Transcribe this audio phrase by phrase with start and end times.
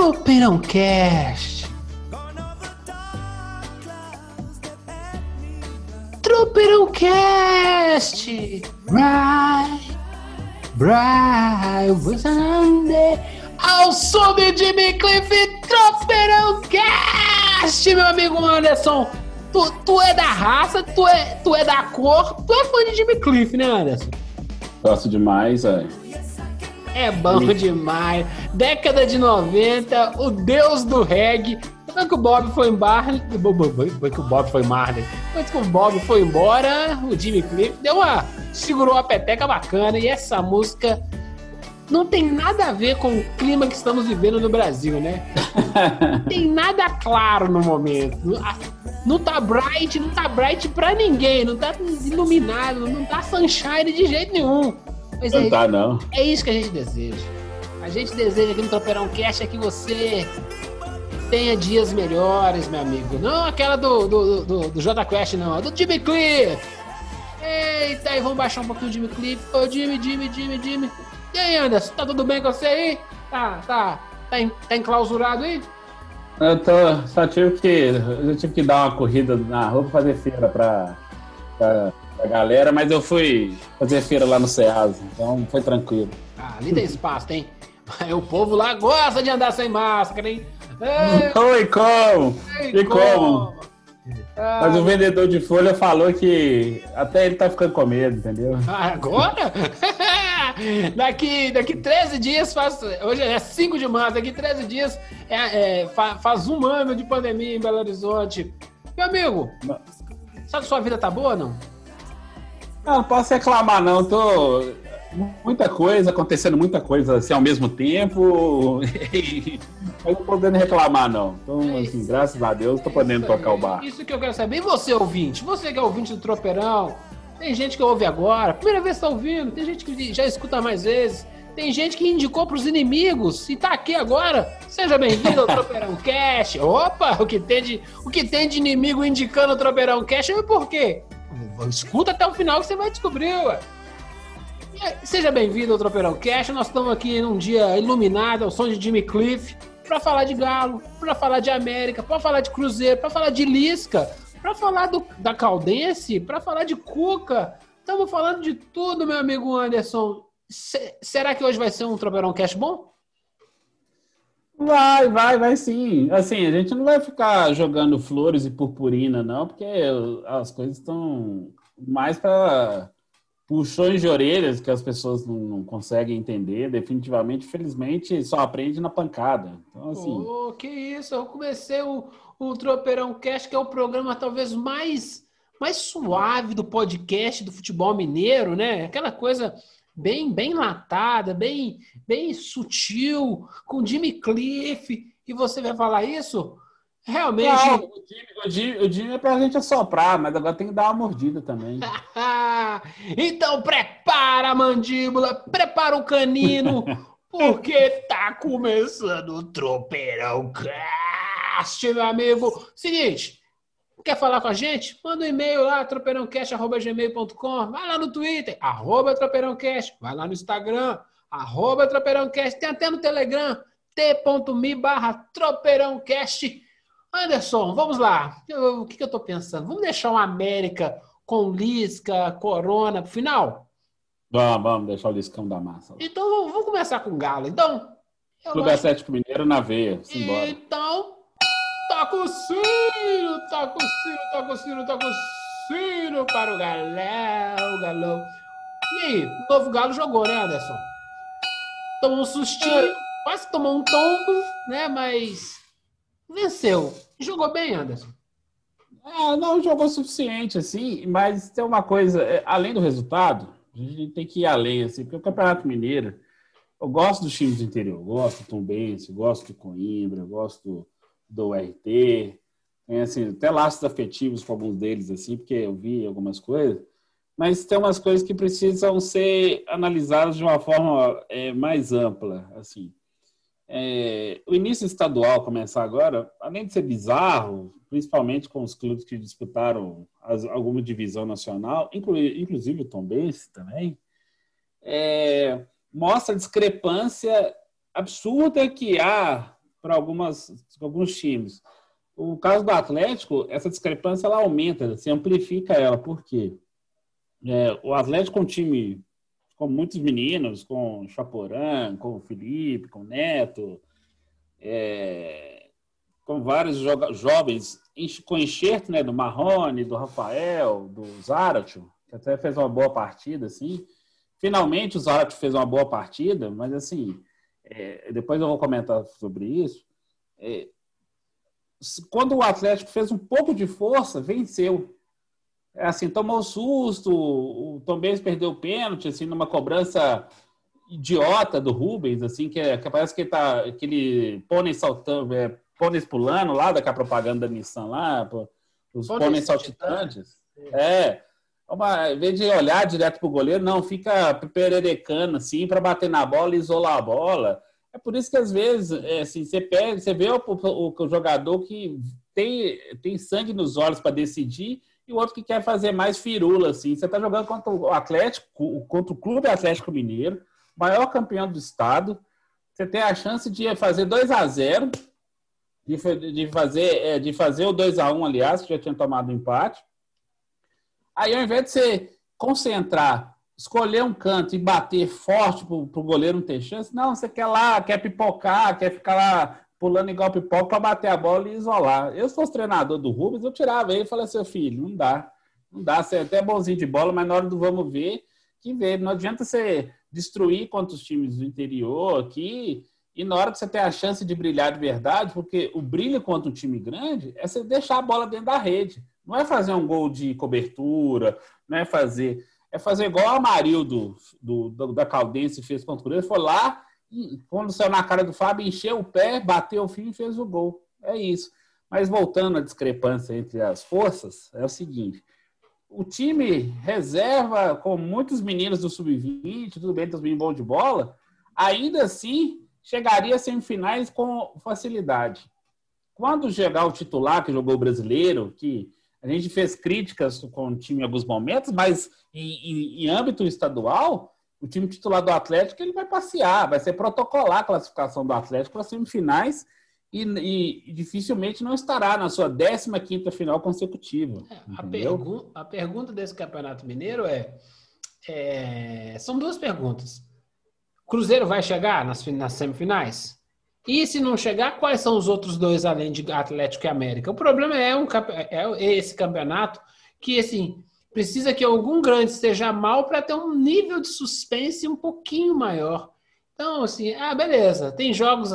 [0.00, 1.60] Me blind.
[6.22, 8.28] Tropeirão Cast,
[8.88, 9.96] right,
[10.76, 12.24] bright, was
[13.58, 15.28] ao som de Jimmy Cliff,
[15.68, 19.10] Tropeirão Cast, meu amigo Anderson.
[19.52, 22.96] Tu, tu é da raça, tu é, tu é da cor, tu é fã de
[22.96, 24.10] Jimmy Cliff, né, Anderson?
[24.82, 25.88] Gosto demais, velho.
[26.94, 28.26] É bom demais.
[28.54, 31.58] Década de 90, o deus do reggae.
[31.86, 33.12] Depois que o Bob foi embora.
[33.90, 35.04] Depois que o Bob foi Marley.
[35.28, 38.24] Depois que o Bob foi embora, o Jimmy Cliff deu uma.
[38.52, 39.98] segurou a peteca bacana.
[39.98, 41.00] E essa música
[41.90, 45.22] não tem nada a ver com o clima que estamos vivendo no Brasil, né?
[46.00, 48.18] Não tem nada claro no momento.
[49.04, 51.44] Não tá bright, não tá bright pra ninguém.
[51.44, 54.76] Não tá iluminado, não tá sunshine de jeito nenhum.
[55.20, 55.98] Mas Não é, tá, não.
[56.12, 57.26] é isso que a gente deseja.
[57.82, 60.26] A gente deseja aqui no Tropeirão Cast é que você
[61.30, 63.18] tenha dias melhores, meu amigo.
[63.18, 65.54] Não aquela do, do, do, do J Quest, não.
[65.54, 66.58] A do Jimmy Cliff.
[67.42, 69.42] Eita, aí vamos baixar um pouquinho o Jimmy Cliff.
[69.54, 70.90] Ô, Jimmy, Jimmy, Jimmy, Jimmy.
[71.34, 72.98] E aí, Anderson, tá tudo bem com você aí?
[73.30, 73.98] Tá, tá.
[74.28, 75.62] Tá, en- tá enclausurado aí?
[76.40, 77.92] Eu tô, só tive que.
[78.24, 80.96] Eu tive que dar uma corrida na rua pra fazer feira pra,
[81.58, 86.10] pra, pra galera, mas eu fui fazer feira lá no Ceasa, então foi tranquilo.
[86.38, 87.46] Ah, ali tem espaço, tem.
[88.14, 90.46] O povo lá gosta de andar sem máscara, hein?
[90.80, 92.36] Ei, Oi, como?
[92.72, 93.52] E como?
[94.36, 98.56] Ah, Mas o vendedor de folha falou que até ele tá ficando com medo, entendeu?
[98.68, 99.52] Ah, Agora?
[100.96, 102.80] daqui, daqui 13 dias faz.
[103.02, 104.98] Hoje é 5 de março, daqui 13 dias
[105.28, 108.52] é, é, fa- faz um ano de pandemia em Belo Horizonte.
[108.96, 109.50] Meu amigo,
[110.46, 111.56] sabe sua vida tá boa não?
[112.84, 114.04] Ah, não posso reclamar, não.
[114.04, 114.64] Tô.
[115.44, 118.80] Muita coisa, acontecendo muita coisa assim ao mesmo tempo.
[120.04, 121.34] Mas não podendo reclamar, não.
[121.42, 123.84] Então, assim, graças a Deus, tô podendo tocar o bar.
[123.84, 124.58] Isso que eu quero saber.
[124.58, 125.44] E você, ouvinte?
[125.44, 126.94] Você que é ouvinte do Tropeirão?
[127.40, 129.50] Tem gente que ouve agora, primeira vez que tá ouvindo.
[129.50, 131.26] Tem gente que já escuta mais vezes.
[131.56, 134.48] Tem gente que indicou pros inimigos e tá aqui agora.
[134.68, 136.56] Seja bem-vindo ao Tropeirão Cash.
[136.56, 140.42] Opa, o que tem de, o que tem de inimigo indicando o Tropeirão Cash e
[140.42, 141.02] por quê?
[141.68, 143.60] Escuta até o final que você vai descobrir, ué.
[145.04, 146.48] Seja bem-vindo ao Tropeirão Cash.
[146.50, 150.80] Nós estamos aqui num dia iluminado ao som de Jimmy Cliff para falar de Galo,
[150.98, 154.10] para falar de América, para falar de Cruzeiro, para falar de Lisca,
[154.40, 157.58] para falar do, da Caldense, para falar de Cuca.
[157.80, 160.24] Estamos falando de tudo, meu amigo Anderson.
[160.48, 162.89] Se- será que hoje vai ser um Tropeirão Cash bom?
[164.60, 166.10] Vai, vai, vai sim.
[166.10, 169.64] Assim, a gente não vai ficar jogando flores e purpurina, não, porque
[170.26, 172.90] as coisas estão mais para
[173.46, 176.70] puxões de orelhas que as pessoas não, não conseguem entender.
[176.70, 179.58] Definitivamente, felizmente, só aprende na pancada.
[179.70, 180.24] Então, assim.
[180.28, 182.04] Oh, que isso, eu comecei o,
[182.38, 185.24] o Tropeirão Cast, que é o programa talvez mais,
[185.58, 188.84] mais suave do podcast do futebol mineiro, né?
[188.84, 189.54] Aquela coisa
[190.00, 196.56] bem bem latada, bem bem sutil, com Jimmy Cliff, e você vai falar isso?
[197.02, 197.48] Realmente.
[197.66, 200.74] Não, o time, o time- o time é pra gente assoprar, mas agora tem que
[200.74, 201.80] dar uma mordida também.
[203.16, 206.84] então prepara a mandíbula, prepara o canino,
[207.30, 212.66] porque tá começando o Tropeirão Cast, meu amigo.
[212.76, 213.39] Seguinte,
[214.02, 214.98] quer falar com a gente?
[215.04, 220.98] Manda um e-mail lá, tropeirãocast.gmail.com, vai lá no Twitter, arroba tropeirãocast, vai lá no Instagram,
[221.30, 223.60] arroba tropeirãocast, tem até no Telegram,
[223.94, 226.62] t.me barra tropeirãocast.
[227.12, 228.36] Anderson, vamos lá.
[228.48, 229.66] Eu- o que, que eu tô pensando?
[229.66, 233.66] Vamos deixar o América com Lisca, Corona pro final?
[234.30, 235.96] Vamos, vamos deixar o Liscão da massa.
[235.98, 237.48] Então vamos, começar com o Galo.
[237.48, 237.88] Então,
[238.52, 239.98] Clube acho- Atlético Mineiro na veia.
[240.04, 240.46] Simbora.
[240.46, 241.16] então,
[242.10, 245.12] toca o sino, toca o sino, toca o sino, toca o
[245.68, 248.24] sino para o galão, o galão.
[248.92, 250.76] E aí, o novo Galo jogou, né, Anderson?
[252.00, 252.92] Tomou um sustinho,
[253.22, 255.60] quase tomou um tombo, né, mas
[256.28, 256.92] venceu.
[257.18, 258.08] Jogou bem, Anderson.
[259.04, 263.78] Ah, não jogou o suficiente, assim, mas tem uma coisa, é, além do resultado, A
[263.78, 266.18] gente tem que ir além, assim, porque o Campeonato Mineiro,
[266.80, 270.26] eu gosto dos times do interior, eu gosto do Tombense, eu gosto do Coimbra, eu
[270.26, 270.86] gosto
[271.30, 272.38] do, RT,
[272.86, 276.82] tem, assim, até laços afetivos com alguns deles, assim, porque eu vi algumas coisas,
[277.36, 282.92] mas tem umas coisas que precisam ser analisadas de uma forma é, mais ampla, assim.
[283.68, 289.16] É, o início estadual começar agora, além de ser bizarro, principalmente com os clubes que
[289.16, 293.96] disputaram as- alguma divisão nacional, inclu- inclusive o Tombense também,
[294.82, 297.54] é, mostra a discrepância
[297.94, 301.62] absurda que há para algumas alguns times.
[302.16, 305.96] O caso do Atlético, essa discrepância ela aumenta, se amplifica ela.
[305.96, 306.54] Por quê?
[307.44, 309.02] É, o Atlético é um time
[309.56, 313.80] com muitos meninos, com Chaporã, com Felipe, com Neto,
[314.60, 315.68] é,
[316.24, 317.80] com vários jovens,
[318.24, 323.46] com enxerto né, do Marrone, do Rafael, do Zaratio, que até fez uma boa partida,
[323.46, 323.86] assim.
[324.38, 327.20] Finalmente o Zaratio fez uma boa partida, mas assim,
[327.70, 329.86] é, depois eu vou comentar sobre isso.
[330.38, 330.68] É,
[332.10, 334.96] quando o Atlético fez um pouco de força, venceu.
[335.74, 340.26] É assim, tomou susto, o Tom Benz perdeu o pênalti, assim, numa cobrança
[340.90, 346.04] idiota do Rubens, assim, que, é, que parece que tá aquele pônei saltando, é, pôneis
[346.04, 348.48] pulando lá daquela propaganda da Nissan lá, pô,
[348.92, 350.40] os Pôneis pôneis saltitantes.
[350.72, 351.22] É.
[351.70, 356.26] Uma, em vez de olhar direto pro goleiro, não, fica pererecando, assim, para bater na
[356.26, 357.62] bola e isolar a bola.
[357.92, 361.08] É por isso que às vezes, é, assim, você pega, você vê o, o- o
[361.08, 361.98] jogador que
[362.34, 366.70] tem, tem sangue nos olhos para decidir e o outro que quer fazer mais firula,
[366.70, 366.94] assim.
[366.96, 370.40] Você está jogando contra o Atlético, contra o Clube Atlético Mineiro,
[370.76, 372.18] maior campeão do estado.
[372.72, 374.90] Você tem a chance de fazer 2 a 0
[375.86, 375.96] de,
[376.32, 379.32] de fazer, é, de fazer o 2 a 1 aliás, que já tinha tomado o
[379.32, 379.80] empate.
[381.20, 386.38] Aí, ao invés de você concentrar, escolher um canto e bater forte para o goleiro
[386.38, 390.64] não ter chance, não, você quer lá, quer pipocar, quer ficar lá pulando igual pipoca
[390.64, 392.16] para bater a bola e isolar.
[392.16, 395.30] Eu, se fosse treinador do Rubens, eu tirava ele e falava assim, filho, não dá.
[395.70, 398.24] Não dá, você é até bonzinho de bola, mas na hora do vamos ver,
[398.58, 398.96] que vê.
[398.96, 402.82] Não adianta você destruir contra os times do interior aqui
[403.14, 406.22] e na hora que você tem a chance de brilhar de verdade, porque o brilho
[406.22, 409.04] contra um time grande é você deixar a bola dentro da rede.
[409.26, 411.38] Não é fazer um gol de cobertura,
[411.68, 412.44] não é fazer.
[412.72, 416.26] É fazer igual a Amarildo do, do, da Caldense fez contra o Cruzeiro.
[416.26, 420.10] Foi lá e, quando saiu na cara do Fábio, encheu o pé, bateu o fim
[420.10, 420.80] e fez o gol.
[421.02, 421.50] É isso.
[421.90, 425.24] Mas voltando à discrepância entre as forças, é o seguinte:
[425.88, 431.16] o time reserva com muitos meninos do sub-20, tudo bem, os meninos bons de bola,
[431.54, 435.50] ainda assim chegaria a semifinais com facilidade.
[436.14, 438.90] Quando chegar o titular que jogou o brasileiro, que
[439.22, 443.44] a gente fez críticas com o time em alguns momentos, mas em, em, em âmbito
[443.44, 448.32] estadual, o time titular do Atlético ele vai passear, vai ser protocolar a classificação do
[448.32, 449.66] Atlético para semifinais
[450.12, 454.42] e, e, e dificilmente não estará na sua 15ª final consecutiva.
[454.50, 455.16] A, entendeu?
[455.16, 457.54] pergu a pergunta desse Campeonato Mineiro é,
[458.28, 460.22] é- São duas perguntas.
[461.06, 463.39] Cruzeiro vai chegar nas, nas semifinais?
[463.86, 467.30] E se não chegar, quais são os outros dois além de Atlético e América?
[467.30, 469.80] O problema é, um, campe- é esse campeonato
[470.20, 474.96] que, assim, precisa que algum grande esteja mal para ter um nível de suspense um
[474.96, 476.10] pouquinho maior.
[476.54, 478.50] Então, assim, ah, beleza, tem jogos,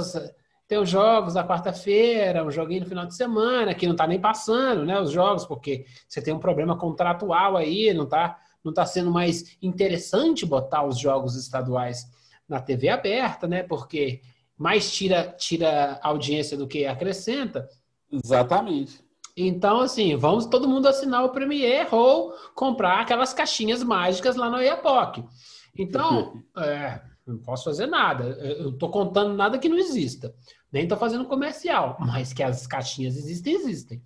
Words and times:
tem 0.68 0.78
os 0.78 0.90
jogos 0.90 1.34
da 1.34 1.44
quarta-feira, 1.46 2.44
um 2.46 2.52
joguinho 2.52 2.82
no 2.82 2.88
final 2.88 3.06
de 3.06 3.16
semana, 3.16 3.74
que 3.74 3.86
não 3.86 3.94
está 3.94 4.08
nem 4.08 4.20
passando, 4.20 4.86
né, 4.86 5.00
os 5.00 5.12
jogos, 5.12 5.46
porque 5.46 5.86
você 6.08 6.22
tem 6.22 6.34
um 6.34 6.40
problema 6.40 6.78
contratual 6.78 7.58
aí, 7.58 7.94
não 7.94 8.04
está 8.06 8.40
não 8.64 8.74
tá 8.74 8.84
sendo 8.84 9.12
mais 9.12 9.56
interessante 9.62 10.44
botar 10.44 10.84
os 10.84 10.98
jogos 10.98 11.36
estaduais 11.36 12.04
na 12.50 12.60
TV 12.60 12.90
aberta, 12.90 13.48
né, 13.48 13.62
porque 13.62 14.22
mais 14.58 14.92
tira, 14.92 15.36
tira 15.38 16.00
audiência 16.02 16.58
do 16.58 16.68
que 16.68 16.86
acrescenta. 16.86 17.68
Exatamente. 18.12 19.04
Então, 19.36 19.82
assim, 19.82 20.16
vamos 20.16 20.46
todo 20.46 20.68
mundo 20.68 20.88
assinar 20.88 21.26
o 21.26 21.30
Premiere 21.30 21.90
ou 21.92 22.32
comprar 22.54 23.02
aquelas 23.02 23.34
caixinhas 23.34 23.84
mágicas 23.84 24.36
lá 24.36 24.50
no 24.50 24.62
Iapoc. 24.62 25.26
Então, 25.78 26.42
é, 26.58 27.02
não 27.28 27.38
posso 27.40 27.66
fazer 27.66 27.86
nada. 27.86 28.24
Eu 28.40 28.70
estou 28.70 28.90
contando 28.90 29.36
nada 29.36 29.60
que 29.60 29.68
não 29.68 29.78
exista. 29.78 30.34
Nem 30.72 30.84
estou 30.84 30.98
fazendo 30.98 31.26
comercial, 31.26 31.98
mas 32.00 32.32
que 32.32 32.42
as 32.42 32.66
caixinhas 32.66 33.18
existem, 33.18 33.56
existem. 33.56 34.02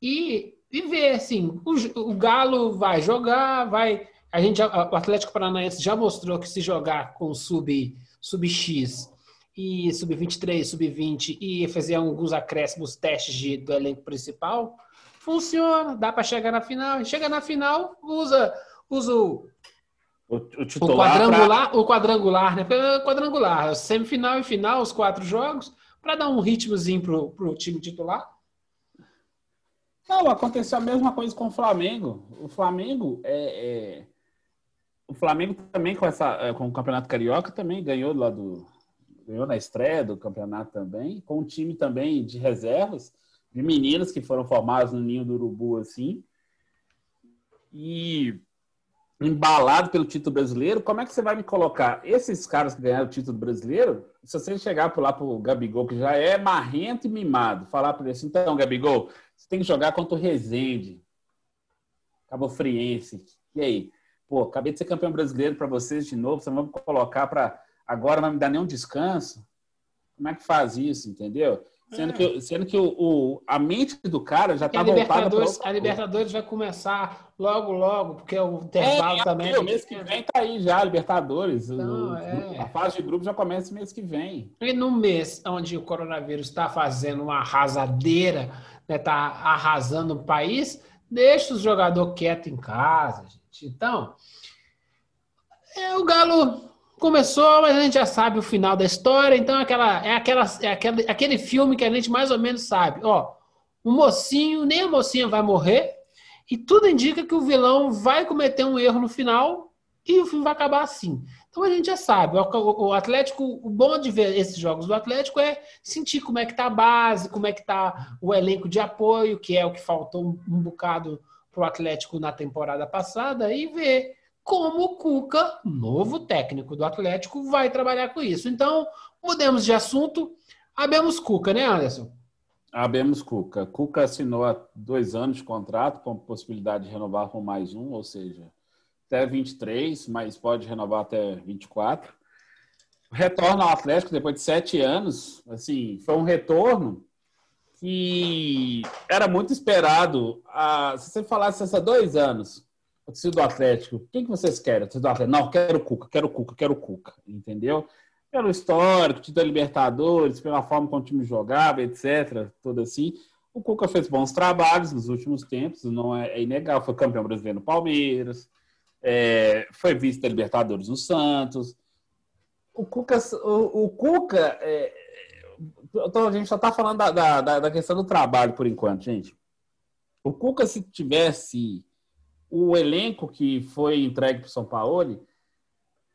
E, 0.00 0.54
e 0.72 0.82
ver, 0.82 1.10
assim, 1.10 1.60
o, 1.64 2.10
o 2.10 2.14
Galo 2.14 2.78
vai 2.78 3.02
jogar, 3.02 3.66
vai. 3.66 4.08
A 4.32 4.40
gente, 4.40 4.60
o 4.62 4.96
Atlético 4.96 5.32
Paranaense 5.32 5.82
já 5.82 5.94
mostrou 5.94 6.38
que 6.38 6.48
se 6.48 6.62
jogar 6.62 7.12
com 7.14 7.32
sub, 7.34 7.94
sub 8.20 8.48
X 8.48 9.13
e 9.56 9.92
sub-23, 9.92 10.64
sub-20 10.64 11.38
e 11.40 11.68
fazer 11.68 11.94
alguns 11.94 12.32
acréscimos, 12.32 12.96
testes 12.96 13.34
de, 13.34 13.56
do 13.56 13.72
elenco 13.72 14.02
principal, 14.02 14.76
funciona, 15.18 15.96
dá 15.96 16.12
para 16.12 16.22
chegar 16.22 16.50
na 16.50 16.60
final. 16.60 17.04
Chega 17.04 17.28
na 17.28 17.40
final, 17.40 17.96
usa, 18.02 18.52
usa 18.90 19.14
o, 19.14 19.48
O, 20.28 20.36
o 20.36 20.96
quadrangular, 20.96 21.76
o 21.76 21.86
quadrangular, 21.86 22.56
né? 22.56 22.66
É 22.68 23.04
Quadrangular, 23.04 23.74
semifinal 23.76 24.38
e 24.38 24.42
final, 24.42 24.82
os 24.82 24.92
quatro 24.92 25.24
jogos, 25.24 25.72
para 26.02 26.16
dar 26.16 26.28
um 26.28 26.40
ritmozinho 26.40 27.00
pro, 27.00 27.30
pro 27.30 27.54
time 27.54 27.80
titular. 27.80 28.28
Não, 30.08 30.28
aconteceu 30.28 30.78
a 30.78 30.80
mesma 30.80 31.12
coisa 31.12 31.34
com 31.34 31.46
o 31.46 31.50
Flamengo. 31.50 32.26
O 32.38 32.48
Flamengo 32.48 33.20
é, 33.24 34.00
é- 34.00 34.06
o 35.06 35.14
Flamengo 35.14 35.54
também 35.70 35.94
com 35.94 36.06
essa 36.06 36.32
é, 36.40 36.52
com 36.52 36.66
o 36.66 36.72
Campeonato 36.72 37.08
Carioca 37.08 37.52
também 37.52 37.82
ganhou 37.82 38.14
lá 38.14 38.30
do 38.30 38.66
ganhou 39.26 39.46
na 39.46 39.56
estreia 39.56 40.04
do 40.04 40.16
campeonato 40.16 40.72
também, 40.72 41.20
com 41.20 41.40
um 41.40 41.44
time 41.44 41.74
também 41.74 42.24
de 42.24 42.38
reservas, 42.38 43.12
de 43.52 43.62
meninas 43.62 44.12
que 44.12 44.20
foram 44.20 44.44
formadas 44.44 44.92
no 44.92 45.00
ninho 45.00 45.24
do 45.24 45.34
urubu 45.34 45.78
assim. 45.78 46.22
E 47.72 48.40
embalado 49.20 49.90
pelo 49.90 50.04
título 50.04 50.34
brasileiro, 50.34 50.82
como 50.82 51.00
é 51.00 51.06
que 51.06 51.12
você 51.12 51.22
vai 51.22 51.36
me 51.36 51.42
colocar 51.42 52.00
esses 52.04 52.46
caras 52.46 52.74
que 52.74 52.82
ganharam 52.82 53.06
o 53.06 53.10
título 53.10 53.38
brasileiro? 53.38 54.04
Se 54.24 54.38
você 54.38 54.58
chegar 54.58 54.90
por 54.90 55.00
lá 55.00 55.12
pro 55.12 55.38
Gabigol, 55.38 55.86
que 55.86 55.98
já 55.98 56.12
é 56.16 56.36
marrento 56.36 57.06
e 57.06 57.10
mimado, 57.10 57.66
falar 57.66 57.92
para 57.92 58.02
ele 58.02 58.12
assim, 58.12 58.26
então, 58.26 58.56
Gabigol, 58.56 59.10
você 59.36 59.48
tem 59.48 59.60
que 59.60 59.64
jogar 59.64 59.92
contra 59.92 60.16
o 60.16 60.20
Rezende, 60.20 61.02
Cabo 62.28 62.48
Friense. 62.48 63.24
E 63.54 63.60
aí? 63.60 63.92
Pô, 64.26 64.42
acabei 64.42 64.72
de 64.72 64.78
ser 64.78 64.84
campeão 64.84 65.12
brasileiro 65.12 65.54
para 65.54 65.66
vocês 65.66 66.06
de 66.06 66.16
novo, 66.16 66.42
você 66.42 66.50
vai 66.50 66.64
me 66.64 66.70
colocar 66.70 67.26
para 67.26 67.62
agora 67.86 68.20
não 68.20 68.32
me 68.32 68.38
dar 68.38 68.48
nenhum 68.50 68.66
descanso? 68.66 69.44
Como 70.16 70.28
é 70.28 70.34
que 70.34 70.44
faz 70.44 70.76
isso, 70.76 71.08
entendeu? 71.10 71.64
Sendo 71.92 72.12
que, 72.12 72.40
sendo 72.40 72.66
que 72.66 72.76
o, 72.76 72.86
o- 72.98 73.42
a 73.46 73.56
mente 73.58 73.96
do 74.04 74.20
cara 74.20 74.56
já 74.56 74.66
está 74.66 74.82
voltada 74.82 75.28
para 75.30 75.68
a. 75.68 75.72
Libertadores 75.72 76.32
vai 76.32 76.42
começar 76.42 77.32
logo, 77.38 77.70
logo, 77.72 78.14
porque 78.16 78.36
o 78.38 78.56
É, 78.58 78.64
intervalo 78.64 79.20
é, 79.20 79.22
também. 79.24 79.56
o 79.58 79.62
mês 79.62 79.84
que 79.84 80.02
vem 80.02 80.22
tá 80.24 80.40
aí 80.40 80.60
já, 80.60 80.82
Libertadores. 80.82 81.70
O- 81.70 82.16
é. 82.16 82.58
A 82.58 82.68
fase 82.68 82.96
de 82.96 83.02
grupo 83.02 83.24
já 83.24 83.32
começa 83.34 83.72
mês 83.72 83.92
que 83.92 84.02
vem. 84.02 84.50
E 84.60 84.72
no 84.72 84.90
mês 84.90 85.40
onde 85.46 85.76
o 85.76 85.82
coronavírus 85.82 86.48
está 86.48 86.68
fazendo 86.68 87.22
uma 87.22 87.38
arrasadeira, 87.40 88.50
está 88.88 89.12
arrasando 89.12 90.14
o 90.14 90.24
país, 90.24 90.82
deixa 91.08 91.54
os 91.54 91.60
jogadores 91.60 92.14
quietos 92.16 92.50
em 92.50 92.56
casa, 92.56 93.22
gente. 93.28 93.66
Então, 93.66 94.14
é, 95.76 95.96
o 95.96 96.04
Galo 96.04 96.70
começou, 97.04 97.60
mas 97.60 97.76
a 97.76 97.82
gente 97.82 97.92
já 97.92 98.06
sabe 98.06 98.38
o 98.38 98.42
final 98.42 98.74
da 98.74 98.84
história. 98.86 99.36
Então, 99.36 99.58
aquela, 99.58 100.02
é, 100.02 100.16
aquela, 100.16 100.46
é 100.62 100.68
aquele, 100.68 101.02
aquele 101.06 101.36
filme 101.36 101.76
que 101.76 101.84
a 101.84 101.90
gente 101.90 102.10
mais 102.10 102.30
ou 102.30 102.38
menos 102.38 102.62
sabe. 102.62 103.04
Ó, 103.04 103.30
o 103.84 103.92
mocinho, 103.92 104.64
nem 104.64 104.80
a 104.80 104.88
mocinha 104.88 105.28
vai 105.28 105.42
morrer, 105.42 105.94
e 106.50 106.56
tudo 106.56 106.88
indica 106.88 107.22
que 107.22 107.34
o 107.34 107.42
vilão 107.42 107.92
vai 107.92 108.24
cometer 108.24 108.64
um 108.64 108.78
erro 108.78 109.00
no 109.00 109.08
final 109.08 109.70
e 110.06 110.18
o 110.18 110.24
filme 110.24 110.44
vai 110.44 110.54
acabar 110.54 110.80
assim. 110.80 111.22
Então 111.50 111.62
a 111.62 111.68
gente 111.68 111.86
já 111.86 111.96
sabe. 111.96 112.38
O, 112.38 112.92
Atlético, 112.94 113.60
o 113.62 113.68
bom 113.68 113.98
de 113.98 114.10
ver 114.10 114.34
esses 114.34 114.56
jogos 114.56 114.86
do 114.86 114.94
Atlético 114.94 115.38
é 115.40 115.60
sentir 115.82 116.22
como 116.22 116.38
é 116.38 116.46
que 116.46 116.56
tá 116.56 116.64
a 116.64 116.70
base, 116.70 117.28
como 117.28 117.46
é 117.46 117.52
que 117.52 117.66
tá 117.66 118.16
o 118.18 118.32
elenco 118.32 118.66
de 118.66 118.80
apoio, 118.80 119.38
que 119.38 119.58
é 119.58 119.66
o 119.66 119.72
que 119.72 119.80
faltou 119.80 120.38
um 120.48 120.62
bocado 120.62 121.20
pro 121.52 121.64
Atlético 121.64 122.18
na 122.18 122.32
temporada 122.32 122.86
passada, 122.86 123.52
e 123.52 123.66
ver 123.66 124.23
como 124.44 124.84
o 124.84 124.96
Cuca, 124.96 125.58
novo 125.64 126.20
técnico 126.20 126.76
do 126.76 126.84
Atlético, 126.84 127.50
vai 127.50 127.70
trabalhar 127.70 128.10
com 128.10 128.20
isso. 128.20 128.46
Então, 128.46 128.86
mudemos 129.22 129.64
de 129.64 129.72
assunto. 129.72 130.36
Abemos 130.76 131.18
Cuca, 131.18 131.54
né, 131.54 131.64
Anderson? 131.64 132.12
Abemos 132.70 133.22
Cuca. 133.22 133.64
Cuca 133.64 134.02
assinou 134.02 134.44
há 134.44 134.54
dois 134.74 135.14
anos 135.14 135.38
de 135.38 135.44
contrato 135.44 136.02
com 136.02 136.14
possibilidade 136.14 136.84
de 136.84 136.90
renovar 136.90 137.28
por 137.28 137.42
mais 137.42 137.74
um, 137.74 137.92
ou 137.92 138.04
seja, 138.04 138.46
até 139.06 139.24
23, 139.24 140.08
mas 140.08 140.36
pode 140.36 140.68
renovar 140.68 141.00
até 141.00 141.36
24. 141.36 142.12
Retorna 143.10 143.64
ao 143.64 143.70
Atlético 143.70 144.12
depois 144.12 144.34
de 144.34 144.42
sete 144.42 144.78
anos. 144.78 145.42
Assim, 145.48 145.98
foi 146.04 146.16
um 146.16 146.22
retorno 146.22 147.02
que 147.78 148.82
era 149.08 149.26
muito 149.26 149.54
esperado. 149.54 150.42
Ah, 150.48 150.96
se 150.98 151.10
você 151.10 151.22
falasse 151.22 151.62
há 151.62 151.80
dois 151.80 152.14
anos, 152.14 152.64
o 153.06 153.12
torcida 153.12 153.30
do 153.32 153.42
Atlético, 153.42 153.96
o 153.96 154.08
que, 154.10 154.24
vocês 154.24 154.58
querem? 154.58 154.82
O 154.82 154.86
torcida 154.86 155.02
do 155.08 155.12
Atlético, 155.12 155.38
não, 155.38 155.50
quero 155.50 155.78
o 155.78 155.80
Cuca, 155.84 156.08
quero 156.10 156.26
o 156.26 156.30
Cuca, 156.30 156.54
quero 156.54 156.72
o 156.72 156.76
Cuca, 156.76 157.14
entendeu? 157.26 157.86
Pelo 158.30 158.50
histórico, 158.50 159.20
título 159.20 159.36
da 159.36 159.44
Libertadores, 159.44 160.40
pela 160.40 160.62
forma 160.62 160.88
como 160.88 161.02
o 161.02 161.04
time 161.04 161.24
jogava, 161.24 161.82
etc., 161.82 162.48
tudo 162.62 162.80
assim. 162.80 163.14
O 163.52 163.62
Cuca 163.62 163.86
fez 163.86 164.08
bons 164.08 164.32
trabalhos 164.32 164.92
nos 164.92 165.08
últimos 165.08 165.44
tempos, 165.44 165.84
não 165.84 166.16
é, 166.16 166.28
é 166.30 166.42
inegável. 166.42 166.82
Foi 166.82 166.94
campeão 166.94 167.22
brasileiro 167.22 167.60
no 167.60 167.64
Palmeiras, 167.64 168.48
é, 169.02 169.68
foi 169.70 169.94
vice 169.94 170.20
da 170.20 170.28
Libertadores 170.28 170.88
no 170.88 170.96
Santos. 170.96 171.76
O 172.72 172.84
Cuca, 172.84 173.18
o, 173.44 173.84
o 173.84 173.88
Cuca 173.90 174.58
é, 174.60 174.92
então, 176.06 176.26
a 176.26 176.32
gente 176.32 176.48
só 176.48 176.56
está 176.56 176.72
falando 176.72 176.98
da, 176.98 177.40
da- 177.40 177.60
da 177.60 177.70
questão 177.70 177.94
do 177.94 178.04
trabalho 178.04 178.54
por 178.54 178.66
enquanto, 178.66 179.02
gente. 179.04 179.36
O 180.24 180.32
Cuca, 180.32 180.66
se 180.66 180.82
tivesse 180.82 181.84
o 182.54 182.76
elenco 182.76 183.26
que 183.26 183.62
foi 183.62 184.04
entregue 184.04 184.38
para 184.38 184.46
o 184.46 184.50
São 184.50 184.64
Paulo, 184.64 185.20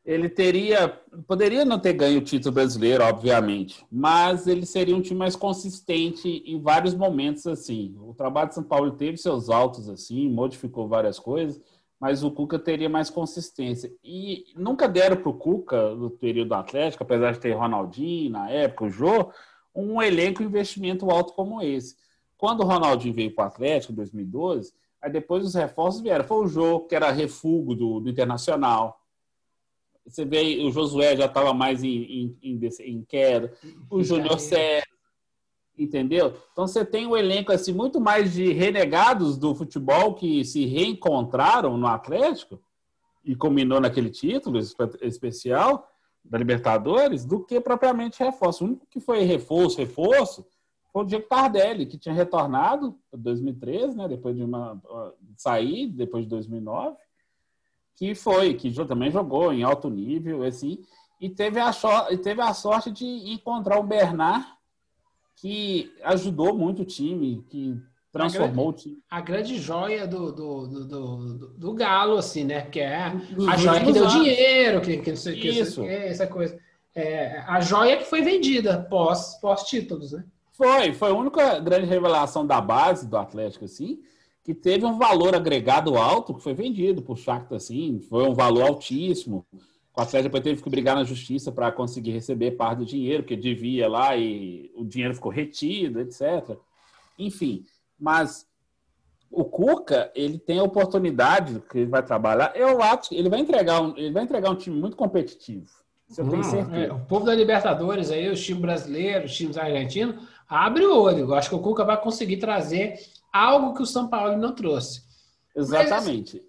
ele 0.02 0.26
teria. 0.26 0.88
Poderia 1.26 1.66
não 1.66 1.78
ter 1.78 1.92
ganho 1.92 2.18
o 2.18 2.24
título 2.24 2.54
brasileiro, 2.54 3.04
obviamente, 3.04 3.84
mas 3.92 4.46
ele 4.46 4.64
seria 4.64 4.96
um 4.96 5.02
time 5.02 5.18
mais 5.18 5.36
consistente 5.36 6.42
em 6.46 6.58
vários 6.58 6.94
momentos, 6.94 7.46
assim. 7.46 7.94
O 7.98 8.14
trabalho 8.14 8.48
de 8.48 8.54
São 8.54 8.64
Paulo 8.64 8.92
teve 8.92 9.18
seus 9.18 9.50
altos, 9.50 9.86
assim, 9.90 10.30
modificou 10.30 10.88
várias 10.88 11.18
coisas, 11.18 11.60
mas 12.00 12.24
o 12.24 12.30
Cuca 12.30 12.58
teria 12.58 12.88
mais 12.88 13.10
consistência. 13.10 13.92
E 14.02 14.46
nunca 14.56 14.88
deram 14.88 15.18
para 15.18 15.28
o 15.28 15.34
Cuca, 15.34 15.94
no 15.94 16.08
período 16.08 16.48
do 16.48 16.54
Atlético, 16.54 17.02
apesar 17.02 17.32
de 17.32 17.40
ter 17.40 17.52
Ronaldinho 17.52 18.30
na 18.30 18.48
época, 18.48 18.86
o 18.86 18.90
Jô, 18.90 19.30
um 19.74 20.00
elenco 20.00 20.42
investimento 20.42 21.10
alto 21.10 21.34
como 21.34 21.60
esse. 21.60 21.96
Quando 22.38 22.60
o 22.60 22.66
Ronaldinho 22.66 23.12
veio 23.12 23.34
para 23.34 23.44
o 23.44 23.48
Atlético, 23.48 23.92
em 23.92 23.96
2012, 23.96 24.72
aí 25.02 25.10
depois 25.10 25.44
os 25.44 25.54
reforços 25.54 26.00
vieram. 26.00 26.24
Foi 26.24 26.44
o 26.44 26.48
Jô, 26.48 26.80
que 26.80 26.94
era 26.94 27.10
refúgio 27.10 27.74
do, 27.74 28.00
do 28.00 28.10
Internacional. 28.10 29.00
Você 30.06 30.24
vê, 30.24 30.58
o 30.64 30.70
Josué 30.70 31.16
já 31.16 31.26
estava 31.26 31.52
mais 31.54 31.84
em, 31.84 32.02
em, 32.02 32.38
em, 32.42 32.60
em 32.80 33.02
queda. 33.04 33.52
O 33.88 34.02
Júnior 34.02 34.40
César, 34.40 34.86
entendeu? 35.78 36.34
Então 36.52 36.66
você 36.66 36.84
tem 36.84 37.06
um 37.06 37.16
elenco 37.16 37.52
assim 37.52 37.72
muito 37.72 38.00
mais 38.00 38.32
de 38.32 38.52
renegados 38.52 39.38
do 39.38 39.54
futebol 39.54 40.14
que 40.14 40.44
se 40.44 40.64
reencontraram 40.66 41.76
no 41.76 41.86
Atlético 41.86 42.60
e 43.24 43.36
combinou 43.36 43.80
naquele 43.80 44.10
título 44.10 44.58
espe- 44.58 44.98
especial 45.02 45.88
da 46.24 46.36
Libertadores 46.38 47.24
do 47.24 47.40
que 47.44 47.60
propriamente 47.60 48.22
reforço. 48.22 48.64
O 48.64 48.66
único 48.66 48.86
que 48.90 49.00
foi 49.00 49.22
reforço, 49.22 49.78
reforço, 49.78 50.44
foi 50.92 51.02
o 51.02 51.06
Diego 51.06 51.26
Tardelli, 51.28 51.86
que 51.86 51.98
tinha 51.98 52.14
retornado 52.14 52.96
em 53.12 53.18
2013, 53.18 53.96
né, 53.96 54.08
depois 54.08 54.36
de 54.36 54.42
uma 54.42 54.80
sair, 55.36 55.86
depois 55.88 56.24
de 56.24 56.30
2009, 56.30 56.96
que 57.94 58.14
foi, 58.14 58.54
que 58.54 58.72
também 58.86 59.10
jogou 59.10 59.52
em 59.52 59.62
alto 59.62 59.88
nível, 59.88 60.42
assim, 60.42 60.82
e 61.20 61.28
teve 61.28 61.60
a, 61.60 61.70
e 62.10 62.16
teve 62.16 62.40
a 62.40 62.54
sorte 62.54 62.90
de 62.90 63.04
encontrar 63.04 63.78
o 63.78 63.82
Bernard, 63.82 64.46
que 65.36 65.92
ajudou 66.02 66.54
muito 66.56 66.82
o 66.82 66.84
time, 66.84 67.44
que 67.48 67.80
transformou 68.12 68.70
o 68.70 68.72
time. 68.72 68.98
A 69.08 69.20
grande 69.20 69.56
joia 69.56 70.06
do, 70.06 70.32
do, 70.32 70.66
do, 70.66 70.84
do, 70.84 71.48
do 71.48 71.74
Galo, 71.74 72.16
assim, 72.16 72.44
né? 72.44 72.62
Que 72.62 72.80
é 72.80 73.10
Dos 73.10 73.48
a 73.48 73.56
joia 73.56 73.84
que 73.84 73.92
deu 73.92 74.02
anos. 74.04 74.14
dinheiro, 74.14 74.80
que, 74.80 74.98
que 74.98 75.10
não 75.10 75.16
sei 75.16 75.38
o 75.38 75.40
que, 75.40 75.48
Isso. 75.48 75.84
essa 75.84 76.26
coisa. 76.26 76.58
É, 76.94 77.38
a 77.46 77.60
joia 77.60 77.96
que 77.96 78.04
foi 78.04 78.20
vendida 78.20 78.82
pós, 78.90 79.38
pós 79.40 79.64
títulos, 79.64 80.12
né? 80.12 80.24
Foi, 80.60 80.92
foi 80.92 81.08
a 81.08 81.14
única 81.14 81.58
grande 81.58 81.86
revelação 81.86 82.46
da 82.46 82.60
base 82.60 83.08
do 83.08 83.16
Atlético, 83.16 83.64
assim, 83.64 84.02
que 84.44 84.52
teve 84.52 84.84
um 84.84 84.98
valor 84.98 85.34
agregado 85.34 85.96
alto, 85.96 86.34
que 86.34 86.42
foi 86.42 86.52
vendido 86.52 87.00
por 87.00 87.16
Shakhtar, 87.16 87.56
assim, 87.56 87.98
foi 88.10 88.28
um 88.28 88.34
valor 88.34 88.64
altíssimo. 88.64 89.46
O 89.96 90.00
Atlético 90.02 90.24
depois 90.24 90.42
teve 90.44 90.62
que 90.62 90.68
brigar 90.68 90.94
na 90.96 91.02
justiça 91.02 91.50
para 91.50 91.72
conseguir 91.72 92.10
receber 92.10 92.50
parte 92.52 92.80
do 92.80 92.84
dinheiro, 92.84 93.22
que 93.22 93.36
devia 93.36 93.88
lá 93.88 94.14
e 94.18 94.70
o 94.76 94.84
dinheiro 94.84 95.14
ficou 95.14 95.32
retido, 95.32 95.98
etc. 95.98 96.54
Enfim, 97.18 97.64
mas 97.98 98.46
o 99.30 99.42
Cuca, 99.42 100.12
ele 100.14 100.38
tem 100.38 100.58
a 100.58 100.62
oportunidade 100.64 101.62
que 101.70 101.78
ele 101.78 101.86
vai 101.90 102.02
trabalhar, 102.02 102.52
eu 102.54 102.82
acho 102.82 103.08
que 103.08 103.16
ele 103.16 103.30
vai 103.30 103.40
entregar 103.40 103.80
um, 103.80 103.96
ele 103.96 104.12
vai 104.12 104.24
entregar 104.24 104.50
um 104.50 104.56
time 104.56 104.78
muito 104.78 104.94
competitivo. 104.94 105.70
Isso 106.06 106.20
eu 106.20 106.28
tenho 106.28 106.42
Hum, 106.42 106.50
certeza. 106.50 106.86
é, 106.86 106.92
o 106.92 106.98
povo 107.06 107.24
da 107.24 107.34
Libertadores, 107.34 108.10
aí, 108.10 108.28
os 108.28 108.44
times 108.44 108.60
brasileiros, 108.60 109.30
os 109.30 109.36
times 109.38 109.56
argentinos, 109.56 110.16
abre 110.50 110.84
o 110.84 111.00
olho. 111.00 111.20
Eu 111.20 111.34
acho 111.34 111.48
que 111.48 111.54
o 111.54 111.60
Cuca 111.60 111.84
vai 111.84 111.98
conseguir 112.00 112.36
trazer 112.38 112.98
algo 113.32 113.72
que 113.74 113.82
o 113.82 113.86
São 113.86 114.08
Paulo 114.08 114.36
não 114.36 114.52
trouxe. 114.54 115.02
Exatamente. 115.56 116.42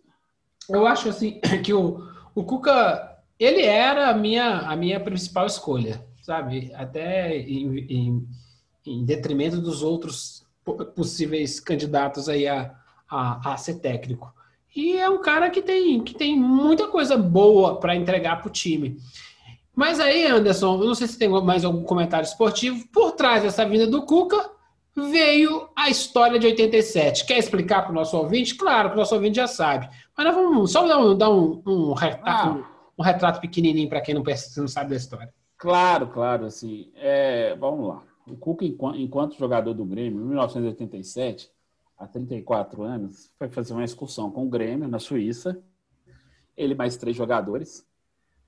Eu 0.69 0.85
acho 0.87 1.09
assim 1.09 1.39
que 1.63 1.73
o, 1.73 2.03
o 2.35 2.43
Cuca 2.43 3.17
ele 3.39 3.61
era 3.63 4.09
a 4.09 4.13
minha, 4.13 4.59
a 4.59 4.75
minha 4.75 4.99
principal 4.99 5.45
escolha, 5.45 6.05
sabe? 6.21 6.71
Até 6.75 7.37
em, 7.37 7.79
em, 7.89 8.27
em 8.85 9.05
detrimento 9.05 9.59
dos 9.59 9.81
outros 9.81 10.45
po- 10.63 10.85
possíveis 10.85 11.59
candidatos 11.59 12.29
aí 12.29 12.47
a, 12.47 12.73
a, 13.09 13.53
a 13.53 13.57
ser 13.57 13.75
técnico. 13.75 14.33
E 14.75 14.95
é 14.97 15.09
um 15.09 15.21
cara 15.21 15.49
que 15.49 15.61
tem, 15.61 16.01
que 16.03 16.13
tem 16.13 16.39
muita 16.39 16.87
coisa 16.87 17.17
boa 17.17 17.77
para 17.79 17.95
entregar 17.95 18.37
para 18.39 18.47
o 18.47 18.51
time. 18.51 18.97
Mas 19.75 19.99
aí, 19.99 20.25
Anderson, 20.25 20.79
eu 20.81 20.87
não 20.87 20.95
sei 20.95 21.07
se 21.07 21.17
tem 21.17 21.29
mais 21.29 21.63
algum 21.63 21.83
comentário 21.83 22.25
esportivo. 22.25 22.87
Por 22.89 23.13
trás 23.13 23.43
dessa 23.43 23.65
vinda 23.65 23.87
do 23.87 24.05
Cuca 24.05 24.51
veio 24.95 25.69
a 25.75 25.89
história 25.89 26.37
de 26.37 26.45
87. 26.47 27.25
Quer 27.25 27.37
explicar 27.37 27.83
para 27.83 27.91
o 27.91 27.95
nosso 27.95 28.17
ouvinte? 28.17 28.55
Claro 28.55 28.89
que 28.89 28.95
o 28.95 28.99
nosso 28.99 29.15
ouvinte 29.15 29.37
já 29.37 29.47
sabe. 29.47 29.89
Mas 30.15 30.25
nós 30.25 30.35
vamos 30.35 30.71
só 30.71 30.85
dar 30.85 30.97
um, 30.97 31.17
dar 31.17 31.29
um, 31.29 31.61
um 31.65 31.93
retrato, 31.93 32.65
um 32.97 33.03
retrato 33.03 33.39
pequenininho 33.39 33.87
para 33.87 34.01
quem 34.01 34.13
não, 34.13 34.23
não 34.57 34.67
sabe 34.67 34.89
da 34.89 34.95
história. 34.97 35.33
Claro, 35.57 36.07
claro, 36.07 36.45
assim, 36.45 36.91
é, 36.95 37.55
vamos 37.55 37.87
lá. 37.87 38.03
O 38.27 38.35
Cuca, 38.35 38.65
enquanto, 38.65 38.99
enquanto 38.99 39.37
jogador 39.37 39.73
do 39.73 39.85
Grêmio, 39.85 40.21
em 40.21 40.25
1987, 40.25 41.49
há 41.97 42.07
34 42.07 42.83
anos, 42.83 43.31
foi 43.37 43.47
fazer 43.47 43.73
uma 43.73 43.85
excursão 43.85 44.29
com 44.29 44.45
o 44.45 44.49
Grêmio 44.49 44.87
na 44.87 44.99
Suíça 44.99 45.61
ele 46.55 46.75
mais 46.75 46.97
três 46.97 47.15
jogadores, 47.15 47.85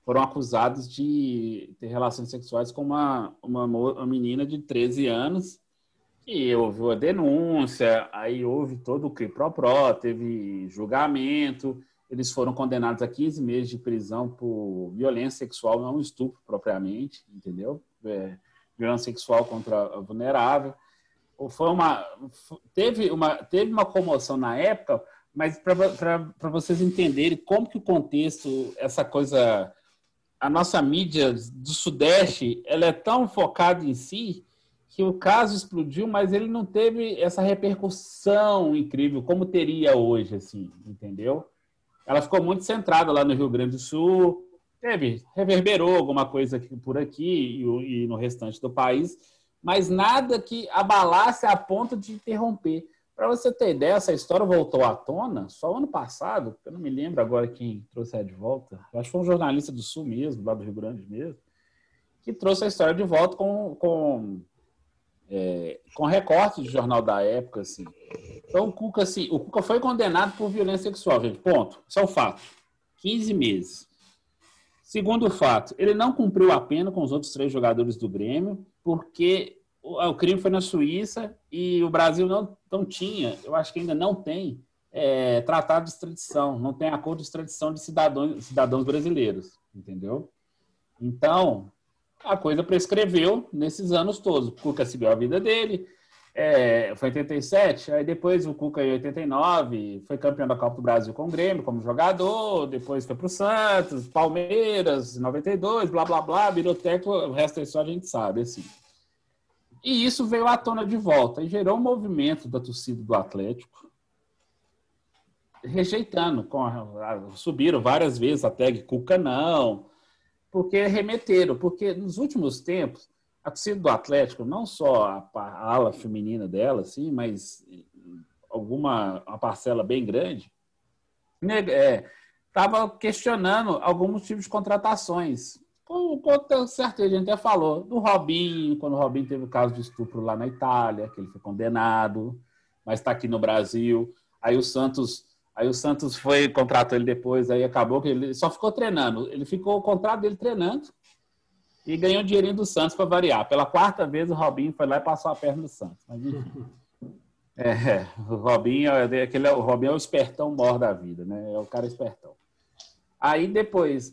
foram 0.04 0.22
acusados 0.22 0.92
de 0.92 1.74
ter 1.80 1.86
relações 1.86 2.30
sexuais 2.30 2.70
com 2.70 2.82
uma, 2.82 3.34
uma, 3.42 3.64
uma 3.64 4.06
menina 4.06 4.44
de 4.44 4.58
13 4.58 5.06
anos. 5.06 5.60
E 6.26 6.54
houve 6.54 6.92
a 6.92 6.94
denúncia, 6.94 8.08
aí 8.12 8.44
houve 8.44 8.76
todo 8.76 9.06
o 9.06 9.10
cripró-pró, 9.10 9.92
teve 9.92 10.68
julgamento. 10.68 11.82
Eles 12.10 12.30
foram 12.30 12.52
condenados 12.52 13.02
a 13.02 13.08
15 13.08 13.42
meses 13.42 13.70
de 13.70 13.78
prisão 13.78 14.28
por 14.28 14.92
violência 14.94 15.38
sexual, 15.38 15.80
não 15.80 16.00
estupro 16.00 16.40
propriamente, 16.46 17.24
entendeu? 17.34 17.82
É, 18.04 18.36
violência 18.76 19.12
sexual 19.12 19.44
contra 19.44 19.84
a 19.84 20.00
vulnerável. 20.00 20.74
Foi 21.50 21.68
uma, 21.68 22.06
teve, 22.72 23.10
uma, 23.10 23.36
teve 23.36 23.72
uma 23.72 23.84
comoção 23.84 24.36
na 24.36 24.56
época, 24.56 25.02
mas 25.34 25.58
para 25.58 26.48
vocês 26.48 26.80
entenderem 26.80 27.36
como 27.36 27.68
que 27.68 27.76
o 27.76 27.82
contexto, 27.82 28.72
essa 28.76 29.04
coisa, 29.04 29.72
a 30.44 30.50
nossa 30.50 30.82
mídia 30.82 31.32
do 31.32 31.70
Sudeste, 31.70 32.62
ela 32.66 32.84
é 32.84 32.92
tão 32.92 33.26
focada 33.26 33.82
em 33.82 33.94
si 33.94 34.44
que 34.90 35.02
o 35.02 35.14
caso 35.14 35.56
explodiu, 35.56 36.06
mas 36.06 36.34
ele 36.34 36.46
não 36.46 36.66
teve 36.66 37.18
essa 37.18 37.40
repercussão 37.40 38.76
incrível 38.76 39.22
como 39.22 39.46
teria 39.46 39.96
hoje, 39.96 40.34
assim, 40.34 40.70
entendeu? 40.84 41.48
Ela 42.06 42.20
ficou 42.20 42.42
muito 42.42 42.62
centrada 42.62 43.10
lá 43.10 43.24
no 43.24 43.32
Rio 43.32 43.48
Grande 43.48 43.70
do 43.70 43.78
Sul, 43.78 44.46
teve, 44.82 45.24
reverberou 45.34 45.96
alguma 45.96 46.26
coisa 46.26 46.58
aqui- 46.58 46.76
por 46.76 46.98
aqui 46.98 47.62
e, 47.62 48.02
e 48.02 48.06
no 48.06 48.16
restante 48.16 48.60
do 48.60 48.68
país, 48.68 49.16
mas 49.62 49.88
nada 49.88 50.38
que 50.38 50.68
abalasse 50.68 51.46
a 51.46 51.56
ponto 51.56 51.96
de 51.96 52.12
interromper. 52.12 52.86
Para 53.16 53.28
você 53.28 53.52
ter 53.52 53.70
ideia, 53.70 53.94
essa 53.94 54.12
história 54.12 54.44
voltou 54.44 54.84
à 54.84 54.94
tona 54.94 55.48
só 55.48 55.76
ano 55.76 55.86
passado, 55.86 56.56
eu 56.64 56.72
não 56.72 56.80
me 56.80 56.90
lembro 56.90 57.20
agora 57.20 57.46
quem 57.46 57.86
trouxe 57.92 58.16
ela 58.16 58.24
de 58.24 58.34
volta, 58.34 58.80
acho 58.92 59.04
que 59.04 59.12
foi 59.12 59.20
um 59.20 59.24
jornalista 59.24 59.70
do 59.70 59.82
Sul 59.82 60.04
mesmo, 60.04 60.44
lá 60.44 60.52
do 60.52 60.64
Rio 60.64 60.72
Grande 60.72 61.04
mesmo, 61.08 61.38
que 62.22 62.32
trouxe 62.32 62.64
a 62.64 62.66
história 62.66 62.94
de 62.94 63.04
volta 63.04 63.36
com, 63.36 63.76
com, 63.76 64.40
é, 65.30 65.80
com 65.94 66.06
recorte 66.06 66.62
de 66.62 66.68
jornal 66.68 67.02
da 67.02 67.22
época, 67.22 67.60
assim. 67.60 67.84
Então, 68.48 68.68
o 68.68 68.72
Cuca, 68.72 69.02
assim, 69.02 69.28
o 69.30 69.38
Cuca 69.38 69.62
foi 69.62 69.78
condenado 69.78 70.36
por 70.36 70.48
violência 70.48 70.90
sexual, 70.90 71.20
gente, 71.20 71.38
ponto. 71.38 71.82
Isso 71.88 72.00
é 72.00 72.02
o 72.02 72.08
fato. 72.08 72.40
15 72.96 73.34
meses. 73.34 73.88
Segundo 74.82 75.30
fato, 75.30 75.74
ele 75.78 75.94
não 75.94 76.12
cumpriu 76.12 76.50
a 76.50 76.60
pena 76.60 76.90
com 76.90 77.02
os 77.02 77.12
outros 77.12 77.32
três 77.32 77.52
jogadores 77.52 77.96
do 77.96 78.08
Grêmio, 78.08 78.66
porque 78.82 79.53
o, 79.84 80.02
o 80.02 80.14
crime 80.14 80.40
foi 80.40 80.50
na 80.50 80.62
Suíça 80.62 81.36
e 81.52 81.84
o 81.84 81.90
Brasil 81.90 82.26
não, 82.26 82.56
não 82.72 82.84
tinha, 82.86 83.38
eu 83.44 83.54
acho 83.54 83.72
que 83.72 83.80
ainda 83.80 83.94
não 83.94 84.14
tem, 84.14 84.64
é, 84.90 85.42
tratado 85.42 85.84
de 85.84 85.90
extradição, 85.90 86.58
não 86.58 86.72
tem 86.72 86.88
acordo 86.88 87.18
de 87.18 87.24
extradição 87.24 87.72
de 87.72 87.80
cidadãos, 87.80 88.46
cidadãos 88.46 88.84
brasileiros, 88.84 89.58
entendeu? 89.74 90.30
Então, 91.00 91.70
a 92.24 92.36
coisa 92.36 92.62
prescreveu 92.62 93.48
nesses 93.52 93.92
anos 93.92 94.18
todos. 94.18 94.48
O 94.48 94.52
Cuca 94.52 94.86
seguiu 94.86 95.10
a 95.10 95.14
vida 95.14 95.38
dele, 95.38 95.86
é, 96.34 96.94
foi 96.96 97.10
em 97.10 97.12
87, 97.12 97.92
aí 97.92 98.04
depois 98.04 98.46
o 98.46 98.54
Cuca 98.54 98.82
em 98.82 98.92
89 98.92 100.02
foi 100.06 100.16
campeão 100.16 100.48
da 100.48 100.56
Copa 100.56 100.76
do 100.76 100.82
Brasil 100.82 101.12
com 101.12 101.24
o 101.24 101.30
Grêmio 101.30 101.62
como 101.62 101.82
jogador, 101.82 102.66
depois 102.66 103.04
foi 103.04 103.16
para 103.16 103.26
o 103.26 103.28
Santos, 103.28 104.08
Palmeiras, 104.08 105.16
92, 105.16 105.90
blá 105.90 106.04
blá 106.04 106.22
blá, 106.22 106.50
virou 106.50 106.74
técnico, 106.74 107.10
o 107.10 107.32
resto 107.32 107.56
da 107.56 107.62
história 107.62 107.90
a 107.90 107.94
gente 107.94 108.08
sabe, 108.08 108.40
assim. 108.40 108.64
E 109.84 110.04
isso 110.04 110.24
veio 110.24 110.46
à 110.46 110.56
tona 110.56 110.86
de 110.86 110.96
volta 110.96 111.42
e 111.42 111.48
gerou 111.48 111.76
um 111.76 111.82
movimento 111.82 112.48
da 112.48 112.58
torcida 112.58 113.02
do 113.02 113.14
Atlético 113.14 113.92
rejeitando, 115.62 116.46
subiram 117.34 117.80
várias 117.80 118.18
vezes 118.18 118.44
a 118.44 118.50
tag 118.50 118.82
Cuca 118.82 119.16
não, 119.16 119.86
porque 120.50 120.86
remeteram, 120.86 121.56
porque 121.56 121.94
nos 121.94 122.18
últimos 122.18 122.60
tempos 122.60 123.10
a 123.42 123.50
torcida 123.50 123.80
do 123.80 123.88
Atlético, 123.88 124.44
não 124.44 124.64
só 124.64 125.04
a, 125.04 125.70
ala 125.72 125.92
feminina 125.92 126.48
dela, 126.48 126.80
assim, 126.80 127.12
mas 127.12 127.64
alguma 128.48 129.22
uma 129.26 129.38
parcela 129.38 129.84
bem 129.84 130.04
grande, 130.04 130.50
estava 132.48 132.88
questionando 132.88 133.78
alguns 133.82 134.26
tipos 134.26 134.44
de 134.44 134.50
contratações. 134.50 135.62
Com, 135.84 136.18
com 136.18 136.66
certeza, 136.66 137.14
a 137.14 137.18
gente 137.18 137.30
até 137.30 137.40
falou 137.40 137.84
do 137.84 137.98
Robinho, 137.98 138.76
quando 138.76 138.94
o 138.94 138.98
Robinho 138.98 139.28
teve 139.28 139.44
o 139.44 139.48
caso 139.48 139.74
de 139.74 139.82
estupro 139.82 140.20
lá 140.20 140.34
na 140.34 140.46
Itália, 140.46 141.08
que 141.08 141.20
ele 141.20 141.28
foi 141.28 141.40
condenado, 141.40 142.40
mas 142.84 143.00
está 143.00 143.10
aqui 143.10 143.28
no 143.28 143.38
Brasil. 143.38 144.14
Aí 144.40 144.56
o 144.56 144.62
Santos, 144.62 145.26
aí 145.54 145.68
o 145.68 145.74
Santos 145.74 146.16
foi 146.16 146.48
contratou 146.48 146.96
ele 146.96 147.04
depois, 147.04 147.50
aí 147.50 147.62
acabou 147.62 148.00
que 148.00 148.08
ele 148.08 148.32
só 148.32 148.50
ficou 148.50 148.72
treinando. 148.72 149.28
Ele 149.28 149.44
ficou 149.44 149.76
o 149.76 149.82
contrato 149.82 150.22
dele 150.22 150.36
treinando 150.36 150.88
e 151.86 151.98
ganhou 151.98 152.22
um 152.22 152.24
dinheirinho 152.24 152.54
do 152.54 152.64
Santos 152.64 152.96
para 152.96 153.04
variar. 153.04 153.46
Pela 153.46 153.66
quarta 153.66 154.06
vez 154.06 154.30
o 154.30 154.34
Robinho 154.34 154.72
foi 154.72 154.86
lá 154.86 154.96
e 154.96 155.00
passou 155.00 155.30
a 155.30 155.36
perna 155.36 155.62
do 155.62 155.68
Santos. 155.68 156.04
Mas, 156.08 156.24
enfim. 156.24 156.66
É, 157.56 158.04
o 158.28 158.34
Robinho 158.34 158.90
aquele, 159.22 159.48
o 159.48 159.60
Robinho 159.60 159.90
é 159.90 159.94
o 159.94 159.96
espertão 159.96 160.52
maior 160.52 160.76
da 160.76 160.92
vida, 160.92 161.24
né? 161.24 161.52
É 161.52 161.56
o 161.56 161.64
cara 161.64 161.86
espertão. 161.86 162.32
Aí 163.20 163.46
depois 163.46 164.12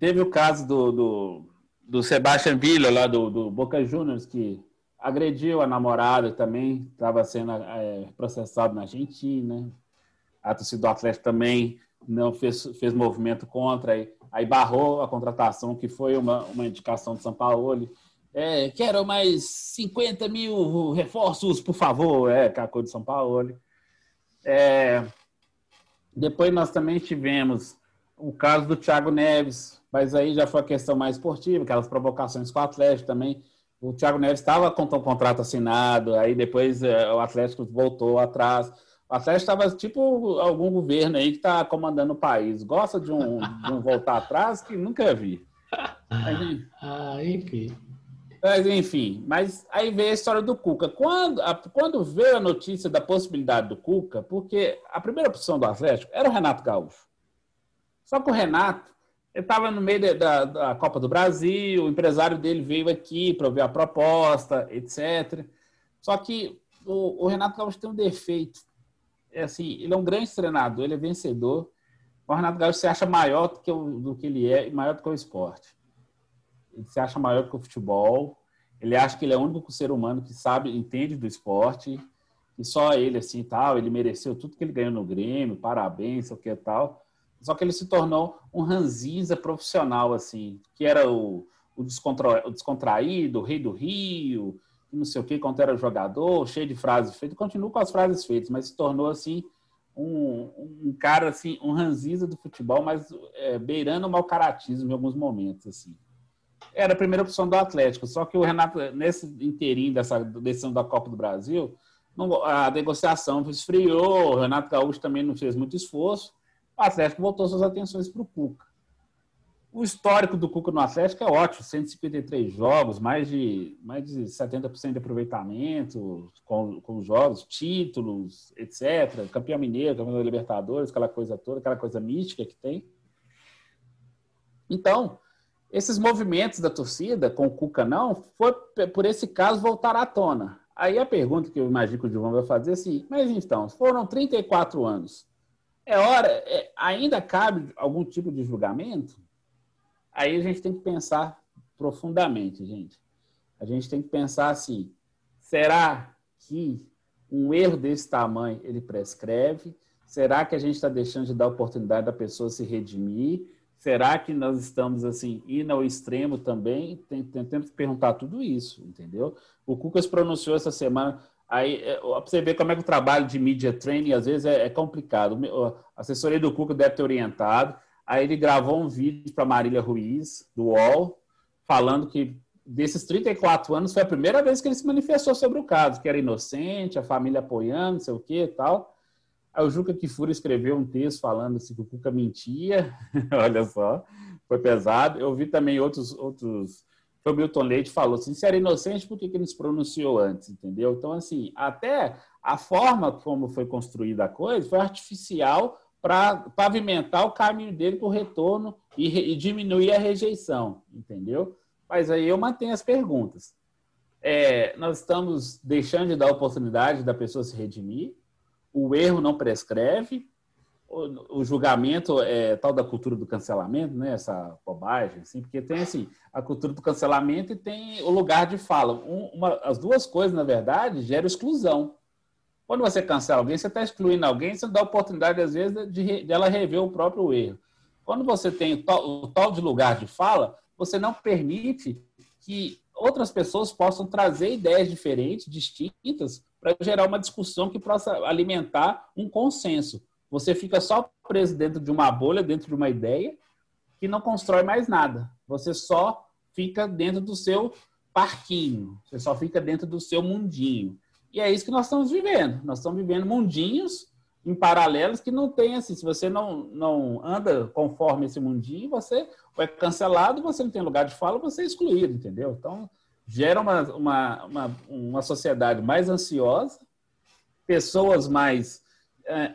teve 0.00 0.20
o 0.20 0.30
caso 0.30 0.66
do, 0.66 0.90
do, 0.90 1.44
do 1.82 2.02
Sebastian 2.02 2.56
Villa, 2.56 2.90
lá 2.90 3.06
do, 3.06 3.30
do 3.30 3.50
Boca 3.50 3.84
Juniors, 3.84 4.24
que 4.24 4.58
agrediu 4.98 5.60
a 5.60 5.66
namorada 5.66 6.32
também, 6.32 6.88
estava 6.92 7.22
sendo 7.22 7.52
é, 7.52 8.08
processado 8.16 8.74
na 8.74 8.82
Argentina. 8.82 9.70
A 10.42 10.54
torcida 10.54 10.80
do 10.80 10.88
Atlético 10.88 11.22
também 11.22 11.78
não 12.08 12.32
fez, 12.32 12.64
fez 12.78 12.94
movimento 12.94 13.46
contra, 13.46 13.92
aí, 13.92 14.10
aí 14.32 14.46
barrou 14.46 15.02
a 15.02 15.08
contratação, 15.08 15.76
que 15.76 15.88
foi 15.88 16.16
uma, 16.16 16.44
uma 16.44 16.66
indicação 16.66 17.14
de 17.14 17.22
São 17.22 17.34
Paulo. 17.34 17.92
É, 18.32 18.70
quero 18.70 19.04
mais 19.04 19.44
50 19.44 20.28
mil 20.28 20.92
reforços, 20.92 21.60
por 21.60 21.74
favor, 21.74 22.30
é, 22.30 22.48
Cacô 22.48 22.80
de 22.80 22.90
São 22.90 23.02
Paulo. 23.02 23.54
É, 24.42 25.04
depois 26.16 26.50
nós 26.52 26.70
também 26.70 26.98
tivemos 26.98 27.76
o 28.20 28.32
caso 28.32 28.66
do 28.66 28.76
Thiago 28.76 29.10
Neves, 29.10 29.80
mas 29.92 30.14
aí 30.14 30.34
já 30.34 30.46
foi 30.46 30.60
a 30.60 30.64
questão 30.64 30.94
mais 30.96 31.16
esportiva, 31.16 31.64
aquelas 31.64 31.88
provocações 31.88 32.50
com 32.50 32.58
o 32.58 32.62
Atlético 32.62 33.06
também. 33.06 33.42
O 33.80 33.92
Thiago 33.92 34.18
Neves 34.18 34.40
estava 34.40 34.70
com 34.70 34.82
o 34.82 35.00
contrato 35.00 35.40
assinado, 35.40 36.14
aí 36.14 36.34
depois 36.34 36.82
é, 36.82 37.10
o 37.12 37.18
Atlético 37.18 37.64
voltou 37.64 38.18
atrás. 38.18 38.68
O 39.08 39.14
Atlético 39.14 39.50
estava 39.52 39.70
tipo 39.74 40.38
algum 40.38 40.70
governo 40.70 41.16
aí 41.16 41.30
que 41.32 41.38
está 41.38 41.64
comandando 41.64 42.12
o 42.12 42.16
país. 42.16 42.62
Gosta 42.62 43.00
de 43.00 43.10
um, 43.10 43.38
de 43.38 43.72
um 43.72 43.80
voltar 43.80 44.18
atrás 44.18 44.60
que 44.62 44.76
nunca 44.76 45.14
vi. 45.14 45.44
Mas, 46.10 46.60
Ah, 46.82 47.24
enfim. 47.24 47.72
mas, 48.42 48.66
enfim, 48.66 49.24
mas 49.26 49.66
aí 49.72 49.90
veio 49.90 50.10
a 50.10 50.14
história 50.14 50.42
do 50.42 50.54
Cuca. 50.56 50.88
Quando, 50.88 51.40
a- 51.42 51.54
quando 51.54 52.04
veio 52.04 52.36
a 52.36 52.40
notícia 52.40 52.88
da 52.90 53.00
possibilidade 53.00 53.68
do 53.68 53.76
Cuca, 53.76 54.22
porque 54.22 54.78
a 54.92 55.00
primeira 55.00 55.28
opção 55.30 55.58
do 55.58 55.66
Atlético 55.66 56.10
era 56.14 56.28
o 56.28 56.32
Renato 56.32 56.62
Gaúcho. 56.62 57.08
Só 58.10 58.18
que 58.18 58.28
o 58.28 58.34
Renato, 58.34 58.90
ele 59.32 59.44
estava 59.44 59.70
no 59.70 59.80
meio 59.80 60.18
da, 60.18 60.44
da 60.44 60.74
Copa 60.74 60.98
do 60.98 61.08
Brasil, 61.08 61.84
o 61.84 61.88
empresário 61.88 62.36
dele 62.36 62.60
veio 62.60 62.88
aqui 62.88 63.32
para 63.32 63.48
ver 63.48 63.60
a 63.60 63.68
proposta, 63.68 64.66
etc. 64.68 65.46
Só 66.02 66.16
que 66.16 66.60
o, 66.84 67.24
o 67.24 67.28
Renato 67.28 67.56
Gaúcho 67.56 67.78
tem 67.78 67.88
um 67.88 67.94
defeito. 67.94 68.62
É 69.30 69.44
assim, 69.44 69.74
ele 69.80 69.94
é 69.94 69.96
um 69.96 70.02
grande 70.02 70.28
treinador, 70.34 70.84
ele 70.84 70.94
é 70.94 70.96
vencedor. 70.96 71.70
O 72.26 72.34
Renato 72.34 72.58
Gaúcho 72.58 72.80
se 72.80 72.88
acha 72.88 73.06
maior 73.06 73.46
do 73.46 73.60
que, 73.60 73.70
o- 73.70 74.00
do 74.00 74.16
que 74.16 74.26
ele 74.26 74.52
é 74.52 74.66
e 74.66 74.72
maior 74.72 74.96
do 74.96 75.04
que 75.04 75.08
o 75.08 75.14
esporte. 75.14 75.72
Ele 76.72 76.84
se 76.88 76.98
acha 76.98 77.16
maior 77.16 77.44
do 77.44 77.50
que 77.50 77.54
o 77.56 77.60
futebol. 77.60 78.36
Ele 78.80 78.96
acha 78.96 79.16
que 79.16 79.24
ele 79.24 79.34
é 79.34 79.36
o 79.36 79.40
único 79.42 79.70
ser 79.70 79.92
humano 79.92 80.20
que 80.20 80.34
sabe, 80.34 80.76
entende 80.76 81.14
do 81.14 81.28
esporte. 81.28 81.96
E 82.58 82.64
só 82.64 82.92
ele, 82.92 83.18
assim, 83.18 83.44
tal, 83.44 83.78
ele 83.78 83.88
mereceu 83.88 84.34
tudo 84.34 84.56
que 84.56 84.64
ele 84.64 84.72
ganhou 84.72 84.90
no 84.90 85.04
Grêmio, 85.04 85.54
parabéns, 85.54 86.32
o 86.32 86.36
que 86.36 86.56
tal. 86.56 87.06
Só 87.40 87.54
que 87.54 87.64
ele 87.64 87.72
se 87.72 87.86
tornou 87.86 88.38
um 88.52 88.62
ranzinza 88.62 89.36
profissional, 89.36 90.12
assim, 90.12 90.60
que 90.74 90.84
era 90.84 91.10
o, 91.10 91.46
o, 91.76 91.82
o 91.82 92.50
descontraído, 92.50 93.40
o 93.40 93.42
rei 93.42 93.58
do 93.58 93.70
Rio, 93.70 94.60
não 94.92 95.04
sei 95.04 95.20
o 95.20 95.24
que, 95.24 95.38
quando 95.38 95.60
era 95.60 95.76
jogador, 95.76 96.46
cheio 96.46 96.66
de 96.66 96.74
frases 96.74 97.16
feitas. 97.16 97.38
Continua 97.38 97.70
com 97.70 97.78
as 97.78 97.90
frases 97.90 98.24
feitas, 98.24 98.50
mas 98.50 98.66
se 98.66 98.76
tornou, 98.76 99.08
assim, 99.08 99.42
um, 99.96 100.50
um 100.84 100.96
cara, 100.98 101.28
assim, 101.28 101.58
um 101.62 101.72
ranzinza 101.72 102.26
do 102.26 102.36
futebol, 102.36 102.82
mas 102.82 103.08
é, 103.34 103.58
beirando 103.58 104.06
o 104.06 104.10
mau 104.10 104.24
caratismo 104.24 104.90
em 104.90 104.92
alguns 104.92 105.14
momentos, 105.14 105.66
assim 105.66 105.96
era 106.74 106.92
a 106.92 106.96
primeira 106.96 107.22
opção 107.22 107.48
do 107.48 107.54
Atlético. 107.54 108.06
Só 108.06 108.24
que 108.24 108.36
o 108.36 108.42
Renato, 108.42 108.78
nesse 108.92 109.26
inteirinho 109.40 109.94
dessa 109.94 110.22
decisão 110.22 110.72
da 110.72 110.84
Copa 110.84 111.10
do 111.10 111.16
Brasil, 111.16 111.76
a 112.44 112.70
negociação 112.70 113.48
esfriou, 113.48 114.34
o 114.34 114.40
Renato 114.40 114.70
Gaúcho 114.70 115.00
também 115.00 115.22
não 115.22 115.36
fez 115.36 115.56
muito 115.56 115.76
esforço, 115.76 116.32
o 116.80 116.86
Atlético 116.86 117.22
voltou 117.22 117.46
suas 117.46 117.62
atenções 117.62 118.08
para 118.08 118.22
o 118.22 118.26
Cuca. 118.26 118.64
O 119.72 119.84
histórico 119.84 120.36
do 120.36 120.48
Cuca 120.48 120.72
no 120.72 120.80
Atlético 120.80 121.22
é 121.22 121.26
ótimo, 121.26 121.62
153 121.62 122.52
jogos, 122.52 122.98
mais 122.98 123.28
de, 123.28 123.78
mais 123.82 124.04
de 124.04 124.24
70% 124.24 124.92
de 124.92 124.98
aproveitamento 124.98 126.32
com, 126.44 126.80
com 126.80 126.96
os 126.96 127.06
jogos, 127.06 127.44
títulos, 127.44 128.52
etc. 128.56 129.30
Campeão 129.30 129.60
mineiro, 129.60 129.96
campeão 129.96 130.16
da 130.16 130.24
Libertadores, 130.24 130.90
aquela 130.90 131.08
coisa 131.08 131.38
toda, 131.38 131.60
aquela 131.60 131.76
coisa 131.76 132.00
mística 132.00 132.44
que 132.44 132.56
tem. 132.56 132.84
Então, 134.68 135.20
esses 135.70 135.98
movimentos 135.98 136.58
da 136.58 136.68
torcida 136.68 137.30
com 137.30 137.46
o 137.46 137.50
Cuca 137.50 137.84
não, 137.84 138.24
foi 138.36 138.52
por 138.88 139.04
esse 139.04 139.28
caso 139.28 139.60
voltar 139.60 139.94
à 139.94 140.04
tona. 140.04 140.58
Aí 140.74 140.98
a 140.98 141.06
pergunta 141.06 141.48
que 141.48 141.60
eu 141.60 141.68
imagino 141.68 142.00
que 142.00 142.06
o 142.06 142.10
João 142.10 142.32
vai 142.32 142.42
fazer 142.42 142.70
é 142.70 142.74
assim, 142.74 143.06
mas 143.08 143.30
então, 143.30 143.68
foram 143.68 144.04
34 144.04 144.84
anos. 144.84 145.29
É 145.84 145.98
hora, 145.98 146.28
é, 146.28 146.70
ainda 146.76 147.20
cabe 147.20 147.72
algum 147.76 148.04
tipo 148.04 148.30
de 148.30 148.44
julgamento? 148.44 149.16
Aí 150.12 150.36
a 150.36 150.42
gente 150.42 150.60
tem 150.60 150.72
que 150.72 150.80
pensar 150.80 151.40
profundamente, 151.76 152.64
gente. 152.64 153.00
A 153.58 153.64
gente 153.64 153.88
tem 153.88 154.02
que 154.02 154.08
pensar 154.08 154.50
assim: 154.50 154.92
será 155.38 156.14
que 156.38 156.84
um 157.30 157.54
erro 157.54 157.76
desse 157.76 158.08
tamanho 158.08 158.60
ele 158.62 158.80
prescreve? 158.80 159.76
Será 160.06 160.44
que 160.44 160.54
a 160.54 160.58
gente 160.58 160.74
está 160.74 160.88
deixando 160.88 161.26
de 161.26 161.34
dar 161.34 161.46
oportunidade 161.46 162.06
da 162.06 162.12
pessoa 162.12 162.50
se 162.50 162.64
redimir? 162.64 163.46
Será 163.78 164.18
que 164.18 164.34
nós 164.34 164.60
estamos 164.60 165.04
assim 165.04 165.42
indo 165.46 165.72
ao 165.72 165.84
extremo 165.84 166.36
também? 166.36 166.96
Tem, 167.08 167.22
tem, 167.22 167.44
temos 167.44 167.70
que 167.70 167.76
perguntar 167.76 168.14
tudo 168.14 168.42
isso, 168.42 168.82
entendeu? 168.82 169.36
O 169.64 169.76
Cuca 169.76 170.02
se 170.02 170.08
pronunciou 170.08 170.54
essa 170.54 170.70
semana. 170.70 171.18
Aí, 171.50 171.82
é, 171.82 172.00
você 172.00 172.40
ver 172.40 172.54
como 172.54 172.70
é 172.70 172.76
que 172.76 172.82
o 172.82 172.84
trabalho 172.84 173.26
de 173.26 173.36
media 173.36 173.72
training 173.72 174.12
às 174.12 174.26
vezes 174.26 174.44
é, 174.44 174.66
é 174.66 174.70
complicado. 174.70 175.36
A 175.96 176.00
assessoria 176.00 176.38
do 176.38 176.52
Cuca 176.52 176.72
deve 176.72 176.94
ter 176.94 177.02
orientado. 177.02 177.74
Aí 178.06 178.22
ele 178.22 178.36
gravou 178.36 178.80
um 178.80 178.88
vídeo 178.88 179.34
para 179.34 179.44
Marília 179.44 179.80
Ruiz, 179.80 180.48
do 180.54 180.66
UOL, 180.66 181.20
falando 181.66 182.06
que 182.06 182.40
desses 182.64 183.04
34 183.04 183.74
anos 183.74 183.92
foi 183.92 184.02
a 184.02 184.06
primeira 184.06 184.42
vez 184.42 184.60
que 184.60 184.68
ele 184.68 184.76
se 184.76 184.86
manifestou 184.86 185.34
sobre 185.34 185.58
o 185.58 185.64
caso, 185.64 186.00
que 186.00 186.08
era 186.08 186.18
inocente, 186.18 186.98
a 186.98 187.02
família 187.02 187.40
apoiando, 187.40 187.94
não 187.94 188.00
sei 188.00 188.14
o 188.14 188.20
que 188.20 188.42
e 188.42 188.48
tal. 188.48 188.96
Aí 189.52 189.64
o 189.64 189.70
Juca 189.70 189.92
Kifuri 189.92 190.30
escreveu 190.30 190.76
um 190.76 190.86
texto 190.86 191.20
falando 191.20 191.56
assim, 191.56 191.74
que 191.74 191.80
o 191.80 191.84
Cuca 191.84 192.12
mentia, 192.12 192.94
olha 193.32 193.64
só, 193.64 194.04
foi 194.46 194.58
pesado. 194.60 195.18
Eu 195.18 195.34
vi 195.34 195.46
também 195.46 195.80
outros, 195.80 196.12
outros 196.16 196.84
foi 197.22 197.32
o 197.32 197.36
Milton 197.36 197.62
Leite 197.62 197.90
falou 197.90 198.14
assim, 198.14 198.32
se 198.32 198.46
era 198.46 198.56
inocente, 198.56 199.06
por 199.06 199.18
que, 199.18 199.28
que 199.28 199.38
não 199.38 199.46
se 199.46 199.56
pronunciou 199.56 200.18
antes, 200.18 200.48
entendeu? 200.48 200.94
Então, 200.94 201.12
assim, 201.12 201.52
até 201.54 202.16
a 202.42 202.56
forma 202.56 203.12
como 203.12 203.48
foi 203.48 203.66
construída 203.66 204.24
a 204.24 204.28
coisa 204.28 204.68
foi 204.68 204.78
artificial 204.78 205.78
para 206.00 206.36
pavimentar 206.56 207.26
o 207.26 207.32
caminho 207.32 207.72
dele 207.72 207.96
para 207.96 208.06
o 208.06 208.10
retorno 208.10 208.74
e, 208.96 209.32
e, 209.32 209.36
diminuir 209.36 209.92
a 209.92 209.98
rejeição, 209.98 210.82
entendeu? 210.92 211.58
Mas 211.88 212.10
aí 212.10 212.26
eu 212.26 212.38
mantenho 212.38 212.72
as 212.72 212.82
perguntas. 212.82 213.54
É, 214.22 214.76
nós 214.78 215.00
estamos 215.00 215.58
deixando 215.62 216.08
de 216.08 216.16
dar 216.16 216.30
oportunidade 216.30 217.02
da 217.02 217.12
pessoa 217.12 217.44
se 217.44 217.54
redimir, 217.54 218.14
o 218.72 218.94
erro 218.94 219.20
não 219.20 219.36
prescreve, 219.36 220.29
o, 220.90 221.44
julgamento 221.44 222.20
é 222.20 222.56
tal 222.56 222.72
da 222.72 222.82
cultura 222.82 223.14
do 223.14 223.24
cancelamento, 223.24 223.94
né? 223.94 224.12
Essa 224.12 224.58
bobagem, 224.66 225.20
assim, 225.20 225.40
porque 225.40 225.62
tem 225.62 225.78
assim 225.78 226.08
a 226.32 226.42
cultura 226.42 226.72
do 226.72 226.82
cancelamento 226.82 227.52
e 227.52 227.56
tem 227.56 228.02
o 228.02 228.10
lugar 228.10 228.46
de 228.46 228.58
fala. 228.58 228.92
Um, 228.92 229.26
uma, 229.32 229.54
as 229.62 229.78
duas 229.78 230.04
coisas, 230.04 230.36
na 230.36 230.42
verdade, 230.42 231.02
geram 231.02 231.28
exclusão. 231.28 231.94
Quando 232.66 232.80
você 232.80 233.00
cancela 233.00 233.40
alguém, 233.40 233.56
você 233.56 233.68
está 233.68 233.82
excluindo 233.82 234.26
alguém, 234.26 234.54
você 234.54 234.66
dá 234.66 234.82
oportunidade, 234.82 235.40
às 235.40 235.54
vezes, 235.54 235.92
de, 235.92 236.24
de 236.24 236.32
ela 236.32 236.48
rever 236.48 236.82
o 236.82 236.90
próprio 236.90 237.32
erro. 237.32 237.58
Quando 238.04 238.24
você 238.24 238.50
tem 238.50 238.74
o 238.74 238.82
tal, 238.82 239.08
o 239.08 239.28
tal 239.28 239.52
de 239.52 239.60
lugar 239.60 239.96
de 239.96 240.08
fala, 240.08 240.58
você 240.76 240.98
não 240.98 241.14
permite 241.14 242.02
que 242.40 242.80
outras 242.96 243.30
pessoas 243.30 243.72
possam 243.72 244.06
trazer 244.06 244.54
ideias 244.54 244.90
diferentes, 244.90 245.46
distintas, 245.46 246.44
para 246.60 246.76
gerar 246.80 247.06
uma 247.06 247.18
discussão 247.18 247.70
que 247.70 247.78
possa 247.78 248.12
alimentar 248.24 249.08
um 249.16 249.28
consenso. 249.28 250.02
Você 250.30 250.54
fica 250.54 250.80
só 250.80 251.10
preso 251.26 251.56
dentro 251.56 251.80
de 251.80 251.90
uma 251.90 252.10
bolha, 252.10 252.42
dentro 252.42 252.68
de 252.68 252.74
uma 252.74 252.88
ideia, 252.88 253.36
que 253.98 254.08
não 254.08 254.20
constrói 254.20 254.62
mais 254.62 254.88
nada. 254.88 255.30
Você 255.46 255.74
só 255.74 256.26
fica 256.52 256.86
dentro 256.86 257.20
do 257.20 257.34
seu 257.34 257.72
parquinho, 258.12 258.98
você 259.04 259.18
só 259.18 259.36
fica 259.36 259.60
dentro 259.60 259.86
do 259.86 260.00
seu 260.00 260.22
mundinho. 260.22 260.98
E 261.32 261.40
é 261.40 261.50
isso 261.50 261.64
que 261.64 261.70
nós 261.70 261.86
estamos 261.86 262.10
vivendo. 262.10 262.60
Nós 262.64 262.78
estamos 262.78 262.98
vivendo 262.98 263.26
mundinhos 263.26 264.08
em 264.44 264.54
paralelos 264.54 265.20
que 265.20 265.30
não 265.30 265.48
tem 265.48 265.76
assim. 265.76 265.94
Se 265.94 266.04
você 266.04 266.28
não, 266.28 266.64
não 266.72 267.24
anda 267.24 267.68
conforme 267.68 268.26
esse 268.26 268.40
mundinho, 268.40 268.90
você 268.90 269.28
é 269.58 269.66
cancelado, 269.66 270.42
você 270.42 270.64
não 270.64 270.70
tem 270.70 270.82
lugar 270.82 271.04
de 271.04 271.14
fala, 271.14 271.38
você 271.38 271.62
é 271.62 271.66
excluído, 271.66 272.14
entendeu? 272.14 272.56
Então, 272.58 272.88
gera 273.26 273.60
uma, 273.60 273.82
uma, 273.94 274.44
uma, 274.44 274.76
uma 274.88 275.22
sociedade 275.22 275.82
mais 275.82 276.08
ansiosa, 276.08 276.80
pessoas 277.66 278.26
mais 278.26 278.82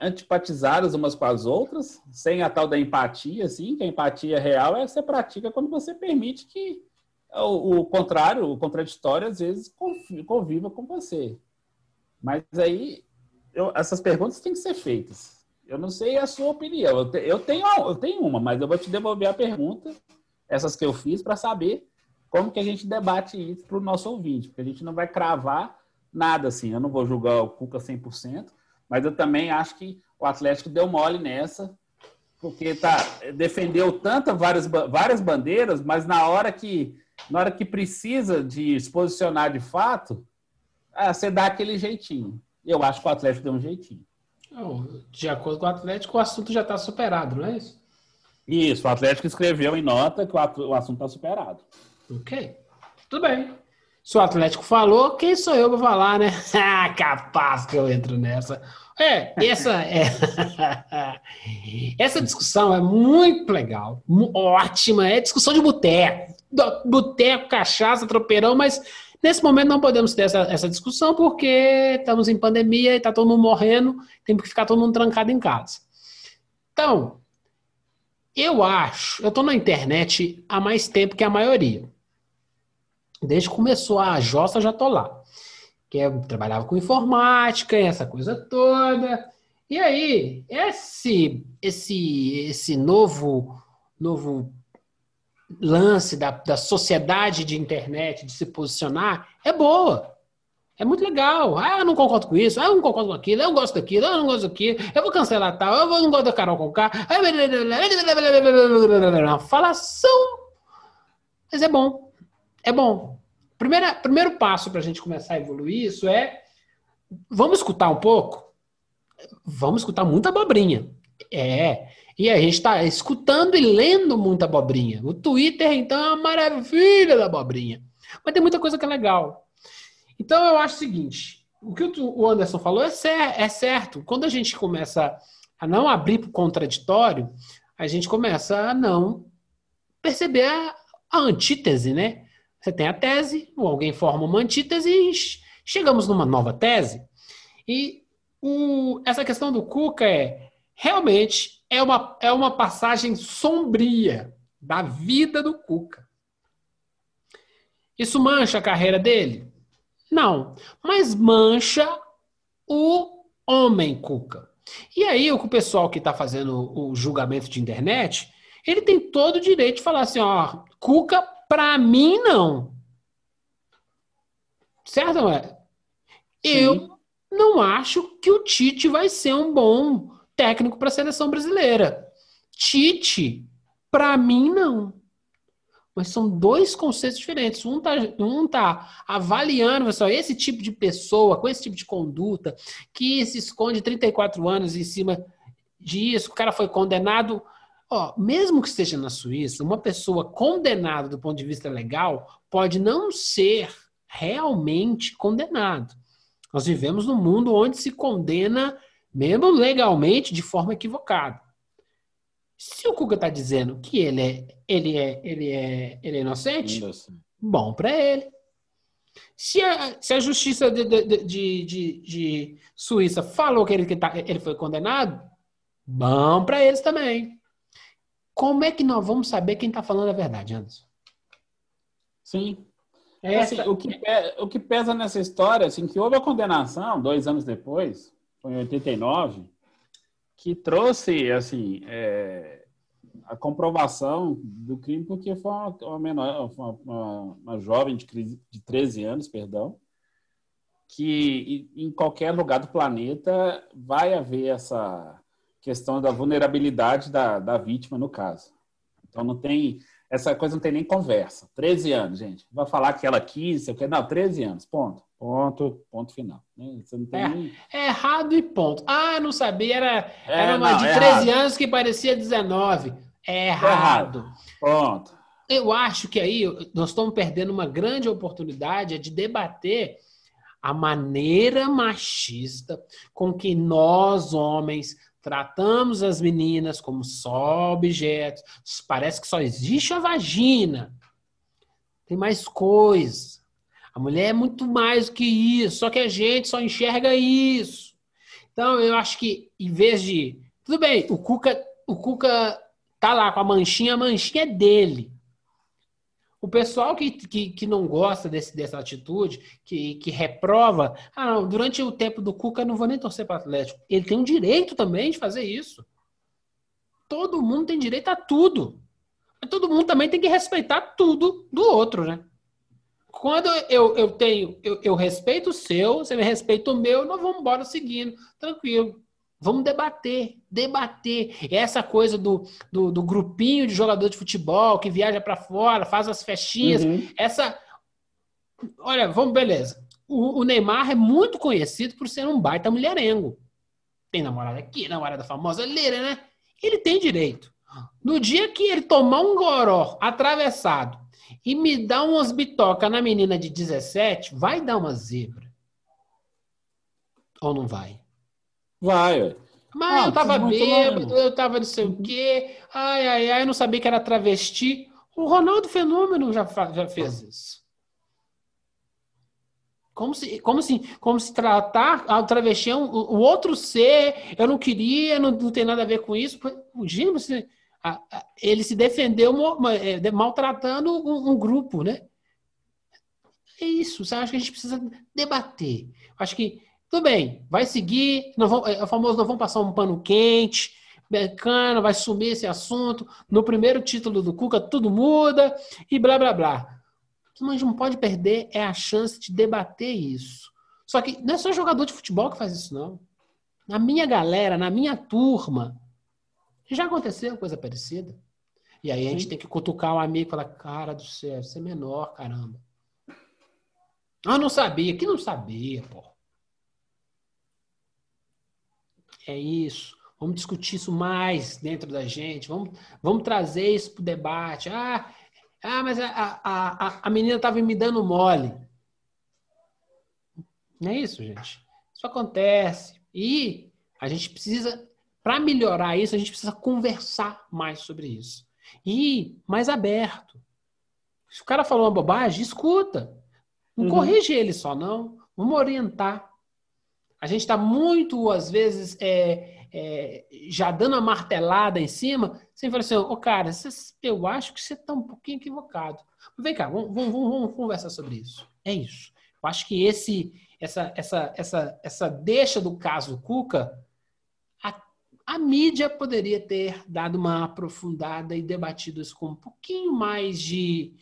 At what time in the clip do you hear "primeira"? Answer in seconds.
113.57-113.93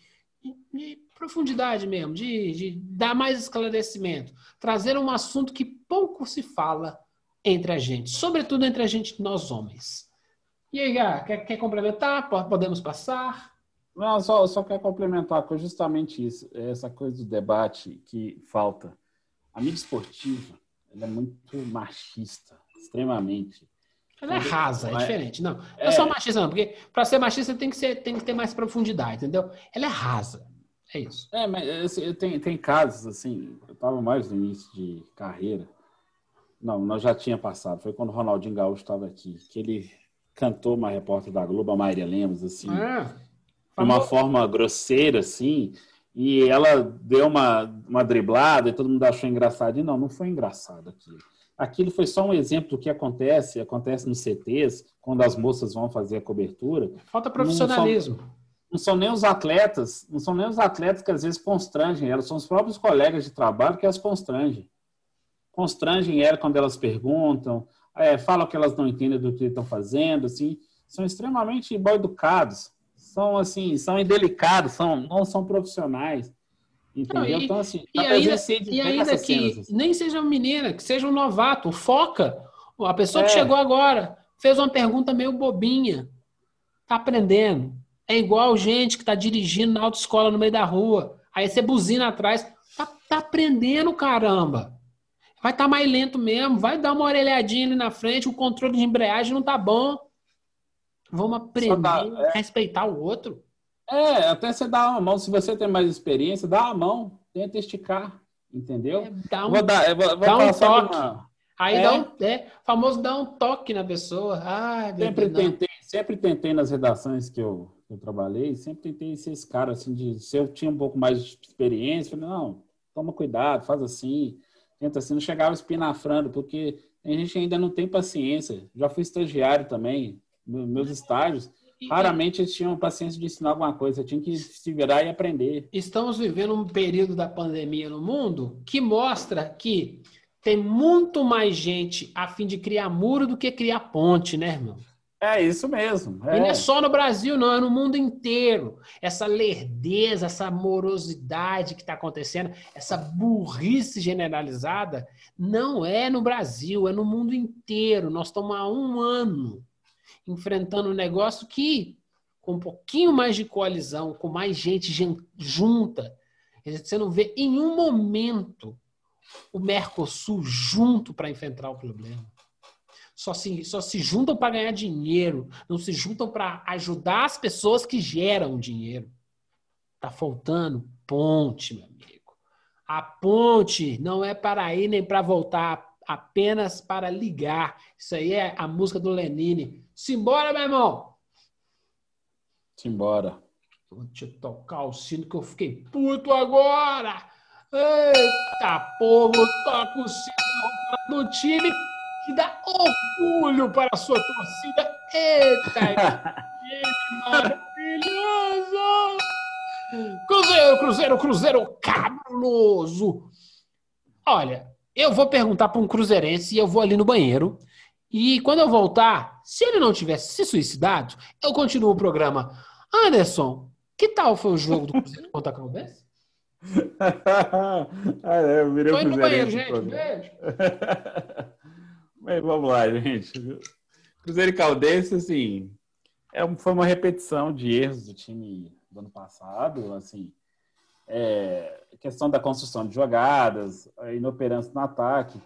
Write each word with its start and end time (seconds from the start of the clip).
de- 0.44 0.56
de 0.74 0.96
profundidade 1.16 1.88
mesmo, 1.88 2.14
de, 2.14 2.52
de 2.52 2.72
dar 2.82 3.16
mais 3.16 3.40
esclarecimento, 3.40 4.34
trazer 4.60 4.98
um 4.98 5.10
assunto 5.10 5.54
que 5.54 5.64
pouco 5.64 6.26
se 6.26 6.44
fala 6.44 7.00
entre 7.46 7.72
a 7.72 7.80
gente, 7.80 8.10
sobretudo 8.10 8.66
entre 8.66 8.84
a 8.84 8.88
gente, 8.88 9.22
nós 9.22 9.52
homens. 9.52 10.10
E 10.72 10.80
aí, 10.80 10.94
Gá, 10.94 11.20
quer, 11.24 11.46
quer 11.46 11.58
complementar? 11.58 12.30
Po- 12.30 12.44
Podemos 12.46 12.82
passar? 12.82 13.54
Não, 13.96 14.20
só, 14.20 14.46
só 14.48 14.64
quero 14.64 14.80
complementar 14.80 15.44
com 15.44 15.56
justamente 15.58 16.26
isso, 16.26 16.50
essa 16.54 16.90
coisa 16.90 17.24
do 17.24 17.30
debate 17.30 18.02
que 18.06 18.42
falta. 18.48 18.98
A 19.54 19.62
mídia 19.62 19.76
esportiva 19.76 20.58
é 21.00 21.06
muito 21.06 21.58
machista, 21.68 22.60
extremamente. 22.76 23.70
Ela 24.24 24.36
é 24.36 24.40
rasa, 24.40 24.90
é 24.90 24.94
É. 24.94 24.98
diferente. 24.98 25.42
Não, 25.44 25.56
não 25.56 25.64
é 25.78 25.88
É. 25.88 25.92
só 25.92 26.08
machista, 26.08 26.40
não, 26.42 26.50
porque 26.50 26.76
para 26.94 27.06
ser 27.06 27.20
machista 27.20 27.54
tem 27.54 27.70
que, 27.70 27.76
ser, 27.76 27.96
tem 28.04 28.16
que 28.16 28.24
ter 28.24 28.34
mais 28.34 28.54
profundidade, 28.54 29.18
entendeu? 29.18 29.50
Ela 29.74 29.86
é 29.86 29.90
rasa. 29.90 30.46
É 30.94 31.00
isso. 31.00 31.28
É, 31.34 31.48
mas 31.48 31.68
assim, 31.86 32.14
tem, 32.14 32.40
tem 32.40 32.56
casos 32.58 33.06
assim, 33.08 33.58
eu 33.68 33.74
estava 33.74 34.02
mais 34.02 34.30
no 34.30 34.38
início 34.38 34.72
de 34.74 35.04
carreira. 35.16 35.68
Não, 36.62 36.80
nós 36.80 37.02
já 37.02 37.14
tinha 37.14 37.38
passado. 37.38 37.82
Foi 37.82 37.92
quando 37.92 38.10
o 38.10 38.14
Ronaldinho 38.14 38.54
Gaúcho 38.56 38.84
estava 38.84 39.06
aqui, 39.08 39.36
que 39.50 39.60
ele 39.60 39.92
cantou 40.36 40.76
uma 40.76 40.90
repórter 40.90 41.34
da 41.34 41.46
Globo, 41.46 41.72
a 41.72 41.76
Maíra 41.76 42.06
Lemos, 42.06 42.44
assim, 42.44 42.70
Ah, 42.70 43.14
de 43.78 43.84
uma 43.84 44.02
forma 44.02 44.46
grosseira, 44.48 45.20
assim, 45.20 45.74
e 46.16 46.48
ela 46.48 46.82
deu 46.82 47.28
uma, 47.28 47.64
uma 47.88 48.04
driblada 48.04 48.70
e 48.70 48.74
todo 48.74 48.88
mundo 48.88 49.04
achou 49.04 49.28
engraçado. 49.28 49.80
E 49.80 49.84
não, 49.84 49.98
não 49.98 50.08
foi 50.10 50.28
engraçado 50.30 50.90
aquilo. 50.90 51.18
Aquilo 51.58 51.92
foi 51.92 52.08
só 52.08 52.26
um 52.26 52.34
exemplo 52.34 52.72
do 52.72 52.78
que 52.78 52.90
acontece, 52.90 53.60
acontece 53.60 54.08
nos 54.08 54.20
CTs, 54.20 54.86
quando 55.00 55.22
as 55.22 55.36
moças 55.36 55.74
vão 55.74 55.90
fazer 55.90 56.18
a 56.18 56.22
cobertura. 56.22 56.92
Falta 57.06 57.30
profissionalismo. 57.30 58.18
Não 58.72 58.80
são 58.80 58.96
nem 58.96 59.12
os 59.12 59.24
atletas, 59.24 60.08
não 60.10 60.20
são 60.20 60.34
nem 60.34 60.48
os 60.48 60.58
atletas 60.58 61.04
que 61.04 61.12
às 61.12 61.22
vezes 61.22 61.40
constrangem 61.40 62.10
elas, 62.10 62.26
são 62.26 62.38
os 62.38 62.48
próprios 62.48 62.78
colegas 62.78 63.24
de 63.24 63.30
trabalho 63.30 63.78
que 63.78 63.86
as 63.86 64.00
constrangem. 64.00 64.68
Constrangem 65.52 66.24
elas 66.24 66.40
quando 66.40 66.56
elas 66.56 66.76
perguntam, 66.76 67.68
é, 67.96 68.18
falam 68.18 68.48
que 68.48 68.56
elas 68.56 68.76
não 68.76 68.88
entendem 68.88 69.20
do 69.20 69.34
que 69.34 69.46
estão 69.46 69.64
fazendo, 69.64 70.26
assim, 70.26 70.58
são 70.88 71.06
extremamente 71.06 71.78
mal 71.78 71.94
educados, 71.94 72.72
são 72.96 73.38
assim, 73.38 73.78
são 73.78 74.00
indelicados, 74.00 74.72
são, 74.72 74.96
não 74.96 75.24
são 75.24 75.46
profissionais. 75.46 76.34
Entendeu? 76.96 77.22
Não, 77.22 77.28
e- 77.28 77.46
então, 77.46 77.58
assim, 77.60 77.86
E 77.94 78.00
ainda, 78.00 78.36
e 78.70 78.82
ainda 78.82 79.12
que 79.18 79.18
cenas, 79.18 79.58
assim. 79.60 79.76
nem 79.76 79.94
seja 79.94 80.20
uma 80.20 80.30
menina, 80.30 80.74
que 80.74 80.84
seja 80.84 81.08
um 81.08 81.12
novato, 81.12 81.72
foca. 81.72 82.38
A 82.80 82.94
pessoa 82.94 83.24
que 83.24 83.32
É. 83.32 83.34
chegou 83.34 83.56
agora 83.56 84.18
fez 84.40 84.60
uma 84.60 84.70
pergunta 84.70 85.14
meio 85.14 85.32
bobinha. 85.34 86.08
Tá 86.88 86.96
aprendendo. 86.96 87.74
É 88.08 88.18
igual 88.18 88.56
gente 88.58 88.98
que 88.98 89.06
tá 89.06 89.16
dirigindo 89.16 89.74
na 89.74 89.82
autoescola 89.82 90.30
no 90.30 90.38
meio 90.38 90.52
da 90.52 90.66
rua. 90.66 91.18
Aí 91.34 91.48
você 91.48 91.62
buzina 91.62 92.10
atrás. 92.10 92.46
Tá, 92.78 92.88
tá 93.08 93.18
aprendendo, 93.20 93.94
caramba. 93.94 94.74
Vai 95.42 95.52
estar 95.52 95.68
mais 95.68 95.90
lento 95.90 96.20
mesmo. 96.20 96.60
Vai 96.60 96.78
dar 96.78 96.92
uma 96.94 97.06
orelhadinha 97.06 97.66
ali 97.68 97.76
na 97.76 97.90
frente. 97.90 98.28
O 98.30 98.34
controle 98.34 98.76
de 98.78 98.84
embreagem 98.84 99.34
não 99.34 99.42
tá 99.42 99.58
bom. 99.58 99.98
Vamos 101.12 101.38
aprender 101.38 101.76
dá- 101.78 102.02
a 102.02 102.32
respeitar 102.32 102.86
o 102.86 103.02
outro. 103.02 103.44
É, 103.94 104.28
até 104.30 104.52
você 104.52 104.68
dá 104.68 104.90
uma 104.92 105.02
mão, 105.02 105.18
se 105.18 105.30
você 105.30 105.56
tem 105.56 105.68
mais 105.68 105.88
experiência, 105.90 106.48
dá 106.48 106.68
a 106.70 106.74
mão, 106.74 107.20
tenta 107.34 107.58
esticar, 107.58 108.20
entendeu? 108.54 109.02
É, 109.04 109.12
dá 109.30 109.46
um 109.48 109.52
vou 109.52 109.62
dar, 109.64 109.96
vou, 109.96 110.08
vou 110.10 110.18
dá 110.18 110.38
um 110.38 110.52
toque. 110.52 110.96
uma- 110.96 111.30
Aí 111.60 111.76
É. 111.76 111.82
dá 111.84 111.94
um, 111.94 112.06
é, 112.26 112.48
famoso 112.66 113.02
dá 113.02 113.16
um 113.16 113.26
toque 113.26 113.74
na 113.74 113.84
pessoa. 113.84 114.42
Ah, 114.44 114.94
Sempre 114.98 115.28
não. 115.28 115.34
tentei, 115.40 115.68
sempre 115.84 116.18
tentei 116.18 116.52
nas 116.54 116.72
redações 116.72 117.30
que 117.30 117.40
eu, 117.40 117.72
que 117.88 117.94
eu 117.94 117.98
trabalhei, 117.98 118.56
sempre 118.56 118.82
tentei 118.92 119.16
ser 119.16 119.32
esse 119.34 119.48
cara 119.48 119.72
assim 119.74 119.94
de 119.94 120.20
se 120.20 120.36
eu 120.36 120.48
tinha 120.48 120.72
um 120.72 120.78
pouco 120.78 120.98
mais 120.98 121.24
de 121.24 121.38
experiência, 121.44 122.12
falei, 122.18 122.26
não, 122.28 122.64
toma 122.96 123.14
cuidado, 123.14 123.66
faz 123.66 123.82
assim, 123.84 124.40
tenta 124.80 124.98
assim, 125.00 125.14
não 125.14 125.22
chegava 125.22 125.54
espinafrando, 125.54 126.32
porque 126.32 126.80
tem 127.04 127.18
gente 127.20 127.38
ainda 127.38 127.60
não 127.60 127.70
tem 127.70 127.88
paciência. 127.88 128.68
Já 128.76 128.90
fui 128.90 129.04
estagiário 129.04 129.68
também, 129.68 130.20
me- 130.46 130.66
meus 130.66 130.90
estágios, 130.90 131.46
E- 131.46 131.52
raramente 131.90 132.42
eles 132.42 132.54
tinham 132.54 132.78
paciência 132.78 133.20
de 133.20 133.26
ensinar 133.26 133.52
alguma 133.52 133.74
coisa, 133.74 134.04
tinha 134.04 134.22
que 134.22 134.36
se 134.38 134.74
virar 134.74 135.04
e 135.04 135.10
aprender. 135.10 135.68
Estamos 135.72 136.18
vivendo 136.18 136.54
um 136.54 136.68
período 136.68 137.16
da 137.16 137.28
pandemia 137.28 137.90
no 137.90 138.02
mundo 138.02 138.62
que 138.66 138.82
mostra 138.82 139.50
que 139.50 140.02
tem 140.42 140.58
muito 140.58 141.24
mais 141.24 141.56
gente 141.56 142.12
a 142.14 142.28
fim 142.28 142.46
de 142.46 142.58
criar 142.58 142.90
muro 142.90 143.26
do 143.26 143.38
que 143.38 143.52
criar 143.52 143.80
ponte, 143.80 144.38
né, 144.38 144.50
irmão? 144.50 144.78
É 145.24 145.42
isso 145.42 145.70
mesmo. 145.70 146.20
E 146.26 146.38
não 146.38 146.48
é 146.48 146.54
só 146.54 146.82
no 146.82 146.90
Brasil, 146.90 147.38
não, 147.38 147.54
é 147.54 147.60
no 147.62 147.70
mundo 147.70 147.96
inteiro. 147.96 148.78
Essa 149.02 149.26
lerdeza, 149.26 150.26
essa 150.26 150.52
morosidade 150.52 151.76
que 151.76 151.82
está 151.82 151.94
acontecendo, 151.94 152.52
essa 152.76 152.98
burrice 152.98 154.02
generalizada, 154.02 155.08
não 155.40 155.86
é 155.86 156.10
no 156.10 156.22
Brasil, 156.22 156.90
é 156.90 156.92
no 156.92 157.06
mundo 157.06 157.34
inteiro. 157.34 158.10
Nós 158.10 158.28
estamos 158.28 158.54
há 158.54 158.68
um 158.68 159.00
ano 159.00 159.64
enfrentando 160.28 160.90
um 160.90 160.94
negócio 160.94 161.48
que, 161.48 161.98
com 162.42 162.56
um 162.56 162.60
pouquinho 162.60 163.14
mais 163.14 163.36
de 163.36 163.46
coalizão, 163.46 164.14
com 164.14 164.30
mais 164.30 164.58
gente 164.58 164.92
gen- 164.92 165.18
junta, 165.38 166.16
você 166.66 166.98
não 166.98 167.12
vê 167.12 167.34
em 167.38 167.60
um 167.60 167.76
momento 167.76 168.78
o 169.52 169.60
Mercosul 169.60 170.44
junto 170.44 171.14
para 171.14 171.30
enfrentar 171.30 171.70
o 171.70 171.78
problema 171.78 172.26
só 173.16 173.34
se, 173.34 173.64
só 173.64 173.80
se 173.80 174.00
juntam 174.00 174.36
para 174.36 174.54
ganhar 174.54 174.72
dinheiro, 174.72 175.48
não 175.70 175.78
se 175.78 175.92
juntam 175.92 176.30
para 176.30 176.64
ajudar 176.68 177.26
as 177.26 177.38
pessoas 177.38 177.86
que 177.86 178.02
geram 178.02 178.60
dinheiro. 178.60 179.10
Tá 180.00 180.10
faltando 180.10 180.90
ponte, 181.08 181.74
meu 181.76 181.86
amigo. 181.86 182.34
A 182.86 183.02
ponte 183.02 183.98
não 184.02 184.24
é 184.24 184.34
para 184.34 184.74
ir 184.76 184.88
nem 184.88 185.04
para 185.04 185.22
voltar, 185.22 185.86
apenas 186.06 186.82
para 186.82 187.10
ligar. 187.10 187.78
Isso 187.98 188.16
aí 188.16 188.34
é 188.34 188.56
a 188.58 188.68
música 188.68 189.00
do 189.00 189.10
Lenine. 189.10 189.83
Simbora, 189.96 190.52
meu 190.52 190.64
irmão! 190.64 191.14
Simbora. 192.76 193.42
Vou 193.90 194.06
te 194.08 194.26
tocar 194.26 194.84
o 194.86 194.94
sino 194.94 195.28
que 195.28 195.36
eu 195.36 195.44
fiquei 195.44 195.84
puto 195.92 196.34
agora! 196.34 197.30
Eita, 197.72 198.80
povo, 199.00 199.34
toca 199.64 200.00
o 200.00 200.08
sino 200.08 200.44
do 201.10 201.30
time 201.30 201.72
que 202.26 202.34
dá 202.34 202.62
orgulho 202.66 203.72
para 203.72 203.90
a 203.94 203.98
sua 203.98 204.20
torcida. 204.20 204.92
Eita, 205.14 206.34
que 206.60 207.30
maravilhoso! 207.30 209.18
Cruzeiro, 210.28 210.80
Cruzeiro, 210.80 211.18
Cruzeiro 211.18 211.78
cabuloso! 211.82 213.30
Olha, 214.26 214.68
eu 214.96 215.12
vou 215.12 215.28
perguntar 215.28 215.70
para 215.70 215.82
um 215.82 215.88
cruzeirense 215.88 216.56
e 216.56 216.58
eu 216.58 216.66
vou 216.66 216.82
ali 216.82 216.98
no 216.98 217.06
banheiro. 217.06 217.60
E 218.14 218.40
quando 218.42 218.60
eu 218.60 218.70
voltar, 218.70 219.42
se 219.44 219.66
ele 219.66 219.80
não 219.80 219.92
tivesse 219.92 220.34
se 220.34 220.46
suicidado, 220.46 221.16
eu 221.44 221.52
continuo 221.52 221.90
o 221.90 221.96
programa. 221.96 222.56
Anderson, 222.94 223.72
que 223.98 224.10
tal 224.10 224.38
foi 224.38 224.52
o 224.52 224.58
jogo 224.58 224.86
do 224.86 224.94
Cruzeiro 224.94 225.32
contra 225.32 225.52
a 225.52 225.56
Caldense? 225.56 226.04
ah, 228.22 228.36
é, 228.36 228.62
eu 228.62 228.72
virei 228.72 228.94
Tô 228.94 229.00
indo 229.00 229.10
no 229.10 229.18
banheiro, 229.18 229.50
gente. 229.50 229.82
Beijo. 229.82 230.32
Mas 232.22 232.42
vamos 232.44 232.70
lá, 232.70 232.88
gente. 232.88 233.60
Cruzeiro 234.22 234.52
e 234.52 234.56
Caldense, 234.56 235.16
assim, 235.16 235.76
é, 236.32 236.48
foi 236.58 236.72
uma 236.72 236.86
repetição 236.86 237.52
de 237.52 237.74
erros 237.74 238.06
do 238.06 238.14
time 238.14 238.72
do 238.92 239.00
ano 239.00 239.10
passado, 239.10 239.92
assim, 239.96 240.32
é, 241.08 241.82
questão 242.00 242.30
da 242.30 242.40
construção 242.40 242.88
de 242.88 242.94
jogadas, 242.94 243.90
a 243.98 244.14
inoperância 244.14 244.72
no 244.72 244.82
ataque. 244.82 245.42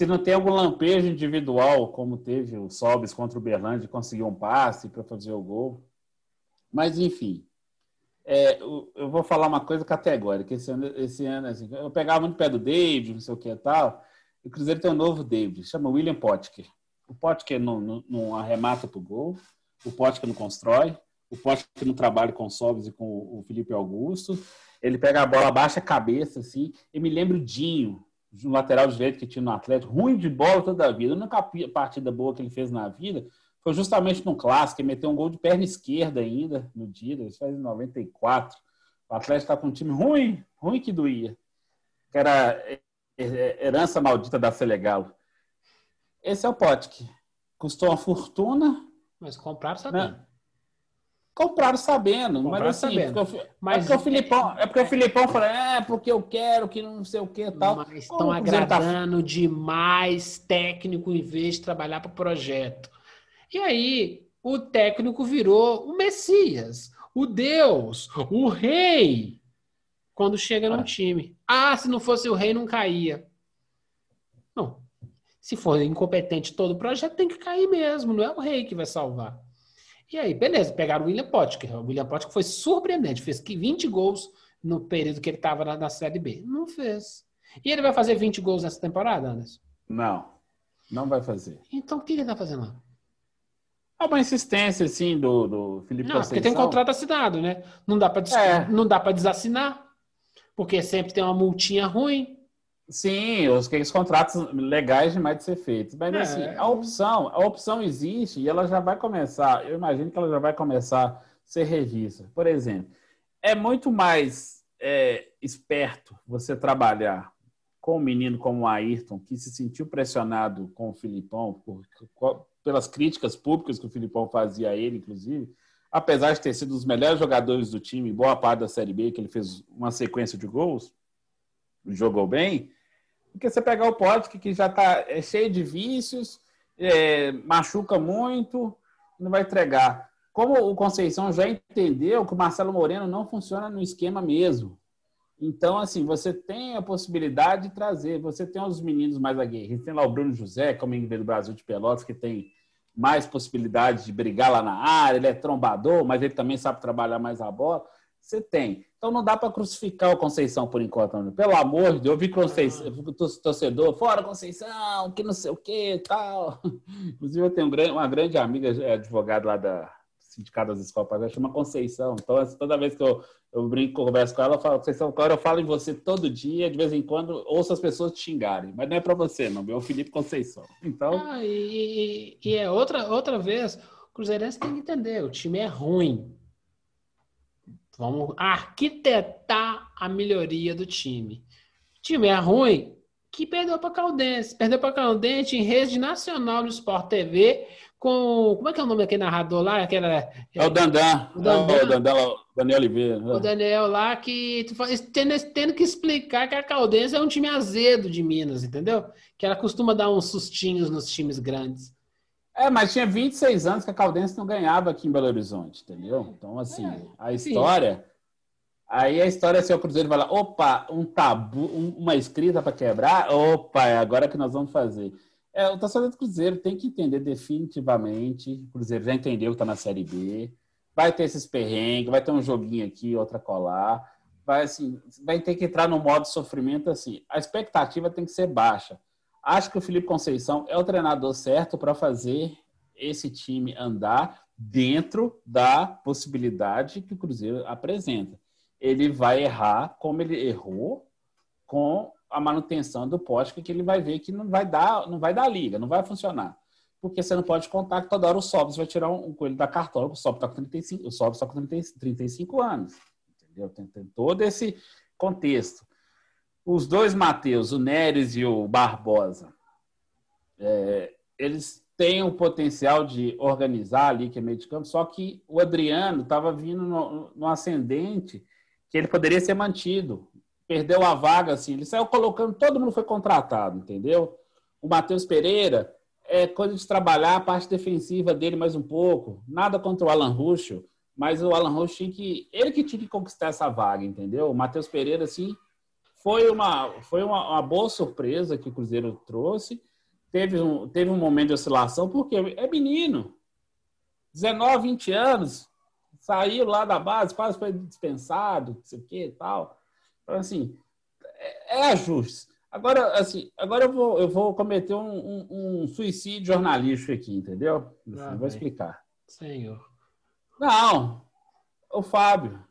Se 0.00 0.06
não 0.06 0.16
tem 0.16 0.32
algum 0.32 0.50
lampejo 0.50 1.08
individual, 1.08 1.88
como 1.88 2.16
teve 2.16 2.56
o 2.56 2.70
Sobis 2.70 3.12
contra 3.12 3.38
o 3.38 3.42
Berlândia, 3.42 3.86
conseguiu 3.86 4.28
um 4.28 4.34
passe 4.34 4.88
para 4.88 5.04
fazer 5.04 5.30
o 5.30 5.42
gol. 5.42 5.84
Mas, 6.72 6.98
enfim, 6.98 7.44
é, 8.24 8.62
eu, 8.62 9.10
vou 9.10 9.22
falar 9.22 9.46
uma 9.46 9.60
coisa 9.60 9.84
categórica. 9.84 10.54
Esse 10.54 10.70
ano, 10.70 10.86
esse 10.96 11.26
ano 11.26 11.48
assim, 11.48 11.68
eu 11.70 11.90
pegava 11.90 12.20
muito 12.20 12.38
pé 12.38 12.48
do 12.48 12.58
David, 12.58 13.12
não 13.12 13.20
sei 13.20 13.34
o 13.34 13.36
que 13.36 13.50
e 13.50 13.56
tal. 13.56 14.02
E 14.42 14.48
o 14.48 14.50
Cruzeiro 14.50 14.80
tem 14.80 14.90
um 14.90 14.94
novo 14.94 15.22
David, 15.22 15.64
chama 15.64 15.90
William 15.90 16.14
Potker. 16.14 16.64
O 17.06 17.14
Potker 17.14 17.60
não, 17.60 17.78
não, 17.78 18.04
não 18.08 18.34
arremata 18.34 18.88
pro 18.88 19.02
gol, 19.02 19.36
o 19.84 19.92
Potker 19.92 20.26
não 20.26 20.34
constrói, 20.34 20.96
o 21.30 21.36
que 21.74 21.84
não 21.84 21.92
trabalha 21.92 22.32
com 22.32 22.46
o 22.46 22.50
Sobis 22.50 22.86
e 22.86 22.92
com 22.92 23.04
o 23.04 23.44
Felipe 23.46 23.74
Augusto. 23.74 24.38
Ele 24.80 24.96
pega 24.96 25.20
a 25.20 25.26
bola, 25.26 25.52
baixa 25.52 25.78
a 25.78 25.82
cabeça, 25.82 26.40
assim. 26.40 26.72
E 26.94 26.98
me 26.98 27.10
lembro 27.10 27.36
o 27.36 27.44
Dinho, 27.44 28.02
um 28.44 28.50
lateral 28.50 28.86
direito 28.86 29.18
que 29.18 29.26
tinha 29.26 29.42
no 29.42 29.50
Atlético, 29.50 29.92
ruim 29.92 30.16
de 30.16 30.28
bola 30.28 30.62
toda 30.62 30.86
a 30.86 30.92
vida. 30.92 31.14
A 31.14 31.16
única 31.16 31.68
partida 31.72 32.12
boa 32.12 32.34
que 32.34 32.42
ele 32.42 32.50
fez 32.50 32.70
na 32.70 32.88
vida 32.88 33.26
foi 33.62 33.74
justamente 33.74 34.24
no 34.24 34.36
clássico, 34.36 34.80
ele 34.80 34.88
meteu 34.88 35.10
um 35.10 35.14
gol 35.16 35.28
de 35.28 35.38
perna 35.38 35.64
esquerda 35.64 36.20
ainda 36.20 36.70
no 36.74 36.86
dia, 36.86 37.14
ele 37.14 37.30
fez 37.30 37.54
em 37.54 37.58
94. 37.58 38.56
O 39.08 39.14
Atlético 39.14 39.52
está 39.52 39.56
com 39.56 39.66
um 39.66 39.72
time 39.72 39.90
ruim, 39.90 40.44
ruim 40.56 40.80
que 40.80 40.92
doía. 40.92 41.36
Que 42.10 42.18
era 42.18 42.52
é, 42.66 42.80
é, 43.18 43.66
herança 43.66 44.00
maldita 44.00 44.38
da 44.38 44.50
Selegalo. 44.50 45.12
Esse 46.22 46.46
é 46.46 46.48
o 46.48 46.54
Potk. 46.54 47.08
Custou 47.58 47.88
uma 47.90 47.96
fortuna, 47.96 48.86
Mas 49.18 49.36
compraram 49.36 49.76
sabendo. 49.78 50.16
né? 50.16 50.26
Compraram 51.34 51.76
sabendo, 51.78 52.42
Compraram 52.42 52.66
mas 52.66 52.76
assim, 52.84 52.94
sabendo. 52.94 53.14
porque, 53.14 53.36
o- 53.36 53.46
Mas- 53.60 53.76
é 53.76 53.80
porque 53.88 53.94
o 53.94 53.98
Filipão, 54.04 54.58
é 54.58 54.66
porque 54.66 54.80
o 54.80 54.86
Filipão 54.86 55.28
falou, 55.28 55.48
é 55.48 55.80
porque 55.80 56.10
eu 56.12 56.22
quero 56.22 56.68
que 56.68 56.82
não 56.82 57.04
sei 57.04 57.20
o 57.20 57.26
que 57.26 57.42
e 57.44 57.52
tal. 57.52 57.76
Mas 57.76 57.90
estão 58.04 58.28
tá- 58.28 58.36
agradando 58.36 59.22
demais 59.22 60.38
técnico 60.38 61.12
em 61.12 61.22
vez 61.22 61.54
de 61.54 61.62
trabalhar 61.62 62.00
para 62.00 62.10
o 62.10 62.14
projeto. 62.14 62.90
E 63.52 63.58
aí, 63.58 64.26
o 64.42 64.58
técnico 64.58 65.24
virou 65.24 65.86
o 65.88 65.96
Messias, 65.96 66.90
o 67.14 67.24
Deus, 67.26 68.08
o 68.30 68.48
rei, 68.48 69.40
quando 70.14 70.36
chega 70.36 70.68
num 70.68 70.80
Ah. 70.80 70.84
time. 70.84 71.36
Ah, 71.46 71.76
se 71.76 71.88
não 71.88 72.00
fosse 72.00 72.28
o 72.28 72.34
rei, 72.34 72.52
não 72.52 72.66
caía. 72.66 73.26
Não. 74.54 74.78
Se 75.40 75.56
for 75.56 75.80
incompetente 75.80 76.52
todo 76.52 76.72
o 76.72 76.76
projeto, 76.78 77.14
tem 77.16 77.26
que 77.28 77.38
cair 77.38 77.66
mesmo. 77.68 78.12
Não 78.12 78.22
é 78.22 78.30
o 78.30 78.40
rei 78.40 78.64
que 78.64 78.74
vai 78.74 78.84
salvar. 78.84 79.38
E 80.12 80.18
aí, 80.18 80.34
beleza, 80.34 80.72
pegaram 80.72 81.04
o 81.04 81.08
William 81.08 81.28
Potker. 81.28 81.76
O 81.76 81.86
William 81.86 82.06
Potker 82.06 82.32
foi 82.32 82.42
surpreendente, 82.42 83.22
fez 83.22 83.40
que 83.40 83.56
20 83.56 83.86
gols 83.88 84.28
no 84.62 84.80
período 84.80 85.20
que 85.20 85.30
ele 85.30 85.36
estava 85.36 85.64
na, 85.64 85.76
na 85.76 85.88
Série 85.88 86.18
B. 86.18 86.42
Não 86.44 86.66
fez. 86.66 87.24
E 87.64 87.70
ele 87.70 87.82
vai 87.82 87.92
fazer 87.92 88.14
20 88.16 88.40
gols 88.40 88.62
nessa 88.62 88.80
temporada, 88.80 89.28
Anderson? 89.28 89.60
Não, 89.88 90.26
não 90.90 91.08
vai 91.08 91.22
fazer. 91.22 91.60
Então 91.72 91.98
o 91.98 92.00
que 92.00 92.12
ele 92.14 92.24
tá 92.24 92.36
fazendo 92.36 92.62
lá? 92.62 92.76
É 94.00 94.04
uma 94.06 94.18
insistência, 94.18 94.86
assim, 94.86 95.18
do, 95.18 95.46
do 95.46 95.84
Felipe 95.86 96.08
Não, 96.08 96.20
porque 96.22 96.40
tem 96.40 96.52
Conceição. 96.52 96.64
contrato 96.64 96.88
assinado, 96.88 97.42
né? 97.42 97.62
Não 97.86 97.98
dá 97.98 98.08
para 98.08 98.22
É. 98.38 98.66
não 98.68 98.86
dá 98.86 98.98
para 98.98 99.12
desassinar, 99.12 99.86
porque 100.56 100.82
sempre 100.82 101.12
tem 101.12 101.22
uma 101.22 101.34
multinha 101.34 101.86
ruim. 101.86 102.39
Sim, 102.90 103.48
os, 103.48 103.66
aqueles 103.68 103.90
contratos 103.90 104.34
legais 104.52 105.12
demais 105.12 105.38
de 105.38 105.44
ser 105.44 105.56
feitos. 105.56 105.94
Mas, 105.94 106.12
É. 106.14 106.20
assim, 106.20 106.44
a 106.56 106.66
opção, 106.66 107.28
a 107.28 107.38
opção 107.38 107.80
existe 107.82 108.40
e 108.40 108.48
ela 108.48 108.66
já 108.66 108.80
vai 108.80 108.96
começar, 108.96 109.64
eu 109.68 109.76
imagino 109.76 110.10
que 110.10 110.18
ela 110.18 110.28
já 110.28 110.38
vai 110.38 110.52
começar 110.52 111.06
a 111.06 111.22
ser 111.44 111.64
revista. 111.64 112.28
Por 112.34 112.46
exemplo, 112.46 112.90
é 113.42 113.54
muito 113.54 113.90
mais 113.92 114.64
é, 114.80 115.28
esperto 115.40 116.16
você 116.26 116.56
trabalhar 116.56 117.32
com 117.80 117.96
um 117.96 118.00
menino 118.00 118.38
como 118.38 118.62
o 118.62 118.66
Ayrton, 118.66 119.18
que 119.20 119.36
se 119.36 119.50
sentiu 119.50 119.86
pressionado 119.86 120.68
com 120.74 120.90
o 120.90 120.94
Filipão, 120.94 121.54
por, 121.64 121.82
por- 122.18 122.46
pelas 122.62 122.86
críticas 122.86 123.34
públicas 123.36 123.78
que 123.78 123.86
o 123.86 123.90
Filipão 123.90 124.28
fazia 124.28 124.70
a 124.70 124.76
ele, 124.76 124.98
inclusive, 124.98 125.50
apesar 125.90 126.32
de 126.32 126.40
ter 126.40 126.52
sido 126.54 126.72
um 126.72 126.76
dos 126.76 126.84
melhores 126.84 127.18
jogadores 127.18 127.70
do 127.70 127.80
time, 127.80 128.12
boa 128.12 128.36
parte 128.36 128.60
da 128.60 128.68
Série 128.68 128.92
B, 128.92 129.10
que 129.12 129.20
ele 129.20 129.28
fez 129.28 129.64
uma 129.70 129.90
sequência 129.90 130.36
de 130.36 130.46
gols, 130.46 130.92
jogou 131.86 132.26
bem, 132.26 132.70
porque 133.32 133.48
você 133.48 133.60
pegar 133.60 133.88
o 133.88 133.94
Pote, 133.94 134.38
que 134.38 134.52
já 134.52 134.66
está 134.66 135.04
cheio 135.22 135.50
de 135.50 135.62
vícios, 135.62 136.40
é, 136.78 137.32
machuca 137.32 137.98
muito, 137.98 138.74
não 139.18 139.30
vai 139.30 139.42
entregar. 139.42 140.10
Como 140.32 140.54
o 140.54 140.74
Conceição 140.74 141.32
já 141.32 141.48
entendeu 141.48 142.24
que 142.24 142.32
o 142.32 142.36
Marcelo 142.36 142.72
Moreno 142.72 143.06
não 143.06 143.26
funciona 143.26 143.68
no 143.68 143.80
esquema 143.80 144.22
mesmo. 144.22 144.78
Então, 145.40 145.78
assim, 145.78 146.04
você 146.04 146.34
tem 146.34 146.76
a 146.76 146.82
possibilidade 146.82 147.68
de 147.68 147.74
trazer. 147.74 148.20
Você 148.20 148.46
tem 148.46 148.62
os 148.62 148.80
meninos 148.80 149.18
mais 149.18 149.38
aguerridos. 149.38 149.84
Tem 149.84 149.94
lá 149.94 150.04
o 150.04 150.12
Bruno 150.12 150.34
José, 150.34 150.74
que 150.74 150.84
é 150.84 150.86
o 150.86 150.88
menino 150.88 151.18
do 151.18 151.24
Brasil 151.24 151.54
de 151.54 151.64
Pelotas, 151.64 152.04
que 152.04 152.12
tem 152.12 152.52
mais 152.94 153.26
possibilidade 153.26 154.04
de 154.04 154.12
brigar 154.12 154.50
lá 154.50 154.62
na 154.62 154.74
área. 154.74 155.16
Ele 155.16 155.26
é 155.26 155.32
trombador, 155.32 156.04
mas 156.04 156.22
ele 156.22 156.34
também 156.34 156.58
sabe 156.58 156.80
trabalhar 156.80 157.18
mais 157.18 157.40
a 157.40 157.50
bola. 157.50 157.84
Você 158.30 158.40
tem. 158.40 158.86
Então 158.96 159.10
não 159.10 159.24
dá 159.24 159.36
para 159.36 159.50
crucificar 159.50 160.12
o 160.12 160.16
Conceição 160.16 160.68
por 160.68 160.80
enquanto. 160.80 161.14
não. 161.14 161.32
Pelo 161.32 161.56
amor 161.56 161.94
de 161.94 162.00
Deus, 162.00 162.06
eu 162.14 162.16
vi 162.16 162.28
Conceição, 162.28 162.86
torcedor, 163.42 163.96
fora 163.98 164.22
Conceição, 164.22 165.10
que 165.10 165.24
não 165.24 165.32
sei 165.32 165.50
o 165.50 165.56
que 165.56 165.98
tal. 166.06 166.62
Inclusive, 167.14 167.44
eu 167.46 167.50
tenho 167.50 167.66
um 167.66 167.92
uma 167.92 168.06
grande 168.06 168.38
amiga, 168.38 168.68
é, 168.84 168.92
advogada 168.92 169.48
lá 169.48 169.56
da 169.56 169.92
Sindicato 170.20 170.68
das 170.72 170.80
Escolas, 170.80 171.10
ela 171.12 171.28
chama 171.28 171.52
Conceição. 171.52 172.14
Então, 172.22 172.36
toda 172.56 172.78
vez 172.78 172.94
que 172.94 173.02
eu, 173.02 173.20
eu 173.52 173.68
brinco, 173.68 174.04
converso 174.04 174.32
com 174.32 174.42
ela, 174.42 174.54
eu 174.54 174.60
falo, 174.60 174.78
Conceição, 174.78 175.08
agora 175.08 175.32
eu 175.32 175.38
falo 175.38 175.58
em 175.58 175.64
você 175.64 175.92
todo 175.92 176.30
dia, 176.30 176.70
de 176.70 176.76
vez 176.76 176.92
em 176.92 177.02
quando, 177.02 177.42
ouço 177.48 177.72
as 177.72 177.80
pessoas 177.80 178.12
te 178.12 178.20
xingarem. 178.20 178.72
Mas 178.76 178.88
não 178.88 178.96
é 178.96 179.00
para 179.00 179.14
você, 179.14 179.50
não, 179.50 179.64
meu 179.64 179.80
Felipe 179.80 180.10
Conceição. 180.12 180.62
Então, 180.84 181.14
Ah, 181.26 181.44
e, 181.44 182.38
e- 182.44 182.48
e 182.48 182.54
é 182.54 182.70
outra, 182.70 183.08
outra 183.12 183.40
vez, 183.40 183.74
o 183.74 184.14
Cruzeirense 184.14 184.60
tem 184.60 184.72
que 184.74 184.78
entender, 184.78 185.24
o 185.24 185.30
time 185.30 185.58
é 185.58 185.66
ruim. 185.66 186.32
Vamos 188.00 188.34
arquitetar 188.38 189.92
a 189.94 190.08
melhoria 190.08 190.74
do 190.74 190.86
time. 190.86 191.44
O 191.98 192.00
time 192.00 192.28
é 192.28 192.34
ruim, 192.34 192.94
que 193.30 193.46
perdeu 193.46 193.78
para 193.78 193.90
Caldense. 193.90 194.56
Perdeu 194.56 194.78
para 194.78 194.90
Caldense 194.94 195.54
em 195.54 195.62
rede 195.62 195.98
nacional 195.98 196.62
no 196.62 196.68
Sport 196.70 197.08
TV 197.10 197.66
com... 197.98 198.54
Como 198.56 198.70
é 198.70 198.72
que 198.72 198.80
é 198.80 198.82
o 198.82 198.86
nome 198.86 199.02
daquele 199.02 199.22
narrador 199.22 199.62
lá? 199.62 199.82
Aquela, 199.82 200.08
é 200.08 200.66
o 200.66 200.70
Dandan, 200.70 201.28
O 201.36 201.40
Dandan. 201.42 201.74
é 201.74 201.82
o 201.84 201.86
Dandan, 201.86 202.14
Daniel 202.56 202.78
Oliveira. 202.78 203.18
o 203.18 203.38
Daniel 203.38 203.86
lá 203.86 204.16
que 204.16 204.64
tendo, 205.12 205.38
tendo 205.52 205.74
que 205.74 205.82
explicar 205.82 206.48
que 206.48 206.54
a 206.54 206.62
Caldense 206.62 207.14
é 207.14 207.20
um 207.20 207.28
time 207.28 207.48
azedo 207.48 208.08
de 208.08 208.22
Minas, 208.22 208.64
entendeu? 208.64 209.04
Que 209.36 209.44
ela 209.44 209.56
costuma 209.56 209.92
dar 209.92 210.10
uns 210.10 210.30
sustinhos 210.30 210.88
nos 210.88 211.04
times 211.12 211.38
grandes. 211.38 211.94
É, 212.60 212.68
mas 212.68 212.92
tinha 212.92 213.06
26 213.06 213.66
anos 213.66 213.84
que 213.86 213.90
a 213.90 213.94
Caldense 213.94 214.36
não 214.36 214.44
ganhava 214.44 214.90
aqui 214.90 215.08
em 215.08 215.10
Belo 215.10 215.26
Horizonte, 215.26 215.82
entendeu? 215.82 216.34
Então, 216.36 216.58
assim, 216.58 216.84
É, 216.86 217.00
a 217.18 217.30
sim. 217.30 217.48
história. 217.48 218.04
Aí 218.86 219.22
a 219.22 219.26
história 219.26 219.56
é 219.58 219.60
assim: 219.60 219.72
o 219.72 219.78
Cruzeiro 219.78 220.08
vai 220.10 220.18
lá, 220.18 220.30
opa, 220.30 220.86
um 220.90 221.04
tabu, 221.06 221.60
um- 221.64 221.94
uma 221.96 222.14
escrita 222.16 222.60
para 222.60 222.72
quebrar, 222.72 223.32
opa, 223.32 223.86
é 223.86 223.96
agora 223.96 224.28
que 224.28 224.36
nós 224.36 224.52
vamos 224.52 224.70
fazer. 224.70 225.10
É, 225.54 225.68
o 225.70 225.78
torcedor 225.78 226.10
do 226.10 226.18
Cruzeiro 226.18 226.56
tem 226.56 226.76
que 226.76 226.88
entender 226.88 227.20
definitivamente. 227.20 228.62
O 228.68 228.72
Cruzeiro 228.74 229.04
já 229.04 229.14
entendeu 229.14 229.52
que 229.52 229.54
está 229.54 229.64
na 229.64 229.74
Série 229.76 230.04
B. 230.04 230.52
Vai 230.94 231.12
ter 231.12 231.22
esses 231.24 231.46
perrengues, 231.46 232.10
vai 232.10 232.22
ter 232.22 232.30
um 232.30 232.42
joguinho 232.42 232.86
aqui, 232.86 233.16
outra 233.16 233.38
colar. 233.38 234.02
Vai, 234.44 234.62
assim, 234.64 235.00
vai 235.24 235.40
ter 235.40 235.54
que 235.54 235.64
entrar 235.64 235.88
no 235.88 235.98
modo 235.98 236.26
sofrimento 236.26 236.90
assim. 236.90 237.22
A 237.28 237.38
expectativa 237.38 238.10
tem 238.10 238.24
que 238.24 238.32
ser 238.32 238.46
baixa. 238.48 238.98
Acho 239.42 239.70
que 239.70 239.78
o 239.78 239.80
Felipe 239.80 240.06
Conceição 240.06 240.66
é 240.68 240.76
o 240.76 240.84
treinador 240.84 241.34
certo 241.34 241.78
para 241.78 241.94
fazer 241.94 242.56
esse 242.94 243.30
time 243.30 243.74
andar 243.76 244.44
dentro 244.56 245.40
da 245.44 245.86
possibilidade 245.86 247.00
que 247.00 247.14
o 247.14 247.16
Cruzeiro 247.16 247.66
apresenta. 247.66 248.38
Ele 248.78 249.10
vai 249.10 249.42
errar 249.42 249.96
como 249.98 250.20
ele 250.20 250.38
errou 250.46 251.06
com 251.66 252.12
a 252.28 252.40
manutenção 252.40 253.08
do 253.08 253.18
poste, 253.18 253.60
que 253.60 253.72
ele 253.72 253.82
vai 253.82 254.02
ver 254.02 254.18
que 254.18 254.30
não 254.30 254.48
vai 254.48 254.66
dar, 254.66 255.08
não 255.08 255.18
vai 255.18 255.32
dar 255.32 255.48
liga, 255.48 255.78
não 255.78 255.88
vai 255.88 256.04
funcionar. 256.04 256.58
Porque 257.00 257.22
você 257.22 257.34
não 257.34 257.42
pode 257.42 257.68
contar 257.68 258.02
que 258.02 258.10
toda 258.10 258.28
hora 258.28 258.36
o 258.36 258.42
Sobs 258.42 258.76
vai 258.76 258.86
tirar 258.86 259.08
um, 259.08 259.32
coelho 259.32 259.56
da 259.56 259.66
cartola, 259.66 260.06
o 260.06 260.14
Sobs 260.14 260.36
está 260.36 260.48
com 260.48 260.54
35, 260.54 261.08
o 261.08 261.10
Sobs 261.10 261.38
tá 261.38 261.46
com 261.46 261.66
30 261.66 261.98
35 261.98 262.60
anos. 262.60 262.94
Entendeu? 263.42 263.70
Tem, 263.70 263.86
tem 263.86 264.04
todo 264.04 264.42
esse 264.42 264.76
contexto 265.16 265.86
os 266.64 266.86
dois 266.86 267.14
Mateus, 267.14 267.72
o 267.72 267.78
Neres 267.78 268.36
e 268.36 268.44
o 268.44 268.66
Barbosa, 268.68 269.52
é, 270.58 271.12
eles 271.38 271.84
têm 271.96 272.22
o 272.22 272.32
potencial 272.32 273.04
de 273.04 273.36
organizar 273.38 274.08
ali, 274.08 274.30
que 274.30 274.38
é 274.38 274.42
meio 274.42 274.56
de 274.56 274.68
campo, 274.68 274.86
só 274.86 275.04
que 275.04 275.42
o 275.46 275.60
Adriano 275.60 276.22
estava 276.22 276.52
vindo 276.52 276.82
no, 276.82 277.30
no 277.34 277.46
ascendente 277.46 278.44
que 278.90 278.98
ele 278.98 279.08
poderia 279.08 279.40
ser 279.40 279.54
mantido. 279.54 280.26
Perdeu 280.66 281.02
a 281.02 281.14
vaga, 281.14 281.52
assim, 281.52 281.74
ele 281.74 281.84
saiu 281.84 282.06
colocando, 282.06 282.54
todo 282.54 282.78
mundo 282.78 282.92
foi 282.92 283.04
contratado, 283.04 283.78
entendeu? 283.78 284.38
O 284.80 284.88
Matheus 284.88 285.24
Pereira 285.24 285.94
é 286.26 286.46
coisa 286.46 286.74
de 286.74 286.86
trabalhar 286.86 287.36
a 287.36 287.40
parte 287.40 287.68
defensiva 287.68 288.32
dele 288.32 288.56
mais 288.56 288.74
um 288.74 288.82
pouco. 288.82 289.42
Nada 289.48 289.78
contra 289.78 290.06
o 290.06 290.10
Alan 290.10 290.30
Ruschel, 290.30 290.84
mas 291.16 291.42
o 291.42 291.52
Alan 291.52 291.70
Ruschel 291.70 291.96
tinha 291.96 292.12
que. 292.12 292.48
Ele 292.52 292.70
que 292.70 292.84
tinha 292.84 293.00
que 293.00 293.08
conquistar 293.08 293.48
essa 293.48 293.68
vaga, 293.68 294.04
entendeu? 294.04 294.50
O 294.50 294.54
Matheus 294.54 294.86
Pereira, 294.86 295.24
assim, 295.24 295.56
foi 296.22 296.50
uma, 296.50 296.90
foi 297.02 297.22
uma, 297.22 297.48
uma 297.50 297.62
boa 297.62 297.88
surpresa 297.88 298.58
que 298.58 298.68
o 298.68 298.72
Cruzeiro 298.72 299.20
trouxe. 299.26 299.82
Teve 300.30 300.60
um, 300.60 300.88
teve 300.88 301.10
um 301.10 301.16
momento 301.16 301.48
de 301.48 301.54
oscilação, 301.54 302.08
porque 302.08 302.36
é 302.36 302.66
menino. 302.68 303.34
19, 304.32 304.88
20 304.88 305.12
anos, 305.12 305.68
saiu 306.20 306.64
lá 306.66 306.84
da 306.84 306.98
base, 306.98 307.34
quase 307.34 307.58
foi 307.58 307.72
dispensado, 307.72 308.74
não 308.74 308.84
sei 308.84 308.98
o 308.98 309.02
que 309.02 309.24
e 309.26 309.32
tal. 309.32 309.80
Então, 310.22 310.36
assim, 310.36 310.78
é, 311.36 311.78
é 311.78 311.92
ajustes. 311.92 312.48
Agora, 312.70 313.14
assim, 313.18 313.50
agora 313.58 313.86
eu 313.86 313.92
vou, 313.92 314.20
eu 314.20 314.28
vou 314.28 314.54
cometer 314.54 314.94
um, 314.94 315.00
um- 315.18 315.82
um 315.82 315.88
suicídio 315.88 316.52
jornalístico 316.54 317.10
aqui, 317.12 317.36
entendeu? 317.38 317.90
Assim, 318.06 318.20
Ah, 318.20 318.36
vou 318.36 318.46
explicar. 318.46 319.02
Senhor. 319.26 319.84
Não, 320.60 321.22
o 321.92 322.02
Fábio. 322.02 322.62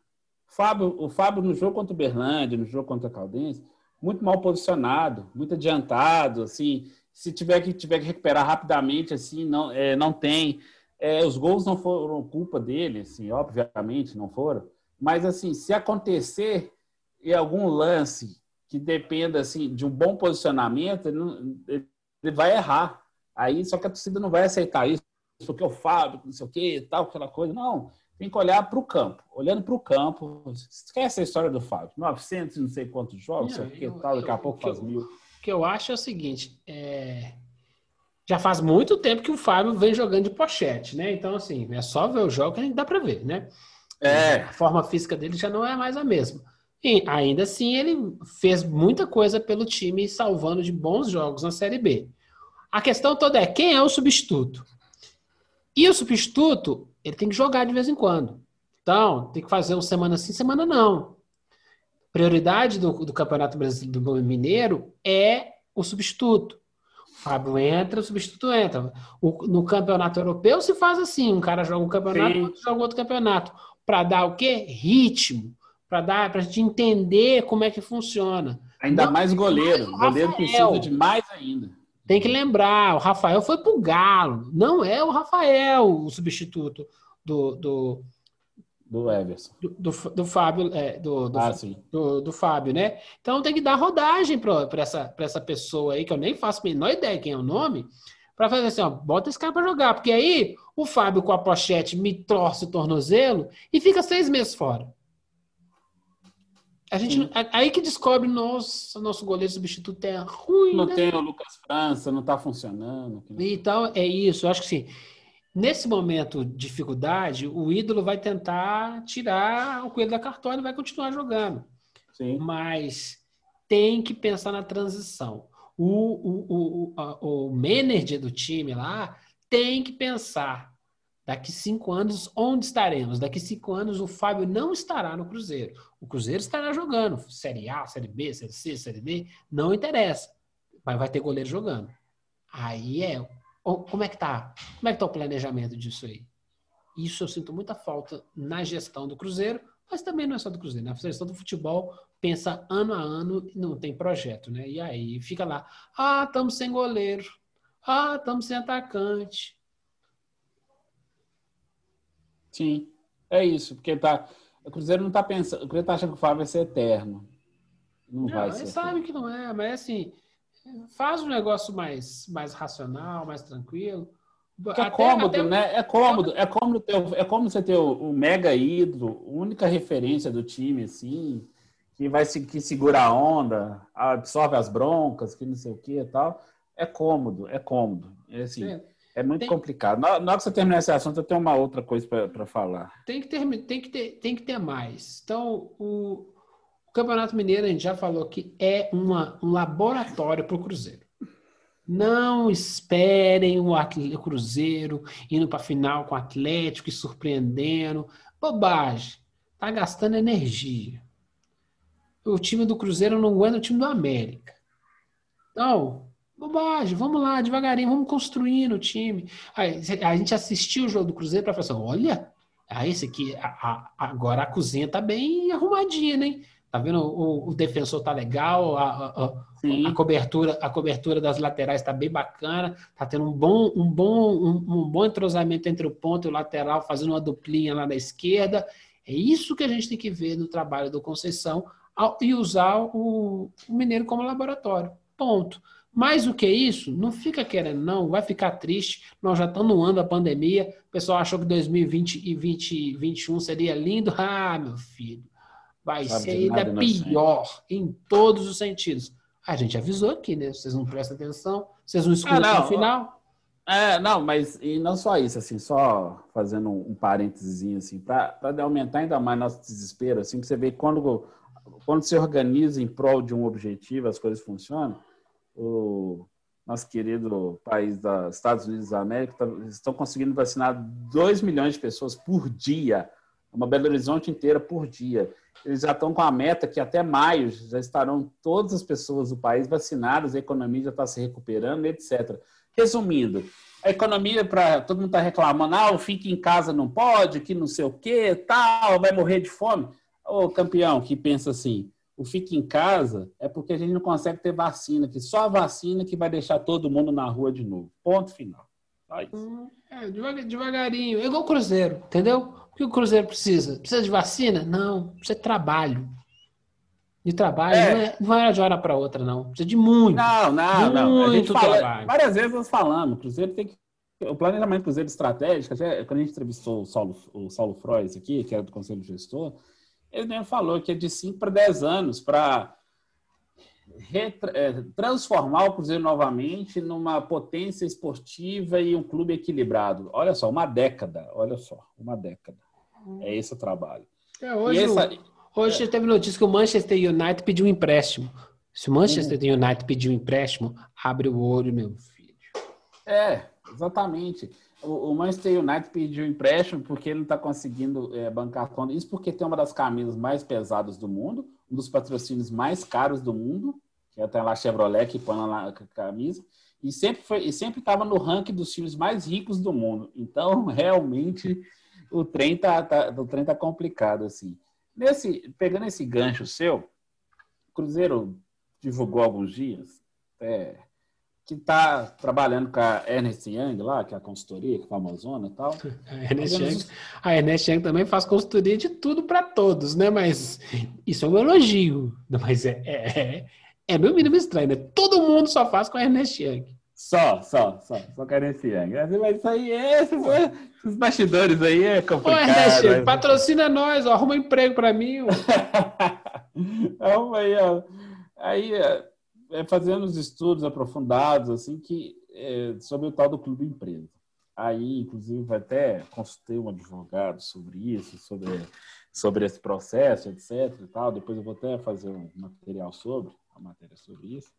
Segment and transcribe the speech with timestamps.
[0.50, 3.64] Fábio, o Fábio no jogo contra o Berlândia, no jogo contra a Caldense,
[4.02, 9.72] muito mal posicionado, muito adiantado, assim, se tiver que tiver que recuperar rapidamente, assim, não,
[9.72, 10.60] é, não tem.
[11.00, 14.68] É, os gols não foram culpa dele, assim, obviamente não foram.
[15.00, 16.74] Mas assim, se acontecer
[17.22, 23.02] em algum lance que dependa assim de um bom posicionamento, ele, não- ele vai errar.
[23.36, 25.02] Aí só que a torcida não vai aceitar isso,
[25.46, 27.54] porque o Fábio, não sei o que, tal, aquela coisa.
[27.54, 27.90] Não,
[28.20, 29.24] tem que olhar para o campo.
[29.34, 31.92] Olhando para o campo, esquece a história do Fábio.
[31.98, 34.38] 900 e não sei quantos jogos, Não, sei o que, eu- tal, daqui a eu-
[34.38, 35.00] pouco que eu- faz mil.
[35.02, 37.32] O que eu acho é o seguinte, é,
[38.28, 41.14] já faz muito tempo que o Fábio vem jogando de pochete, né?
[41.14, 43.48] Então, assim, é só ver o jogo que a gente dá pra ver, né?
[44.02, 46.42] É, A forma física dele já não é mais a mesma.
[46.84, 51.78] E ainda assim, ele fez muita coisa pelo time, salvando de bons jogos na Série
[51.78, 52.08] B.
[52.72, 54.64] A questão toda é quem é o substituto?
[55.76, 58.42] E o substituto, ele tem que jogar de vez em quando.
[58.82, 61.16] Então, tem que fazer uma semana sim, semana não.
[62.12, 66.58] Prioridade do, do Campeonato Brasileiro do Mineiro é o substituto.
[67.12, 68.92] O Fábio entra, o substituto entra.
[69.22, 72.42] O- no Campeonato Europeu se faz assim: um cara joga um campeonato, Sim.
[72.44, 73.52] outro joga outro campeonato.
[73.86, 74.66] Para dar o quê?
[74.68, 75.54] Ritmo.
[75.88, 78.60] Para dar, para a gente entender como é que funciona.
[78.82, 79.92] ainda Não, mais goleiro.
[79.94, 81.70] o goleiro precisa de mais ainda.
[82.10, 84.50] Tem que lembrar, o Rafael foi pro Galo.
[84.52, 86.88] Não é o Rafael o substituto
[87.24, 88.04] do, do,
[88.90, 89.54] Do Everson.
[89.62, 91.78] do, do, do Fábio, é, do, do, Ah, sim.
[91.92, 92.98] do, do Fábio, né?
[93.22, 96.62] Então tem que dar rodagem para essa, pra essa pessoa aí, que eu nem faço
[96.62, 97.86] a menor ideia quem é o nome,
[98.36, 101.38] para fazer assim, ó, bota esse cara para jogar, porque aí o Fábio com a
[101.38, 104.92] pochete me torce o tornozelo e fica seis meses fora.
[106.92, 107.30] A gente, Sim.
[107.54, 110.96] aí que descobre, nossa, nosso goleiro substituto é ruim, Não né?
[110.96, 113.24] tem o Lucas França, não está funcionando.
[113.38, 114.46] Então, é isso.
[114.46, 114.88] Eu acho que sim.
[115.54, 120.74] Nesse momento de dificuldade, o ídolo vai tentar tirar o coelho da cartola e vai
[120.74, 121.64] continuar jogando.
[122.14, 122.38] Sim.
[122.40, 123.18] Mas
[123.68, 125.46] tem que pensar na transição.
[125.78, 129.16] O, o, o, o, o manager do time lá
[129.50, 130.74] tem que pensar.
[131.30, 133.20] Daqui cinco anos, onde estaremos?
[133.20, 135.80] Daqui cinco anos, o Fábio não estará no Cruzeiro.
[136.02, 137.20] O Cruzeiro estará jogando.
[137.30, 140.32] Série A, Série B, Série C, Série D, não interessa.
[140.84, 141.88] Mas vai ter goleiro jogando.
[142.52, 143.24] Aí é.
[143.62, 144.56] Como é que tá?
[144.80, 146.26] Como é que tá o planejamento disso aí?
[146.98, 149.62] Isso eu sinto muita falta na gestão do Cruzeiro,
[149.92, 150.88] mas também não é só do Cruzeiro.
[150.88, 154.68] Na gestão do futebol, pensa ano a ano e não tem projeto, né?
[154.68, 157.30] E aí fica lá, ah, estamos sem goleiro,
[157.86, 159.59] ah, estamos sem atacante.
[162.60, 162.90] Sim.
[163.30, 164.28] É isso, porque tá,
[164.66, 165.64] o Cruzeiro não está pensando.
[165.64, 167.26] O Cruzeiro está achando que o Fábio vai ser eterno.
[168.12, 168.66] Não, Não, vai ele ser.
[168.68, 170.12] sabe que não é, mas assim,
[170.98, 174.10] faz um negócio mais, mais racional, mais tranquilo.
[174.62, 175.74] Porque é cômodo, né?
[175.76, 176.34] É cômodo.
[176.36, 180.84] É cômodo, ter, é cômodo você ter o, o mega ídolo, única referência do time,
[180.84, 181.48] assim,
[181.96, 185.98] que vai se, que segura a onda, absorve as broncas, que não sei o que
[186.00, 186.44] e tal.
[186.76, 188.12] É cômodo, é cômodo.
[188.28, 188.84] É, assim, É.
[189.20, 190.00] é muito Tem- complicado.
[190.00, 192.92] Na, na hora que você terminar esse assunto, eu tenho uma outra coisa para falar.
[193.06, 195.22] Tem que, ter, tem, que ter, tem que ter mais.
[195.24, 196.34] Então, o,
[196.88, 201.06] o Campeonato Mineiro, a gente já falou que é uma, um laboratório para o Cruzeiro.
[201.86, 208.08] Não esperem o, o Cruzeiro indo para a final com o Atlético e surpreendendo.
[208.40, 209.20] Bobagem.
[209.58, 211.02] Tá gastando energia.
[212.24, 214.54] O time do Cruzeiro não aguenta o time do América.
[215.52, 216.09] Então,
[216.40, 216.96] bobagem.
[216.98, 219.30] Vamos lá, devagarinho, vamos construindo o time.
[219.56, 222.28] Aí, a gente assistiu o jogo do Cruzeiro para falar assim: olha,
[222.70, 226.42] ah, esse aqui, a- a- agora a cozinha tá bem arrumadinha, né?
[226.72, 227.00] Tá vendo?
[227.02, 229.34] O, o defensor tá legal, a, a-
[229.94, 234.84] cobertura, a cobertura das laterais tá bem bacana, tá tendo um bom, um bom, um,
[234.84, 238.66] um bom entrosamento entre o ponto e o lateral, fazendo uma duplinha lá na esquerda.
[239.06, 241.66] É isso que a gente tem que ver no trabalho do Conceição
[241.96, 244.92] ao- e usar o, o Mineiro como laboratório.
[245.18, 245.60] Ponto.
[246.00, 249.12] Mais do que isso, não fica querendo, não, vai ficar triste.
[249.22, 250.74] Nós já estamos no ano da pandemia.
[250.88, 254.14] O pessoal achou que 2020 e 2021 seria lindo.
[254.18, 255.26] Ah, meu filho,
[255.84, 259.14] vai Sabe ser ainda nada, pior em todos os sentidos.
[259.46, 260.54] A gente avisou aqui, né?
[260.54, 262.62] Vocês não prestam atenção, vocês não escutam Ah, não.
[262.62, 263.22] no final.
[263.68, 268.40] É, não, mas e não só isso, assim, só fazendo um, um parênteses, assim, para
[268.64, 271.28] aumentar ainda mais nosso desespero, assim, que você vê que quando,
[271.86, 274.98] quando se organiza em prol de um objetivo, as coisas funcionam.
[275.62, 276.26] O
[276.66, 280.74] nosso querido país dos Estados Unidos da América tá- estão conseguindo vacinar
[281.12, 283.10] 2 milhões de pessoas por dia,
[283.52, 285.30] uma Belo Horizonte inteira por dia.
[285.66, 289.38] Eles já estão com a meta que até maio já estarão todas as pessoas do
[289.38, 292.40] país vacinadas, a economia já está se recuperando, etc.
[292.78, 293.44] Resumindo,
[293.84, 297.68] a economia para todo mundo tá reclamando, ah, fica em casa não pode, que não
[297.68, 299.90] sei o quê, tal, vai morrer de fome.
[300.26, 304.40] Ô, campeão, que pensa assim, o fica em casa é porque a gente não consegue
[304.40, 307.90] ter vacina, que só a vacina que vai deixar todo mundo na rua de novo.
[308.04, 308.68] Ponto final.
[309.08, 309.72] Só isso.
[309.90, 311.18] É, devagar- devagarinho.
[311.20, 312.54] É igual o Cruzeiro, entendeu?
[312.72, 313.80] O que o Cruzeiro precisa?
[313.80, 314.64] Precisa de vacina?
[314.64, 315.08] Não.
[315.16, 316.10] Precisa de trabalho.
[317.24, 317.78] De trabalho.
[317.78, 317.96] É.
[317.96, 319.46] Não, é, não é de hora para outra, não.
[319.46, 320.18] Precisa de muito.
[320.18, 321.24] Não, não, não.
[321.24, 322.06] A gente fala, trabalho.
[322.08, 323.78] várias vezes nós falamos, o Cruzeiro tem que.
[324.26, 328.18] O planejamento do Cruzeiro estratégico, até quando a gente entrevistou o Saulo, o Saulo Frois
[328.18, 329.54] aqui, que era do Conselho Gestor,
[330.12, 332.76] ele mesmo falou que é de 5 para 10 anos para
[334.96, 340.10] transformar o Cruzeiro novamente numa potência esportiva e um clube equilibrado.
[340.14, 342.58] Olha só, uma década, olha só, uma década.
[343.22, 344.06] É esse o trabalho.
[344.42, 345.10] É, hoje, E essa-
[345.56, 348.30] hoje teve notícia que o Manchester United pediu um empréstimo.
[348.74, 352.36] Se o Manchester United pedir um empréstimo, abre o olho, meu filho.
[353.06, 354.50] É, exatamente.
[354.82, 358.94] O, Manchester United pediu empréstimo porque ele não está conseguindo é, bancar conta.
[358.94, 363.22] Isso porque tem uma das camisas mais pesadas do mundo, um dos patrocínios mais caros
[363.22, 363.76] do mundo,
[364.12, 366.44] que é até lá Chevrolet que põe lá a camisa,
[366.82, 370.10] e sempre foi e sempre estava no ranking dos times mais ricos do mundo.
[370.16, 371.62] Então, realmente,
[372.10, 374.58] o trem tá, tá- trem tá complicado assim.
[374.96, 376.90] Nesse, pegando esse gancho seu,
[377.70, 378.38] o Cruzeiro
[378.82, 380.02] divulgou alguns dias
[381.50, 385.48] que está trabalhando com a Ernest Young lá, que é a consultoria, que é famosona
[385.48, 385.76] e tal.
[386.08, 386.86] A Ernest Young,
[387.24, 390.12] a Ernest Young também faz consultoria de tudo para todos, né?
[390.12, 390.60] Mas
[391.08, 392.14] isso é um elogio.
[392.30, 393.46] Mas é, é, é,
[393.88, 394.76] é no mínimo estranho, né?
[394.76, 396.66] Todo mundo só faz com a Ernest Young.
[396.94, 398.94] Só, só, só, só com a Ernest Young.
[399.20, 400.24] Mas isso aí, é, esses,
[400.78, 402.48] esses bastidores aí é Ô, complicado.
[402.48, 403.02] Ernest Young, né?
[403.02, 405.22] patrocina nós, ó, arruma emprego para mim.
[405.22, 405.28] ó.
[406.62, 407.82] Então, aí, ó,
[408.38, 409.09] aí é,
[409.50, 414.10] é fazendo os estudos aprofundados assim que é, sobre o tal do clube empresa.
[414.56, 418.50] Aí, inclusive, até consultei um advogado sobre isso, sobre,
[419.12, 420.78] sobre esse processo, etc.
[420.82, 421.14] E tal.
[421.14, 424.52] Depois eu vou até fazer um material sobre, uma matéria sobre isso,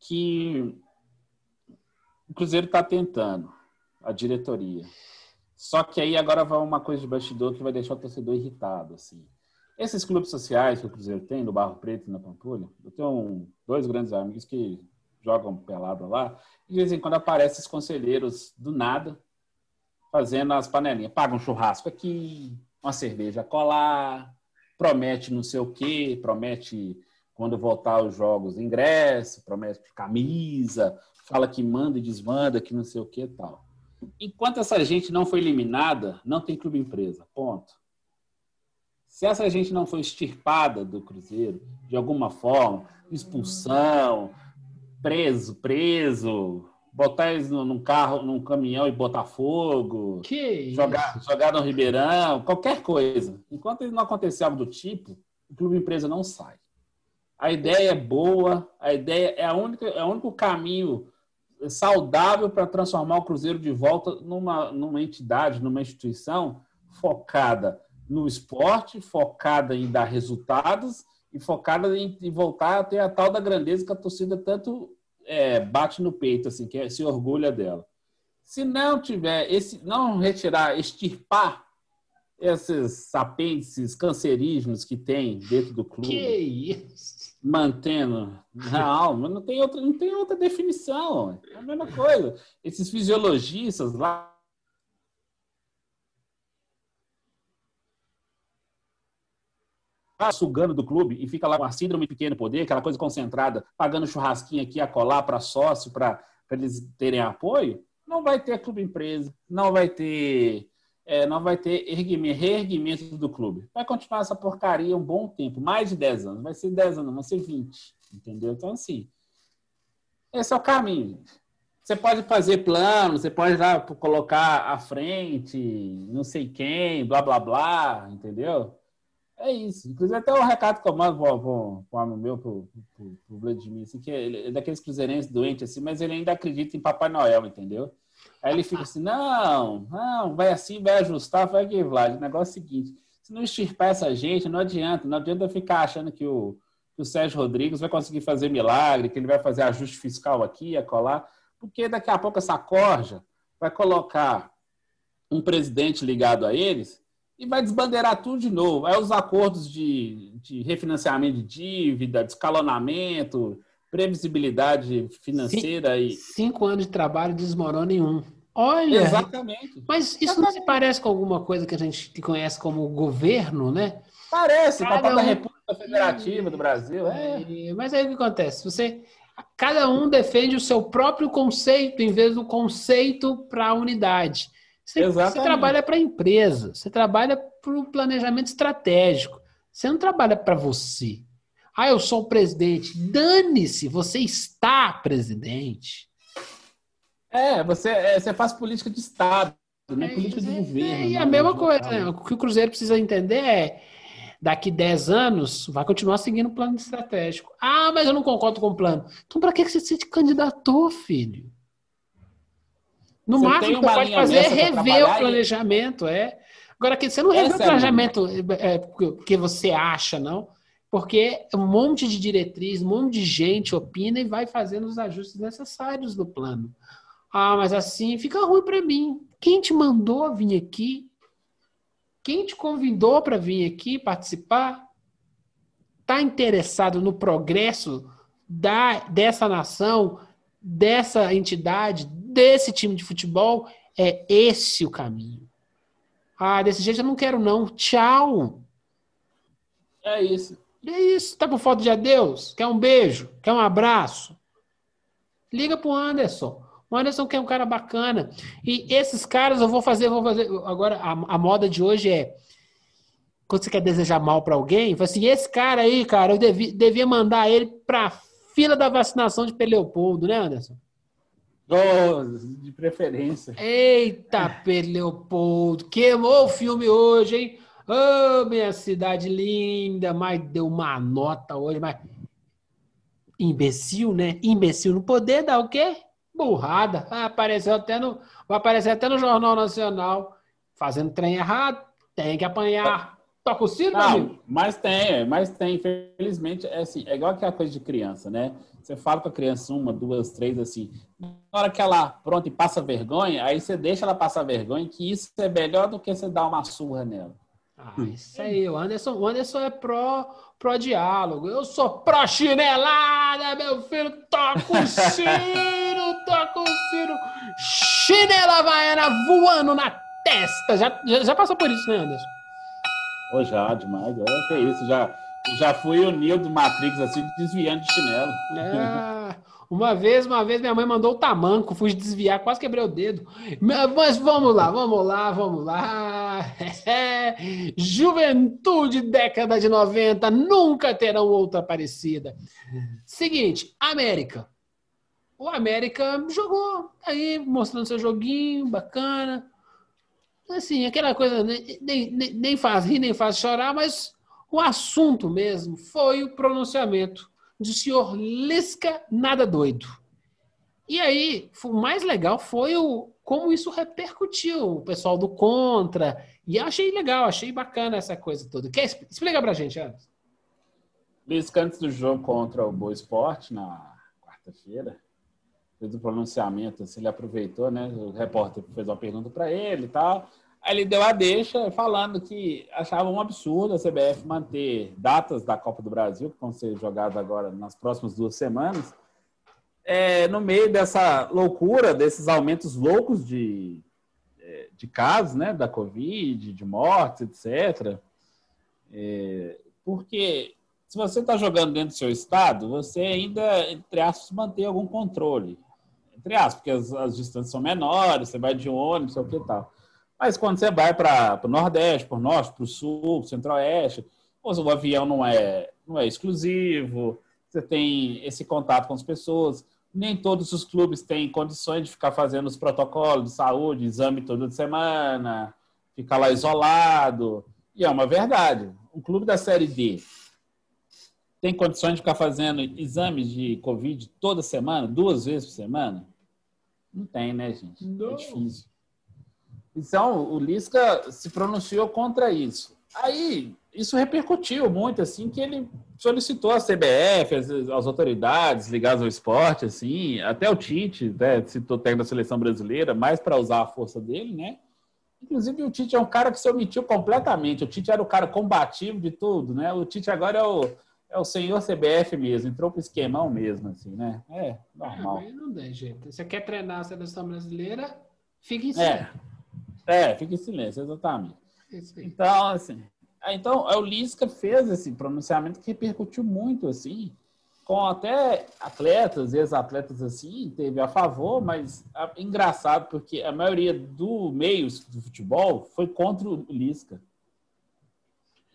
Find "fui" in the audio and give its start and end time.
325.74-326.00, 331.74-331.92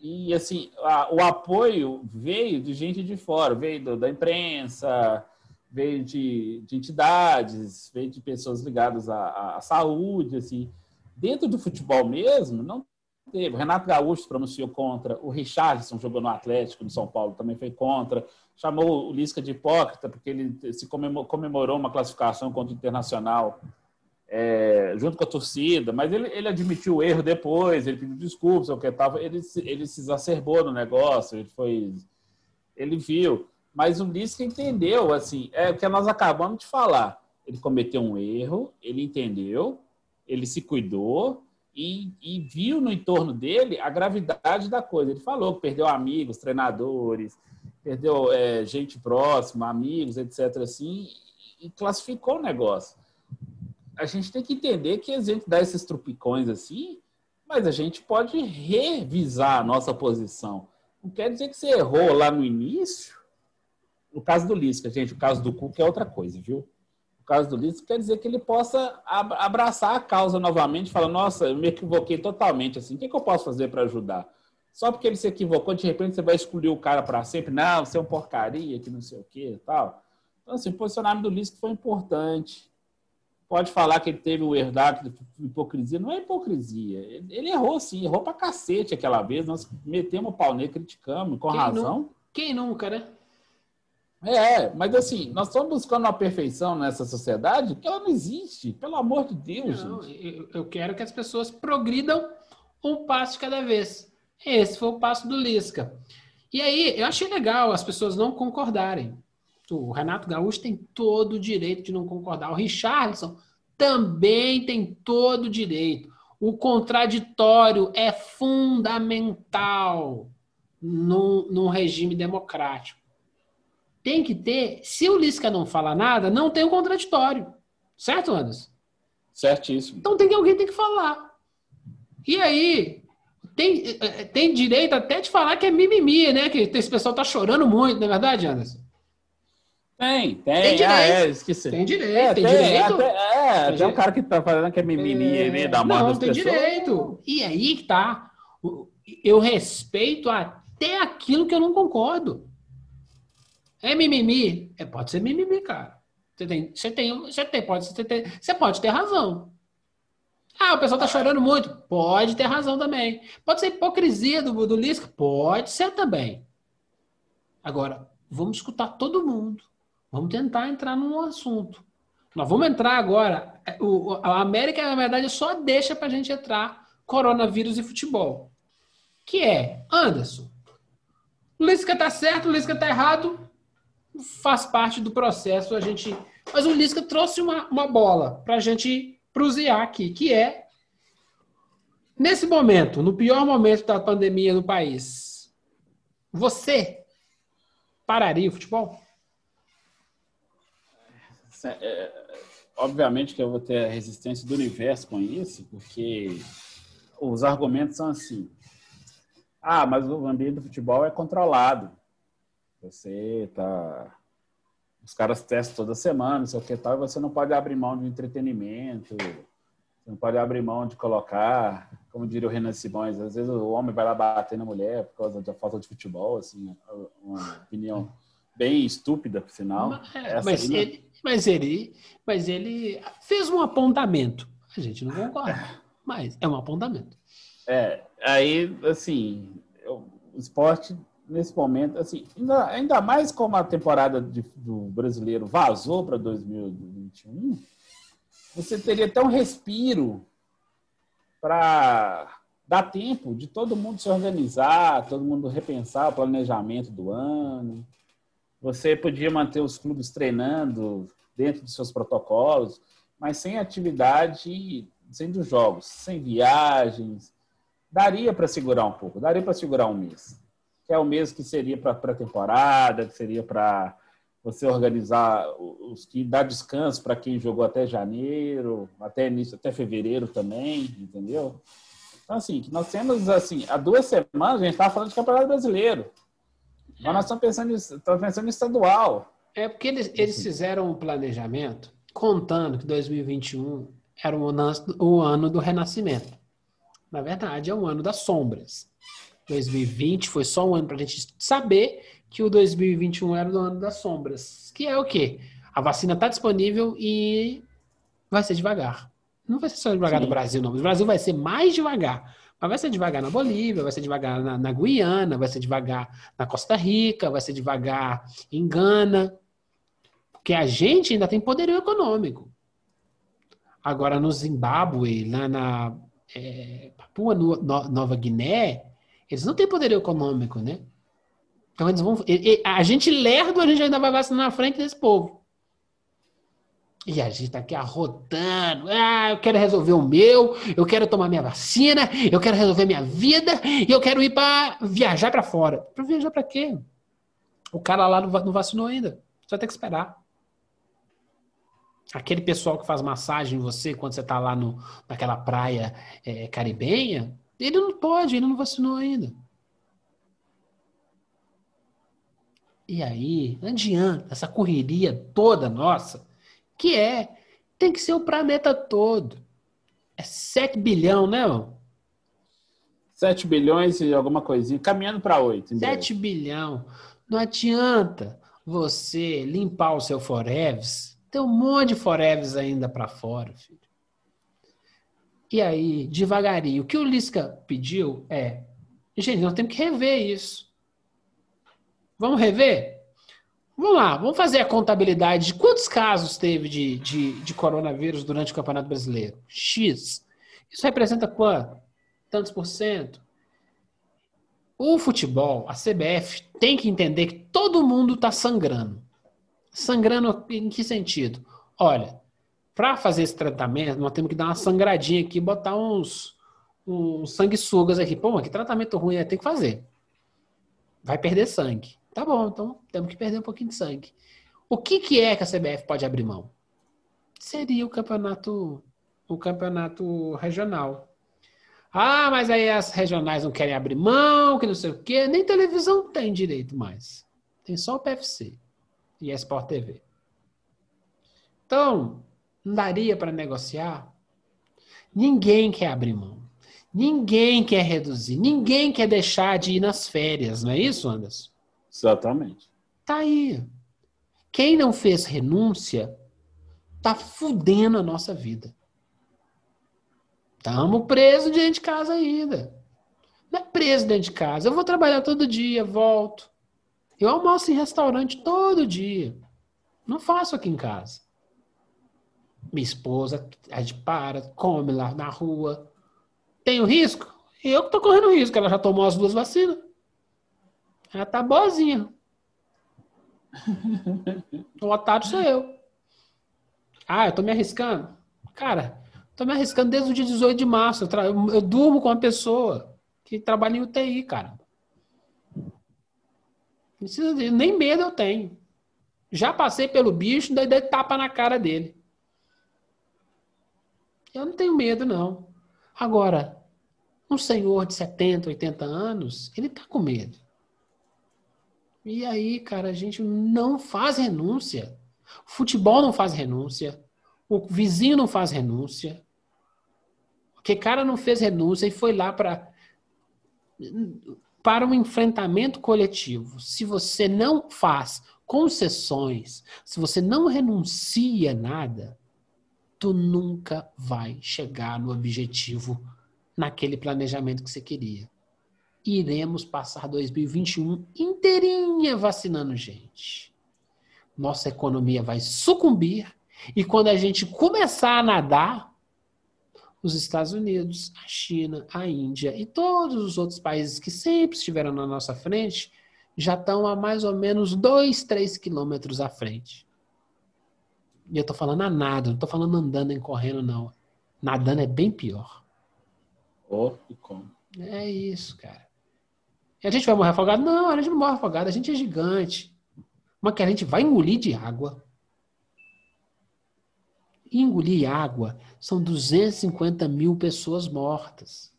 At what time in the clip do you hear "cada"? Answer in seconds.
103.38-103.62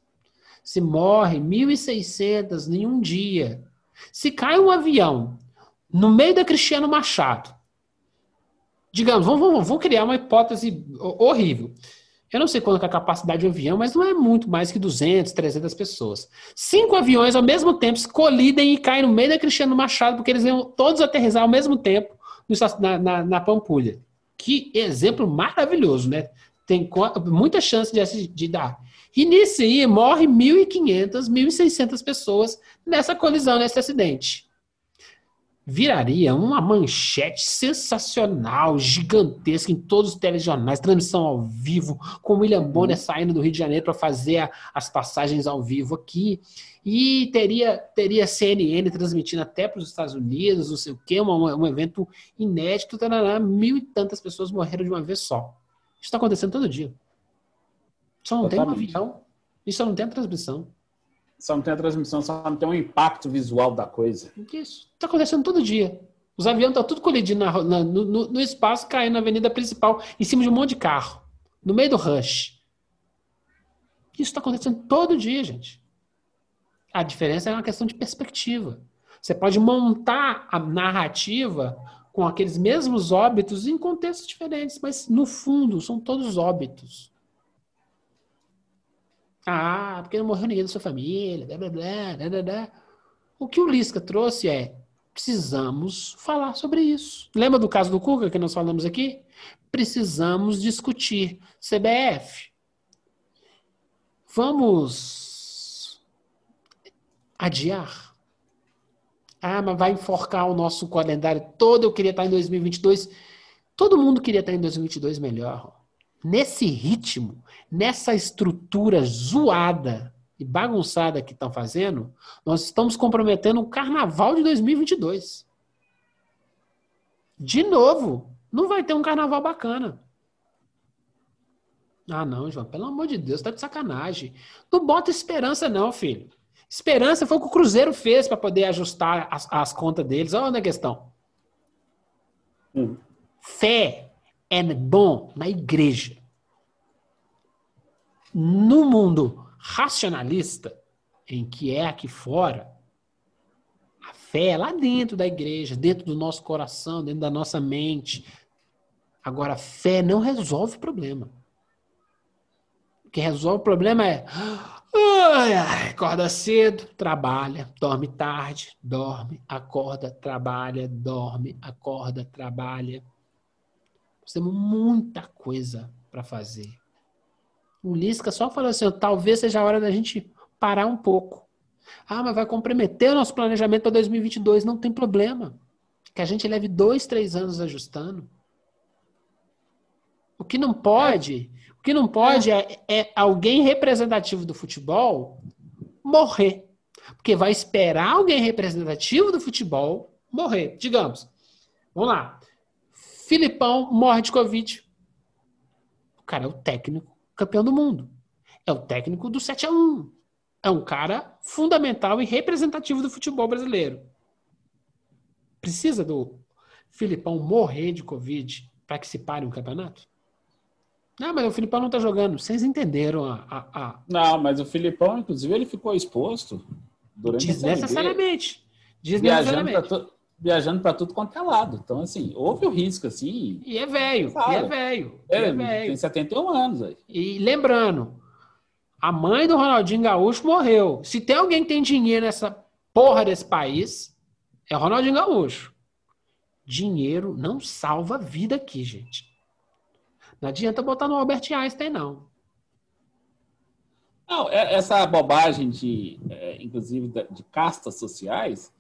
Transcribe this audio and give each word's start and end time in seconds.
Se 0.63 0.79
morre 0.79 1.39
1.600 1.39 2.73
em 2.73 2.85
um 2.85 2.99
dia. 2.99 3.63
Se 4.11 4.31
cai 4.31 4.59
um 4.59 4.69
avião 4.69 5.37
no 5.91 6.11
meio 6.11 6.35
da 6.35 6.45
Cristiano 6.45 6.87
Machado, 6.87 7.54
digamos, 8.95 9.25
vamos, 9.25 9.41
vamos, 9.41 9.67
vamos 9.67 9.83
criar 9.83 10.05
uma 10.05 10.15
hipótese 10.15 10.81
ho- 10.97 11.25
horrível. 11.25 11.73
Eu 12.31 12.39
não 12.39 12.47
sei 12.47 12.61
quanto 12.61 12.81
é 12.81 12.85
a 12.85 12.89
capacidade 12.89 13.41
de 13.41 13.45
um 13.45 13.49
avião, 13.49 13.77
mas 13.77 13.93
não 13.93 14.03
é 14.03 14.13
muito 14.13 14.49
mais 14.49 14.71
que 14.71 14.79
200, 14.79 15.33
300 15.33 15.73
pessoas. 15.73 16.29
Cinco 16.55 16.95
aviões 16.95 17.35
ao 17.35 17.43
mesmo 17.43 17.73
tempo 17.73 17.99
colidem 18.13 18.73
e 18.73 18.77
caem 18.77 19.01
no 19.03 19.09
meio 19.09 19.29
da 19.29 19.37
Cristiano 19.37 19.75
Machado, 19.75 20.15
porque 20.15 20.31
eles 20.31 20.45
iam 20.45 20.63
todos 20.63 21.01
aterrissar 21.01 21.43
ao 21.43 21.49
mesmo 21.49 21.75
tempo 21.75 22.15
na, 22.79 22.97
na, 22.97 23.23
na 23.25 23.41
Pampulha. 23.41 23.99
Que 24.37 24.71
exemplo 24.73 25.27
maravilhoso, 25.27 26.09
né? 26.09 26.29
Tem 26.65 26.89
muita 27.25 27.59
chance 27.59 27.93
de, 27.93 28.27
de 28.27 28.47
dar. 28.47 28.77
E 29.15 29.25
nisso 29.25 29.61
aí 29.61 29.85
morre 29.85 30.25
1.500, 30.25 31.29
1.600 31.29 32.01
pessoas 32.03 32.57
nessa 32.85 33.13
colisão, 33.13 33.59
nesse 33.59 33.77
acidente. 33.77 34.44
Viraria 35.67 36.35
uma 36.35 36.61
manchete 36.61 37.41
sensacional, 37.41 38.77
gigantesca 38.77 39.71
em 39.71 39.75
todos 39.75 40.11
os 40.13 40.17
telejornais, 40.17 40.79
transmissão 40.79 41.25
ao 41.25 41.41
vivo, 41.41 41.99
com 42.21 42.35
o 42.35 42.37
William 42.39 42.61
Bonner 42.63 42.95
saindo 42.97 43.33
do 43.33 43.41
Rio 43.41 43.51
de 43.51 43.57
Janeiro 43.57 43.83
para 43.83 43.93
fazer 43.95 44.37
a- 44.37 44.51
as 44.73 44.89
passagens 44.89 45.47
ao 45.47 45.63
vivo 45.63 45.95
aqui. 45.95 46.39
E 46.85 47.31
teria, 47.33 47.79
teria 47.79 48.27
CNN 48.27 48.91
transmitindo 48.91 49.41
até 49.41 49.67
para 49.67 49.79
os 49.79 49.89
Estados 49.89 50.13
Unidos, 50.13 50.69
não 50.69 50.77
sei 50.77 50.93
o 50.93 50.99
quê, 51.03 51.19
um, 51.19 51.25
um 51.31 51.65
evento 51.65 52.07
inédito, 52.37 52.95
tarará, 52.95 53.39
mil 53.39 53.75
e 53.75 53.81
tantas 53.81 54.21
pessoas 54.21 54.51
morreram 54.51 54.83
de 54.83 54.91
uma 54.91 55.01
vez 55.01 55.19
só. 55.21 55.57
Isso 55.95 56.03
está 56.09 56.17
acontecendo 56.17 56.51
todo 56.51 56.69
dia. 56.69 56.93
Só 58.23 58.35
não 58.35 58.49
tem 58.49 58.59
um 58.59 58.63
Totalmente. 58.65 58.95
avião. 58.95 59.21
Só 59.71 59.83
não 59.83 59.95
tem 59.95 60.07
transmissão. 60.07 60.67
Só 61.39 61.55
não 61.55 61.61
tem 61.61 61.73
a 61.73 61.77
transmissão, 61.77 62.21
só 62.21 62.43
não 62.49 62.55
tem 62.55 62.67
um 62.67 62.73
impacto 62.73 63.29
visual 63.29 63.73
da 63.75 63.85
coisa. 63.85 64.31
Isso. 64.53 64.89
Está 64.93 65.05
acontecendo 65.07 65.43
todo 65.43 65.61
dia. 65.61 65.99
Os 66.37 66.47
aviões 66.47 66.69
estão 66.71 66.83
tudo 66.83 67.01
colidindo 67.01 67.45
na- 67.45 67.63
na- 67.63 67.83
no- 67.83 68.27
no 68.27 68.41
espaço, 68.41 68.87
caindo 68.87 69.13
na 69.13 69.19
avenida 69.19 69.49
principal, 69.49 70.01
em 70.19 70.23
cima 70.23 70.43
de 70.43 70.49
um 70.49 70.53
monte 70.53 70.69
de 70.69 70.75
carro. 70.77 71.21
No 71.63 71.73
meio 71.73 71.89
do 71.89 71.97
rush. 71.97 72.61
Isso 74.13 74.21
está 74.29 74.39
acontecendo 74.39 74.83
todo 74.87 75.17
dia, 75.17 75.43
gente. 75.43 75.81
A 76.93 77.03
diferença 77.03 77.49
é 77.49 77.53
uma 77.53 77.63
questão 77.63 77.85
de 77.85 77.93
perspectiva. 77.93 78.79
Você 79.21 79.33
pode 79.35 79.59
montar 79.59 80.47
a 80.51 80.59
narrativa 80.59 81.77
com 82.13 82.25
aqueles 82.25 82.57
mesmos 82.57 83.11
óbitos 83.11 83.67
em 83.67 83.77
contextos 83.77 84.27
diferentes, 84.27 84.79
mas 84.81 85.09
no 85.09 85.25
fundo 85.25 85.81
são 85.81 85.99
todos 85.99 86.37
óbitos. 86.37 87.11
Ah, 89.45 89.99
porque 90.01 90.17
não 90.17 90.25
morreu 90.25 90.47
ninguém 90.47 90.63
da 90.63 90.67
sua 90.67 90.81
família, 90.81 91.45
blá 91.45 91.57
blá 91.57 91.69
blá, 91.69 92.29
blá, 92.29 92.43
blá. 92.43 92.71
O 93.37 93.47
que 93.47 93.61
o 93.61 93.69
Lisca 93.69 94.01
trouxe 94.01 94.49
é: 94.49 94.75
precisamos 95.13 96.15
falar 96.17 96.55
sobre 96.55 96.81
isso. 96.81 97.29
Lembra 97.35 97.59
do 97.59 97.69
caso 97.69 97.91
do 97.91 97.99
Cuca 97.99 98.29
que 98.29 98.39
nós 98.39 98.53
falamos 98.53 98.85
aqui? 98.85 99.21
Precisamos 99.71 100.61
discutir. 100.61 101.39
CBF, 101.59 102.49
vamos 104.33 106.01
adiar. 107.37 108.15
Ah, 109.41 109.61
mas 109.61 109.77
vai 109.77 109.91
enforcar 109.91 110.49
o 110.49 110.55
nosso 110.55 110.87
calendário 110.89 111.45
todo. 111.57 111.83
Eu 111.83 111.93
queria 111.93 112.11
estar 112.11 112.25
em 112.25 112.29
2022. 112.29 113.09
Todo 113.75 113.97
mundo 113.97 114.21
queria 114.21 114.39
estar 114.39 114.53
em 114.53 114.59
2022 114.59 115.19
melhor. 115.19 115.84
Nesse 116.27 116.65
ritmo, 116.65 117.43
nessa 117.71 118.15
estrutura 118.15 119.03
zoada 119.03 120.11
e 120.39 120.43
bagunçada 120.43 121.21
que 121.21 121.33
estão 121.33 121.53
fazendo, 121.53 122.11
nós 122.43 122.63
estamos 122.63 122.97
comprometendo 122.97 123.61
o 123.61 123.69
carnaval 123.69 124.33
de 124.33 124.41
2022. 124.41 125.45
De 127.37 127.61
novo, 127.61 128.35
não 128.51 128.67
vai 128.67 128.83
ter 128.83 128.95
um 128.95 129.03
carnaval 129.03 129.39
bacana. 129.39 130.01
Ah, 132.09 132.25
não, 132.25 132.49
João, 132.49 132.65
pelo 132.65 132.85
amor 132.85 133.05
de 133.05 133.19
Deus, 133.19 133.43
tá 133.43 133.51
de 133.51 133.61
sacanagem. 133.61 134.33
Não 134.71 134.83
bota 134.83 135.11
esperança, 135.11 135.69
não, 135.69 135.91
filho. 135.91 136.31
Esperança 136.67 137.27
foi 137.27 137.37
o 137.37 137.39
que 137.39 137.45
o 137.45 137.51
Cruzeiro 137.51 137.93
fez 137.93 138.27
para 138.27 138.35
poder 138.35 138.63
ajustar 138.63 139.27
as, 139.29 139.47
as 139.51 139.71
contas 139.71 140.03
deles. 140.03 140.33
Olha 140.33 140.47
onde 140.47 140.57
é 140.57 140.59
a 140.59 140.63
questão. 140.63 141.13
Hum. 142.73 142.97
Fé 143.39 144.04
é 144.49 144.61
bom 144.61 145.31
na 145.35 145.47
igreja. 145.47 146.17
No 148.33 148.85
mundo 148.85 149.45
racionalista, 149.57 150.77
em 151.27 151.45
que 151.45 151.75
é 151.75 151.87
aqui 151.87 152.07
fora, 152.07 152.69
a 154.07 154.13
fé 154.13 154.47
é 154.49 154.57
lá 154.57 154.71
dentro 154.71 155.17
da 155.17 155.25
igreja, 155.25 155.75
dentro 155.75 156.05
do 156.05 156.15
nosso 156.15 156.43
coração, 156.43 157.03
dentro 157.03 157.21
da 157.21 157.31
nossa 157.31 157.59
mente. 157.59 158.25
Agora, 159.23 159.53
a 159.53 159.57
fé 159.57 160.03
não 160.03 160.19
resolve 160.19 160.77
o 160.77 160.79
problema. 160.79 161.29
O 163.05 163.09
que 163.09 163.21
resolve 163.21 163.61
o 163.61 163.63
problema 163.63 164.05
é. 164.05 164.25
Ai, 164.93 165.53
acorda 165.89 166.29
cedo, 166.29 166.85
trabalha, 166.95 167.73
dorme 167.79 168.07
tarde, 168.07 168.77
dorme, 168.81 169.41
acorda, 169.47 170.11
trabalha, 170.11 170.87
dorme, 170.87 171.57
acorda, 171.61 172.23
trabalha. 172.25 173.03
Nós 174.25 174.33
temos 174.33 174.51
muita 174.51 175.21
coisa 175.21 175.93
para 176.09 176.23
fazer. 176.23 176.73
O 177.83 177.95
Lisca 177.95 178.31
só 178.31 178.49
falou 178.49 178.71
assim: 178.71 178.89
talvez 178.99 179.39
seja 179.39 179.59
a 179.59 179.63
hora 179.63 179.79
da 179.79 179.91
gente 179.91 180.33
parar 180.59 180.87
um 180.87 180.97
pouco. 180.97 181.47
Ah, 182.09 182.23
mas 182.23 182.33
vai 182.33 182.45
comprometer 182.47 183.11
o 183.11 183.13
nosso 183.15 183.35
planejamento 183.35 183.83
para 183.83 183.91
2022. 183.91 184.65
Não 184.65 184.77
tem 184.79 184.91
problema. 184.91 185.59
Que 186.15 186.23
a 186.23 186.25
gente 186.25 186.47
leve 186.47 186.67
dois, 186.67 187.05
três 187.05 187.35
anos 187.35 187.61
ajustando. 187.61 188.27
O 190.39 190.43
que 190.43 190.57
não 190.57 190.73
pode, 190.73 191.51
o 191.77 191.83
que 191.83 191.93
não 191.93 192.07
pode 192.07 192.49
é, 192.49 192.79
é 192.87 193.11
alguém 193.15 193.61
representativo 193.61 194.43
do 194.43 194.55
futebol 194.55 195.39
morrer. 196.03 196.67
Porque 197.15 197.35
vai 197.35 197.51
esperar 197.51 198.15
alguém 198.15 198.41
representativo 198.41 199.31
do 199.31 199.39
futebol 199.39 200.17
morrer. 200.31 200.75
Digamos, 200.77 201.29
vamos 201.93 202.09
lá. 202.09 202.39
Filipão 203.27 203.91
morre 203.91 204.21
de 204.21 204.31
Covid. 204.31 204.83
O 206.17 206.23
cara 206.23 206.45
é 206.45 206.47
o 206.47 206.53
técnico 206.53 207.17
campeão 207.35 207.63
do 207.63 207.71
mundo. 207.71 208.09
É 208.65 208.71
o 208.71 208.79
técnico 208.79 209.29
do 209.29 209.39
7 209.39 209.65
a 209.65 209.71
1 209.71 210.11
É 210.63 210.69
um 210.69 210.83
cara 210.83 211.37
fundamental 211.41 212.21
e 212.21 212.25
representativo 212.25 213.01
do 213.01 213.09
futebol 213.09 213.47
brasileiro. 213.47 214.01
Precisa 215.59 216.03
do 216.03 216.39
Filipão 216.89 217.39
morrer 217.39 217.91
de 217.91 218.03
Covid 218.03 218.71
para 218.85 218.99
que 218.99 219.07
se 219.07 219.19
pare 219.19 219.45
um 219.45 219.49
campeonato? 219.49 220.07
Não, 221.19 221.33
mas 221.33 221.45
o 221.45 221.51
Filipão 221.51 221.79
não 221.79 221.89
tá 221.89 221.97
jogando. 221.99 222.37
Vocês 222.37 222.61
entenderam 222.61 223.25
a. 223.25 223.45
a, 223.49 223.57
a... 223.73 224.03
Não, 224.07 224.37
mas 224.37 224.59
o 224.59 224.65
Filipão, 224.65 225.17
inclusive, 225.17 225.53
ele 225.53 225.65
ficou 225.65 225.95
exposto 225.95 226.63
durante 227.15 227.47
B, 227.47 227.53
Desnecessariamente. 227.53 228.63
viajando 229.01 229.63
Desnecessariamente. 229.63 230.14
Viajando 230.37 230.81
para 230.81 230.93
tudo 230.93 231.13
quanto 231.13 231.37
é 231.37 231.41
lado. 231.41 231.79
Então, 231.83 232.01
assim, 232.01 232.33
houve 232.35 232.65
o 232.65 232.69
risco, 232.69 233.07
assim. 233.07 233.61
E 233.65 233.77
é 233.77 233.85
velho. 233.85 234.33
E 234.49 234.55
é 234.55 234.63
velho. 234.63 235.21
É 235.29 235.37
É, 235.37 235.51
velho. 235.51 235.87
tem 235.87 235.95
71 235.95 236.49
anos 236.49 236.81
aí. 236.81 236.97
E 237.07 237.39
lembrando, 237.39 238.19
a 239.01 239.11
mãe 239.11 239.47
do 239.47 239.55
Ronaldinho 239.55 240.01
Gaúcho 240.03 240.45
morreu. 240.45 241.01
Se 241.03 241.21
tem 241.21 241.35
alguém 241.35 241.63
que 241.63 241.69
tem 241.69 241.81
dinheiro 241.81 242.25
nessa 242.25 242.51
porra 242.93 243.23
desse 243.25 243.45
país, 243.45 244.15
é 244.69 244.75
o 244.75 244.79
Ronaldinho 244.79 245.13
Gaúcho. 245.15 245.73
Dinheiro 246.65 247.35
não 247.37 247.59
salva 247.59 248.17
vida 248.17 248.55
aqui, 248.55 248.83
gente. 248.83 249.25
Não 250.41 250.49
adianta 250.49 250.81
botar 250.81 251.07
no 251.07 251.15
Albert 251.15 251.43
Einstein, 251.53 251.89
não. 251.91 252.23
Não, 254.27 254.49
é- 254.49 254.73
essa 254.73 255.05
bobagem 255.05 255.69
de, 255.69 256.19
é, 256.29 256.57
inclusive, 256.61 257.07
de 257.31 257.43
castas 257.43 257.99
sociais, 257.99 258.73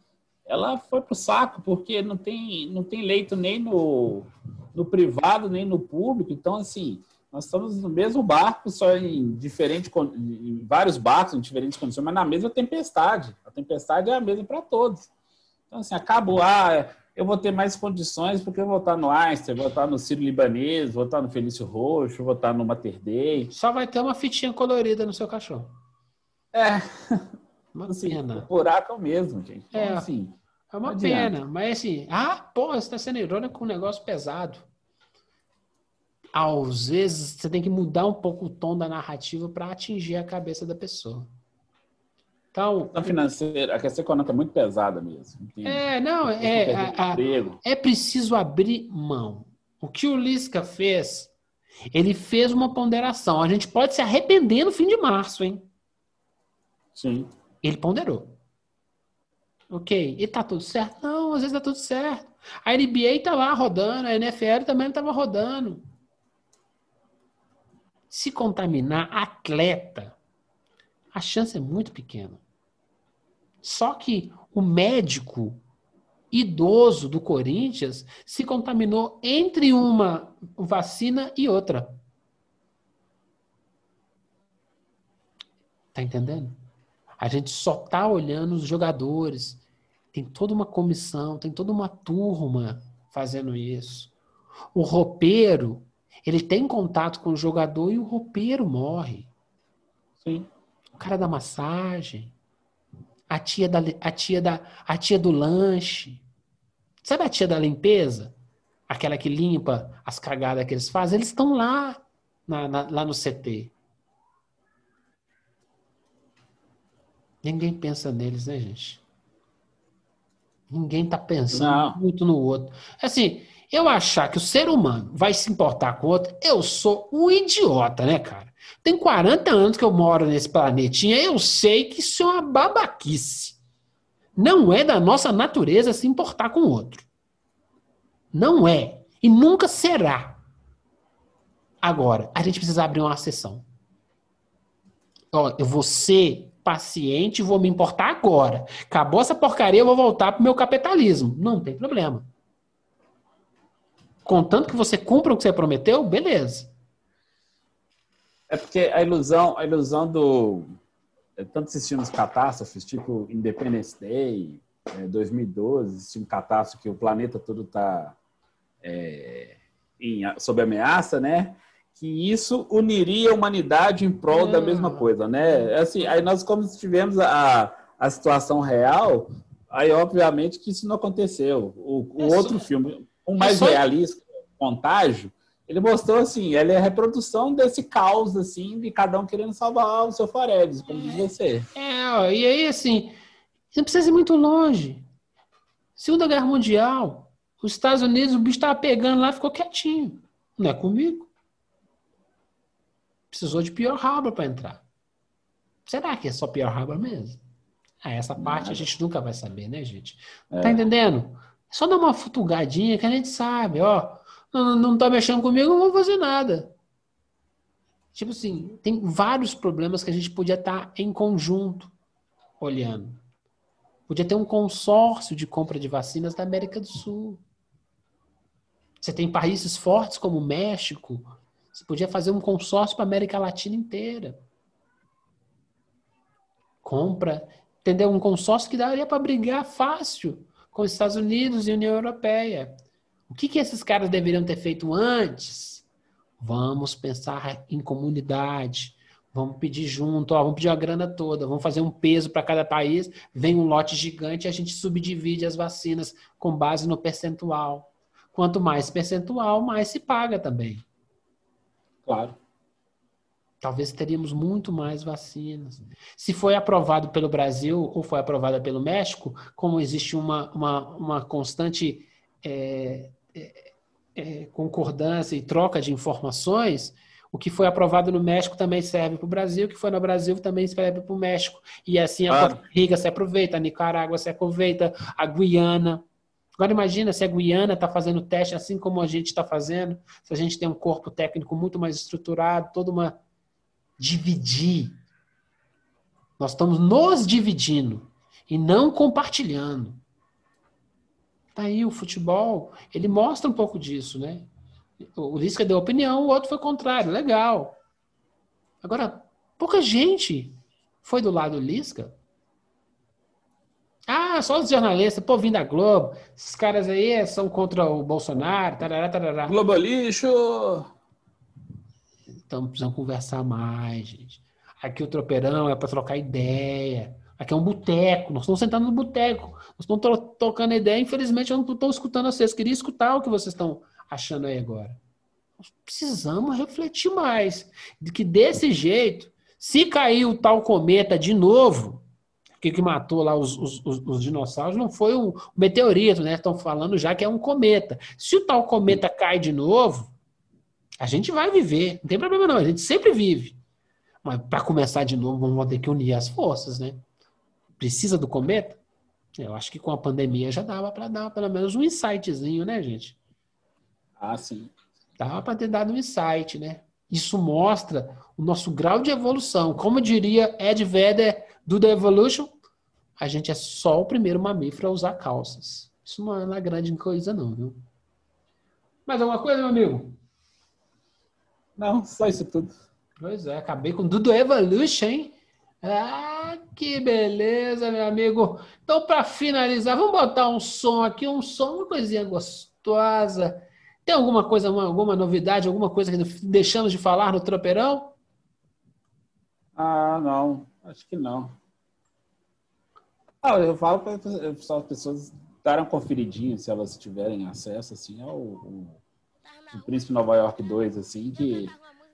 ela 0.45 0.77
foi 0.77 1.01
pro 1.01 1.15
saco, 1.15 1.61
porque 1.61 2.01
não 2.01 2.15
tem, 2.15 2.69
não 2.69 2.83
tem 2.83 3.03
leito 3.03 3.35
nem 3.35 3.59
no, 3.59 4.23
no 4.73 4.85
privado, 4.85 5.49
nem 5.49 5.65
no 5.65 5.79
público. 5.79 6.31
Então, 6.31 6.55
assim, 6.55 7.01
nós 7.31 7.45
estamos 7.45 7.81
no 7.81 7.89
mesmo 7.89 8.21
barco, 8.21 8.69
só 8.69 8.95
em 8.95 9.35
diferente, 9.35 9.91
em 10.15 10.63
vários 10.63 10.97
barcos, 10.97 11.33
em 11.33 11.41
diferentes 11.41 11.77
condições, 11.77 12.05
mas 12.05 12.13
na 12.13 12.23
mesma 12.23 12.49
tempestade. 12.49 13.35
A 13.43 13.51
tempestade 13.51 14.09
é 14.09 14.13
a 14.13 14.21
mesma 14.21 14.43
para 14.43 14.61
todos. 14.61 15.09
Então, 15.67 15.79
assim, 15.79 15.95
acabou, 15.95 16.41
ah, 16.41 16.87
eu 17.15 17.25
vou 17.25 17.37
ter 17.37 17.51
mais 17.51 17.75
condições 17.75 18.41
porque 18.41 18.61
eu 18.61 18.67
vou 18.67 18.77
estar 18.77 18.95
no 18.95 19.09
Einstein, 19.09 19.55
vou 19.55 19.67
estar 19.67 19.87
no 19.87 19.97
Ciro 19.97 20.21
Libanês, 20.21 20.93
vou 20.93 21.05
estar 21.05 21.21
no 21.21 21.29
Felício 21.29 21.65
Roxo, 21.65 22.23
vou 22.23 22.35
estar 22.35 22.53
no 22.53 22.63
Mater 22.65 22.99
Dei. 23.01 23.49
Só 23.51 23.71
vai 23.71 23.87
ter 23.87 23.99
uma 23.99 24.13
fitinha 24.13 24.53
colorida 24.53 25.05
no 25.05 25.13
seu 25.13 25.27
cachorro. 25.27 25.67
É, 26.53 26.81
Uma 27.75 27.87
Assim, 27.87 28.07
o 28.07 28.09
pena. 28.11 28.41
buraco 28.47 28.93
é 28.93 28.95
o 28.95 28.99
mesmo, 28.99 29.45
gente. 29.45 29.65
Então, 29.67 29.81
É. 29.81 29.89
assim, 29.93 30.33
É 30.73 30.77
uma 30.77 30.87
não 30.91 30.95
adianta. 30.95 31.15
pena. 31.37 31.45
Mas 31.45 31.77
assim, 31.79 32.07
ah, 32.09 32.37
pô, 32.55 32.67
você 32.73 32.89
tá 32.89 32.97
sendo 32.97 33.19
irônico 33.19 33.53
com 33.59 33.65
um 33.65 33.67
negócio 33.67 34.01
pesado. 34.05 34.57
Às 36.33 36.87
vezes 36.87 37.31
você 37.39 37.49
tem 37.49 37.61
que 37.61 37.69
mudar 37.69 38.05
um 38.05 38.13
pouco 38.13 38.45
o 38.45 38.49
tom 38.49 38.77
da 38.77 38.87
narrativa 38.89 39.47
para 39.49 39.71
atingir 39.71 40.15
a 40.15 40.23
cabeça 40.23 40.65
da 40.65 40.73
pessoa. 40.75 41.27
Então, 42.51 42.83
questão 42.85 43.03
financeira, 43.03 43.75
a 43.75 43.79
questão 43.79 44.01
econômica 44.03 44.31
é 44.31 44.35
muito 44.35 44.53
pesada 44.53 45.01
mesmo. 45.01 45.43
entende? 45.43 45.67
é, 45.67 45.99
não, 45.99 46.29
é, 46.29 46.73
a- 46.73 47.13
a- 47.13 47.15
é 47.65 47.75
preciso 47.75 48.33
abrir 48.35 48.87
mão. 48.89 49.45
O 49.81 49.87
que 49.89 50.07
o 50.07 50.15
Lisca 50.15 50.63
fez, 50.63 51.29
ele 51.93 52.13
fez 52.13 52.53
uma 52.53 52.73
ponderação. 52.73 53.41
A 53.41 53.47
gente 53.49 53.67
pode 53.67 53.93
se 53.93 54.01
arrepender 54.01 54.63
no 54.63 54.71
fim 54.71 54.87
de 54.87 54.95
março, 54.97 55.43
hein? 55.43 55.61
Sim. 56.93 57.27
Ele 57.65 57.77
ponderou. 57.77 58.37
Ok, 59.67 60.15
e 60.19 60.27
tá 60.27 60.43
tudo 60.43 60.61
certo? 60.61 61.01
Não, 61.01 61.33
às 61.33 61.41
vezes 61.41 61.51
tá 61.51 61.59
tudo 61.59 61.77
certo. 61.77 62.31
A 62.63 62.77
NBA 62.77 63.23
tá 63.23 63.33
lá 63.33 63.51
rodando, 63.53 64.07
a 64.07 64.13
NFL 64.13 64.65
também 64.67 64.89
estava 64.89 65.11
rodando. 65.11 65.81
Se 68.07 68.31
contaminar 68.31 69.09
atleta, 69.11 70.15
a 71.11 71.19
chance 71.19 71.57
é 71.57 71.59
muito 71.59 71.91
pequena. 71.91 72.39
Só 73.59 73.95
que 73.95 74.31
o 74.53 74.61
médico 74.61 75.59
idoso 76.31 77.09
do 77.09 77.19
Corinthians 77.19 78.05
se 78.23 78.43
contaminou 78.43 79.19
entre 79.23 79.73
uma 79.73 80.35
vacina 80.55 81.33
e 81.35 81.49
outra. 81.49 81.89
Tá 85.91 86.03
entendendo? 86.03 86.64
A 87.25 87.27
gente 87.27 87.49
só 87.49 87.75
tá 87.75 88.07
olhando 88.07 88.53
os 88.53 88.61
jogadores. 88.61 89.59
Tem 90.13 90.23
toda 90.23 90.53
uma 90.53 90.63
comissão, 90.65 91.39
tem 91.39 91.51
toda 91.51 91.71
uma 91.71 91.89
turma 91.89 92.83
fazendo 93.11 93.55
isso. 93.55 94.13
O 94.75 94.83
roupeiro, 94.83 95.81
ele 96.23 96.39
tem 96.39 96.67
contato 96.67 97.21
com 97.21 97.31
o 97.31 97.35
jogador 97.35 97.91
e 97.91 97.97
o 97.97 98.03
roupeiro 98.03 98.63
morre. 98.69 99.27
Sim. 100.23 100.45
O 100.93 100.97
cara 100.97 101.17
da 101.17 101.27
massagem, 101.27 102.31
a 103.27 103.39
tia 103.39 103.67
da, 103.67 103.79
a 103.99 104.11
tia 104.11 104.39
da, 104.39 104.59
a 104.87 104.95
tia 104.95 105.17
do 105.17 105.31
lanche. 105.31 106.21
Sabe 107.01 107.23
a 107.23 107.29
tia 107.29 107.47
da 107.47 107.57
limpeza? 107.57 108.35
Aquela 108.87 109.17
que 109.17 109.29
limpa 109.29 109.99
as 110.05 110.19
cagadas 110.19 110.63
que 110.63 110.75
eles 110.75 110.89
fazem? 110.89 111.17
Eles 111.17 111.29
estão 111.29 111.55
lá, 111.55 111.99
na- 112.47 112.67
na- 112.67 112.87
lá 112.87 113.03
no 113.03 113.15
CT. 113.15 113.71
Ninguém 117.45 117.71
pensa 117.71 118.11
neles, 118.11 118.47
né, 118.47 118.59
gente? 118.59 118.99
Ninguém 120.67 121.07
tá 121.07 121.15
pensando 121.15 121.93
Não. 121.93 121.97
muito 121.97 122.25
no 122.25 122.35
outro. 122.35 122.73
Assim, 122.99 123.43
eu 123.71 123.87
achar 123.87 124.29
que 124.29 124.37
o 124.37 124.41
ser 124.41 124.67
humano 124.67 125.11
vai 125.13 125.31
se 125.31 125.51
importar 125.51 125.93
com 125.93 126.07
o 126.07 126.09
outro, 126.09 126.35
eu 126.41 126.63
sou 126.63 127.07
um 127.13 127.29
idiota, 127.29 128.03
né, 128.03 128.17
cara? 128.17 128.51
Tem 128.81 128.97
40 128.97 129.51
anos 129.51 129.77
que 129.77 129.83
eu 129.83 129.91
moro 129.91 130.25
nesse 130.25 130.49
planetinha, 130.49 131.21
eu 131.21 131.37
sei 131.37 131.85
que 131.85 131.99
isso 131.99 132.23
é 132.23 132.25
uma 132.25 132.41
babaquice. 132.41 133.53
Não 134.35 134.73
é 134.73 134.83
da 134.83 134.99
nossa 134.99 135.31
natureza 135.31 135.93
se 135.93 136.07
importar 136.07 136.49
com 136.49 136.61
o 136.61 136.69
outro. 136.71 137.05
Não 138.33 138.67
é. 138.67 139.03
E 139.21 139.29
nunca 139.29 139.67
será. 139.67 140.39
Agora, 141.79 142.31
a 142.33 142.41
gente 142.41 142.59
precisa 142.59 142.83
abrir 142.83 143.01
uma 143.01 143.15
sessão. 143.15 143.63
Ó, 145.31 145.55
eu 145.59 145.65
vou 145.65 145.83
ser 145.83 146.51
paciente 146.65 147.43
vou 147.43 147.59
me 147.59 147.69
importar 147.69 148.09
agora. 148.09 148.65
Acabou 148.81 149.21
essa 149.21 149.35
porcaria, 149.35 149.79
eu 149.79 149.85
vou 149.85 149.95
voltar 149.95 150.31
pro 150.31 150.43
meu 150.43 150.55
capitalismo. 150.55 151.35
Não 151.37 151.59
tem 151.59 151.77
problema. 151.77 152.25
Contanto 154.23 154.67
que 154.67 154.75
você 154.75 154.97
cumpra 154.97 155.31
o 155.31 155.37
que 155.37 155.43
você 155.43 155.53
prometeu, 155.53 156.03
beleza. 156.03 156.73
É 158.49 158.57
porque 158.57 158.91
a 158.91 159.01
ilusão, 159.03 159.55
a 159.55 159.63
ilusão 159.63 160.11
do. 160.11 160.63
É, 161.37 161.43
tanto 161.43 161.67
esses 161.67 161.87
filmes 161.87 162.09
catástrofes, 162.09 162.83
tipo 162.83 163.27
Independence 163.29 163.99
Day, 163.99 164.59
é, 164.97 165.07
2012, 165.07 165.97
esse 165.97 166.13
filme 166.13 166.27
catástrofe 166.27 166.81
que 166.81 166.89
o 166.89 166.95
planeta 166.95 167.37
todo 167.37 167.61
está 167.61 168.15
sob 170.37 170.61
ameaça, 170.61 171.19
né? 171.19 171.55
Que 171.99 172.29
isso 172.31 172.67
uniria 172.69 173.31
a 173.31 173.33
humanidade 173.33 174.03
em 174.05 174.11
prol 174.11 174.47
da 174.47 174.59
Não. 174.59 174.65
mesma 174.67 174.91
coisa, 174.91 175.27
né? 175.27 175.75
Assim, 175.75 176.05
aí 176.05 176.21
nós, 176.21 176.43
como 176.43 176.67
tivemos 176.77 177.17
a, 177.19 177.73
a 177.97 178.09
situação 178.09 178.59
real, 178.59 179.29
aí 179.69 179.91
obviamente 179.91 180.59
que 180.59 180.71
isso 180.71 180.85
não 180.87 180.97
aconteceu. 180.97 181.73
O, 181.77 182.05
o 182.13 182.23
É 182.25 182.29
só- 182.29 182.37
outro 182.37 182.59
filme, 182.59 183.07
um 183.27 183.37
mais 183.37 183.57
só- 183.57 183.65
realista, 183.67 184.21
Contágio, 184.57 185.31
ele 185.67 185.79
mostrou 185.79 186.17
assim, 186.19 186.53
ele 186.55 186.71
é 186.73 186.77
a 186.77 186.81
reprodução 186.81 187.53
desse 187.53 187.83
caos, 187.83 188.35
assim, 188.37 188.79
de 188.79 188.91
cada 188.91 189.19
um 189.19 189.25
querendo 189.25 189.53
salvar 189.53 190.05
o 190.07 190.11
seu 190.11 190.27
Faredes, 190.27 190.81
como 190.81 190.99
diz 191.01 191.15
você. 191.15 191.63
É, 191.75 192.09
ó, 192.11 192.25
e 192.29 192.45
aí 192.45 192.67
assim, 192.67 193.11
não 193.75 193.83
precisa 193.83 194.09
ir 194.09 194.11
muito 194.13 194.35
longe. 194.35 195.01
Segunda 195.95 196.27
Guerra 196.27 196.45
Mundial, 196.45 197.31
os 197.63 197.71
Estados 197.71 198.01
Unidos, 198.03 198.35
o 198.35 198.39
bicho 198.39 198.57
estava 198.57 198.75
pegando 198.79 199.21
lá, 199.21 199.31
ficou 199.31 199.49
quietinho. 199.49 200.21
Não 200.57 200.69
é 200.69 200.73
comigo. 200.73 201.24
Precisou 203.35 203.61
de 203.61 203.69
Pearl 203.69 203.97
Harbor 203.97 204.31
para 204.31 204.45
entrar. 204.45 204.85
Será 205.85 206.15
que 206.15 206.29
é 206.29 206.31
só 206.31 206.47
Pearl 206.47 206.69
Harbor 206.69 206.97
mesmo? 206.97 207.37
Ah, 208.01 208.11
essa 208.11 208.33
parte 208.33 208.71
a 208.71 208.73
gente 208.73 209.01
nunca 209.01 209.19
vai 209.19 209.33
saber, 209.33 209.67
né, 209.67 209.83
gente? 209.83 210.17
Tá 210.49 210.71
entendendo? 210.71 211.37
É 211.69 211.75
só 211.75 211.85
dar 211.85 211.97
uma 211.97 212.13
futugadinha 212.13 212.97
que 212.97 213.05
a 213.05 213.09
gente 213.09 213.27
sabe, 213.27 213.81
ó. 213.81 214.19
Não, 214.53 214.77
não 214.77 214.97
tá 214.97 215.09
mexendo 215.09 215.41
comigo, 215.41 215.67
não 215.67 215.79
vou 215.79 215.91
fazer 215.91 216.15
nada. 216.15 216.73
Tipo 218.13 218.31
assim, 218.31 218.79
tem 218.81 219.01
vários 219.01 219.53
problemas 219.53 220.01
que 220.01 220.11
a 220.11 220.13
gente 220.13 220.31
podia 220.31 220.55
estar 220.55 220.93
em 220.97 221.11
conjunto 221.11 221.91
olhando. 222.57 223.19
Podia 224.07 224.23
ter 224.23 224.35
um 224.35 224.45
consórcio 224.45 225.35
de 225.35 225.45
compra 225.45 225.77
de 225.77 225.89
vacinas 225.89 226.33
da 226.33 226.43
América 226.43 226.79
do 226.79 226.87
Sul. 226.87 227.37
Você 229.01 229.11
tem 229.11 229.29
países 229.29 229.75
fortes 229.75 230.17
como 230.17 230.37
o 230.37 230.45
México. 230.45 231.21
Você 231.75 231.83
podia 231.83 232.07
fazer 232.07 232.31
um 232.31 232.39
consórcio 232.39 232.95
para 232.95 233.03
a 233.03 233.07
América 233.07 233.37
Latina 233.37 233.75
inteira. 233.75 234.39
Compra, 236.81 237.45
entendeu? 237.81 238.09
Um 238.09 238.17
consórcio 238.17 238.69
que 238.69 238.77
daria 238.77 239.05
para 239.05 239.19
brigar 239.19 239.65
fácil 239.65 240.47
com 240.71 240.83
os 240.83 240.93
Estados 240.93 241.17
Unidos 241.17 241.67
e 241.67 241.73
União 241.73 241.93
Europeia. 241.93 242.73
O 243.29 243.35
que, 243.35 243.49
que 243.49 243.59
esses 243.59 243.83
caras 243.83 244.09
deveriam 244.09 244.41
ter 244.41 244.55
feito 244.55 244.93
antes? 244.93 245.85
Vamos 246.39 246.95
pensar 246.95 247.65
em 247.69 247.81
comunidade. 247.81 248.95
Vamos 249.33 249.57
pedir 249.57 249.85
junto, 249.85 250.33
ó, 250.33 250.43
vamos 250.43 250.55
pedir 250.55 250.69
a 250.69 250.75
grana 250.75 251.09
toda, 251.09 251.45
vamos 251.45 251.61
fazer 251.61 251.81
um 251.81 251.91
peso 251.91 252.29
para 252.29 252.41
cada 252.41 252.63
país, 252.63 253.11
vem 253.33 253.53
um 253.53 253.65
lote 253.65 253.97
gigante 253.97 254.47
e 254.47 254.49
a 254.49 254.53
gente 254.53 254.71
subdivide 254.71 255.45
as 255.45 255.57
vacinas 255.57 256.15
com 256.39 256.55
base 256.55 256.87
no 256.87 256.95
percentual. 256.95 257.91
Quanto 258.31 258.61
mais 258.61 258.89
percentual, 258.89 259.61
mais 259.61 259.89
se 259.89 259.99
paga 259.99 260.39
também. 260.39 260.84
Claro. 262.05 262.35
Talvez 263.59 263.91
teríamos 263.91 264.31
muito 264.31 264.71
mais 264.71 265.03
vacinas. 265.03 265.81
Se 266.15 266.33
foi 266.33 266.53
aprovado 266.55 267.09
pelo 267.09 267.27
Brasil 267.27 267.91
ou 267.93 268.03
foi 268.03 268.19
aprovada 268.19 268.61
pelo 268.61 268.79
México, 268.79 269.33
como 269.55 269.79
existe 269.79 270.15
uma, 270.15 270.51
uma, 270.51 270.89
uma 270.95 271.25
constante 271.25 272.05
é, 272.43 273.09
é, 273.33 273.71
é, 274.15 274.45
concordância 274.53 275.35
e 275.35 275.41
troca 275.41 275.81
de 275.81 275.91
informações, 275.91 276.93
o 277.31 277.39
que 277.39 277.49
foi 277.49 277.65
aprovado 277.65 278.11
no 278.11 278.23
México 278.23 278.55
também 278.55 278.81
serve 278.81 279.17
para 279.17 279.25
o 279.25 279.29
Brasil, 279.29 279.65
o 279.65 279.69
que 279.69 279.75
foi 279.75 279.89
no 279.89 279.99
Brasil 279.99 280.39
também 280.39 280.67
serve 280.67 281.01
para 281.01 281.13
o 281.13 281.17
México. 281.17 281.59
E 281.87 281.97
assim 281.97 282.27
a 282.27 282.31
Claro. 282.31 282.55
Costa 282.55 282.69
Rica 282.71 282.97
se 282.97 283.07
aproveita, 283.07 283.57
a 283.57 283.59
Nicarágua 283.59 284.17
se 284.17 284.29
aproveita, 284.29 284.93
a 285.17 285.25
Guiana. 285.25 286.03
Agora 286.55 286.71
imagina 286.71 287.11
se 287.11 287.23
a 287.23 287.27
Guiana 287.27 287.73
está 287.73 287.87
fazendo 287.87 288.21
teste 288.21 288.55
assim 288.55 288.79
como 288.79 289.01
a 289.01 289.07
gente 289.07 289.27
está 289.27 289.43
fazendo, 289.43 289.99
se 290.23 290.33
a 290.33 290.37
gente 290.37 290.57
tem 290.57 290.67
um 290.67 290.73
corpo 290.73 291.11
técnico 291.11 291.55
muito 291.55 291.77
mais 291.77 291.97
estruturado, 291.97 292.71
toda 292.73 292.91
uma 292.91 293.19
dividir. 293.97 294.91
Nós 296.39 296.51
estamos 296.51 296.79
nos 296.79 297.27
dividindo 297.27 298.09
e 298.49 298.57
não 298.57 298.91
compartilhando. 298.91 299.93
Tá 301.53 301.63
aí 301.63 301.85
o 301.85 301.91
futebol, 301.91 302.73
ele 302.93 303.07
mostra 303.07 303.49
um 303.49 303.53
pouco 303.53 303.79
disso, 303.79 304.19
né? 304.19 304.43
O 305.15 305.37
Lisca 305.37 305.65
deu 305.65 305.77
opinião, 305.77 306.23
o 306.23 306.27
outro 306.27 306.49
foi 306.49 306.57
contrário, 306.57 307.11
legal. 307.11 307.77
Agora, 308.81 309.23
pouca 309.57 309.81
gente 309.81 310.53
foi 311.01 311.21
do 311.21 311.31
lado 311.31 311.59
do 311.59 311.65
Lisca. 311.65 312.13
Ah, 314.35 314.41
só 314.41 314.59
os 314.59 314.69
jornalistas, 314.69 315.23
pô, 315.23 315.37
vindo 315.37 315.53
da 315.53 315.63
Globo, 315.63 316.13
esses 316.35 316.57
caras 316.57 316.89
aí 316.89 317.25
são 317.25 317.47
contra 317.47 317.85
o 317.85 318.03
Bolsonaro, 318.03 318.75
tarará, 318.75 319.07
tarará. 319.07 319.47
Globalixo! 319.47 320.27
Então 322.27 322.67
precisamos 322.67 322.95
conversar 322.97 323.45
mais, 323.45 324.09
gente. 324.09 324.43
Aqui 324.83 325.01
o 325.01 325.07
tropeirão 325.07 325.69
é 325.69 325.75
para 325.75 325.87
trocar 325.87 326.17
ideia. 326.17 327.15
Aqui 327.39 327.53
é 327.53 327.55
um 327.55 327.63
boteco, 327.63 328.33
nós 328.33 328.43
estamos 328.43 328.59
sentados 328.59 328.85
no 328.85 328.93
boteco, 328.93 329.51
nós 329.51 329.87
estamos 329.87 330.35
trocando 330.37 330.73
ideia. 330.73 330.99
Infelizmente, 330.99 331.51
eu 331.51 331.57
não 331.57 331.73
estou 331.73 331.89
escutando 331.89 332.25
vocês. 332.25 332.53
Queria 332.53 332.73
escutar 332.73 333.15
o 333.15 333.21
que 333.21 333.29
vocês 333.29 333.53
estão 333.53 333.83
achando 334.11 334.47
aí 334.47 334.57
agora. 334.57 334.93
Nós 335.57 335.71
precisamos 335.85 336.57
refletir 336.57 337.09
mais. 337.09 337.71
De 338.01 338.11
que 338.11 338.25
desse 338.25 338.73
jeito, 338.73 339.31
se 339.57 339.85
cair 339.85 340.25
o 340.25 340.37
tal 340.37 340.61
cometa 340.61 341.17
de 341.17 341.33
novo, 341.33 342.03
que, 342.61 342.71
que 342.71 342.81
matou 342.81 343.21
lá 343.23 343.35
os, 343.35 343.57
os- 343.57 343.81
os- 343.85 344.01
os 344.05 344.21
dinossauros 344.23 344.75
não 344.77 344.89
foi 344.89 345.15
um 345.15 345.33
meteorito, 345.55 346.21
né? 346.23 346.33
Estão 346.35 346.57
falando 346.57 346.97
já 346.97 347.13
que 347.13 347.23
é 347.23 347.29
um 347.29 347.37
cometa. 347.37 347.99
Se 348.17 348.35
o 348.37 348.45
tal 348.45 348.63
cometa 348.65 349.09
cai 349.09 349.37
de 349.39 349.51
novo, 349.51 350.11
a 350.99 351.05
gente 351.05 351.31
vai 351.31 351.51
viver. 351.51 351.99
Não 352.03 352.09
tem 352.09 352.19
problema 352.19 352.47
não, 352.47 352.57
a 352.57 352.63
gente 352.63 352.81
sempre 352.81 353.11
vive. 353.11 353.55
Mas 354.23 354.41
para 354.49 354.61
começar 354.61 355.03
de 355.03 355.15
novo, 355.15 355.37
vamos 355.47 355.65
ter 355.67 355.79
que 355.79 355.89
unir 355.89 356.13
as 356.13 356.27
forças, 356.27 356.79
né? 356.79 356.95
Precisa 357.77 358.17
do 358.17 358.27
cometa? 358.27 358.77
Eu 359.37 359.53
acho 359.53 359.69
que 359.71 359.77
com 359.77 359.91
a 359.91 359.97
pandemia 359.97 360.51
já 360.51 360.61
dava 360.61 360.91
para 360.91 361.07
dar 361.09 361.29
pelo 361.29 361.49
menos 361.49 361.75
um 361.75 361.83
insightzinho, 361.83 362.63
né, 362.65 362.81
gente? 362.81 363.17
Ah, 364.19 364.37
sim. 364.37 364.69
Dava 365.19 365.41
para 365.41 365.55
ter 365.55 365.67
dado 365.67 365.91
um 365.93 365.97
insight, 365.97 366.57
né? 366.57 366.81
Isso 367.11 367.37
mostra 367.37 368.17
o 368.37 368.41
nosso 368.41 368.71
grau 368.71 368.99
de 369.01 369.11
evolução. 369.11 369.73
Como 369.73 370.01
diria 370.01 370.55
Ed 370.59 370.83
Vedder 370.83 371.44
do 371.65 371.79
The 371.79 371.91
Evolution, 371.91 372.47
a 373.19 373.27
gente 373.27 373.49
é 373.51 373.53
só 373.53 374.01
o 374.01 374.05
primeiro 374.05 374.39
mamífero 374.39 374.87
a 374.87 374.91
usar 374.91 375.13
calças. 375.13 375.91
Isso 376.03 376.23
não 376.23 376.39
é 376.39 376.45
uma 376.45 376.59
grande 376.59 376.95
coisa, 376.95 377.33
não, 377.33 377.53
viu? 377.55 377.75
Mais 379.05 379.21
alguma 379.21 379.39
coisa, 379.41 379.57
meu 379.59 379.67
amigo? 379.69 380.13
Não, 381.77 382.03
só 382.05 382.27
isso 382.27 382.45
tudo. 382.45 382.73
Pois 383.19 383.47
é, 383.47 383.57
acabei 383.57 383.93
com 383.93 384.07
tudo 384.07 384.33
Evolution, 384.33 385.05
hein? 385.05 385.33
Ah, 385.81 386.57
que 386.75 386.99
beleza, 386.99 387.91
meu 387.91 388.05
amigo. 388.05 388.59
Então, 388.83 389.05
para 389.05 389.23
finalizar, 389.23 389.95
vamos 389.95 390.11
botar 390.11 390.49
um 390.49 390.59
som 390.59 391.03
aqui, 391.03 391.27
um 391.27 391.41
som, 391.41 391.75
uma 391.77 391.85
coisinha 391.85 392.23
gostosa. 392.23 393.61
Tem 394.03 394.13
alguma 394.15 394.43
coisa, 394.47 394.71
uma- 394.71 394.85
alguma 394.85 395.15
novidade, 395.15 395.67
alguma 395.67 395.89
coisa 395.89 396.11
que 396.11 396.17
deixamos 396.45 396.91
de 396.91 396.97
falar 396.97 397.31
no 397.31 397.39
tropeirão? 397.39 398.13
Ah, 399.75 400.19
não. 400.21 400.65
Acho 400.85 401.07
que 401.07 401.15
não. 401.15 401.51
Ah, 403.41 403.59
eu 403.59 403.75
falo 403.75 403.99
para 403.99 404.13
as 404.13 404.85
pessoas 404.87 405.33
darem 405.63 405.83
uma 405.83 405.89
conferidinha, 405.89 406.57
se 406.57 406.69
elas 406.69 406.97
tiverem 406.97 407.47
acesso, 407.47 407.93
assim, 407.93 408.21
ao, 408.21 408.29
ao, 408.29 409.01
ao 409.73 409.81
Príncipe 409.81 410.13
Nova 410.13 410.35
York 410.35 410.61
2, 410.61 410.97
assim, 410.97 411.31
que 411.31 411.67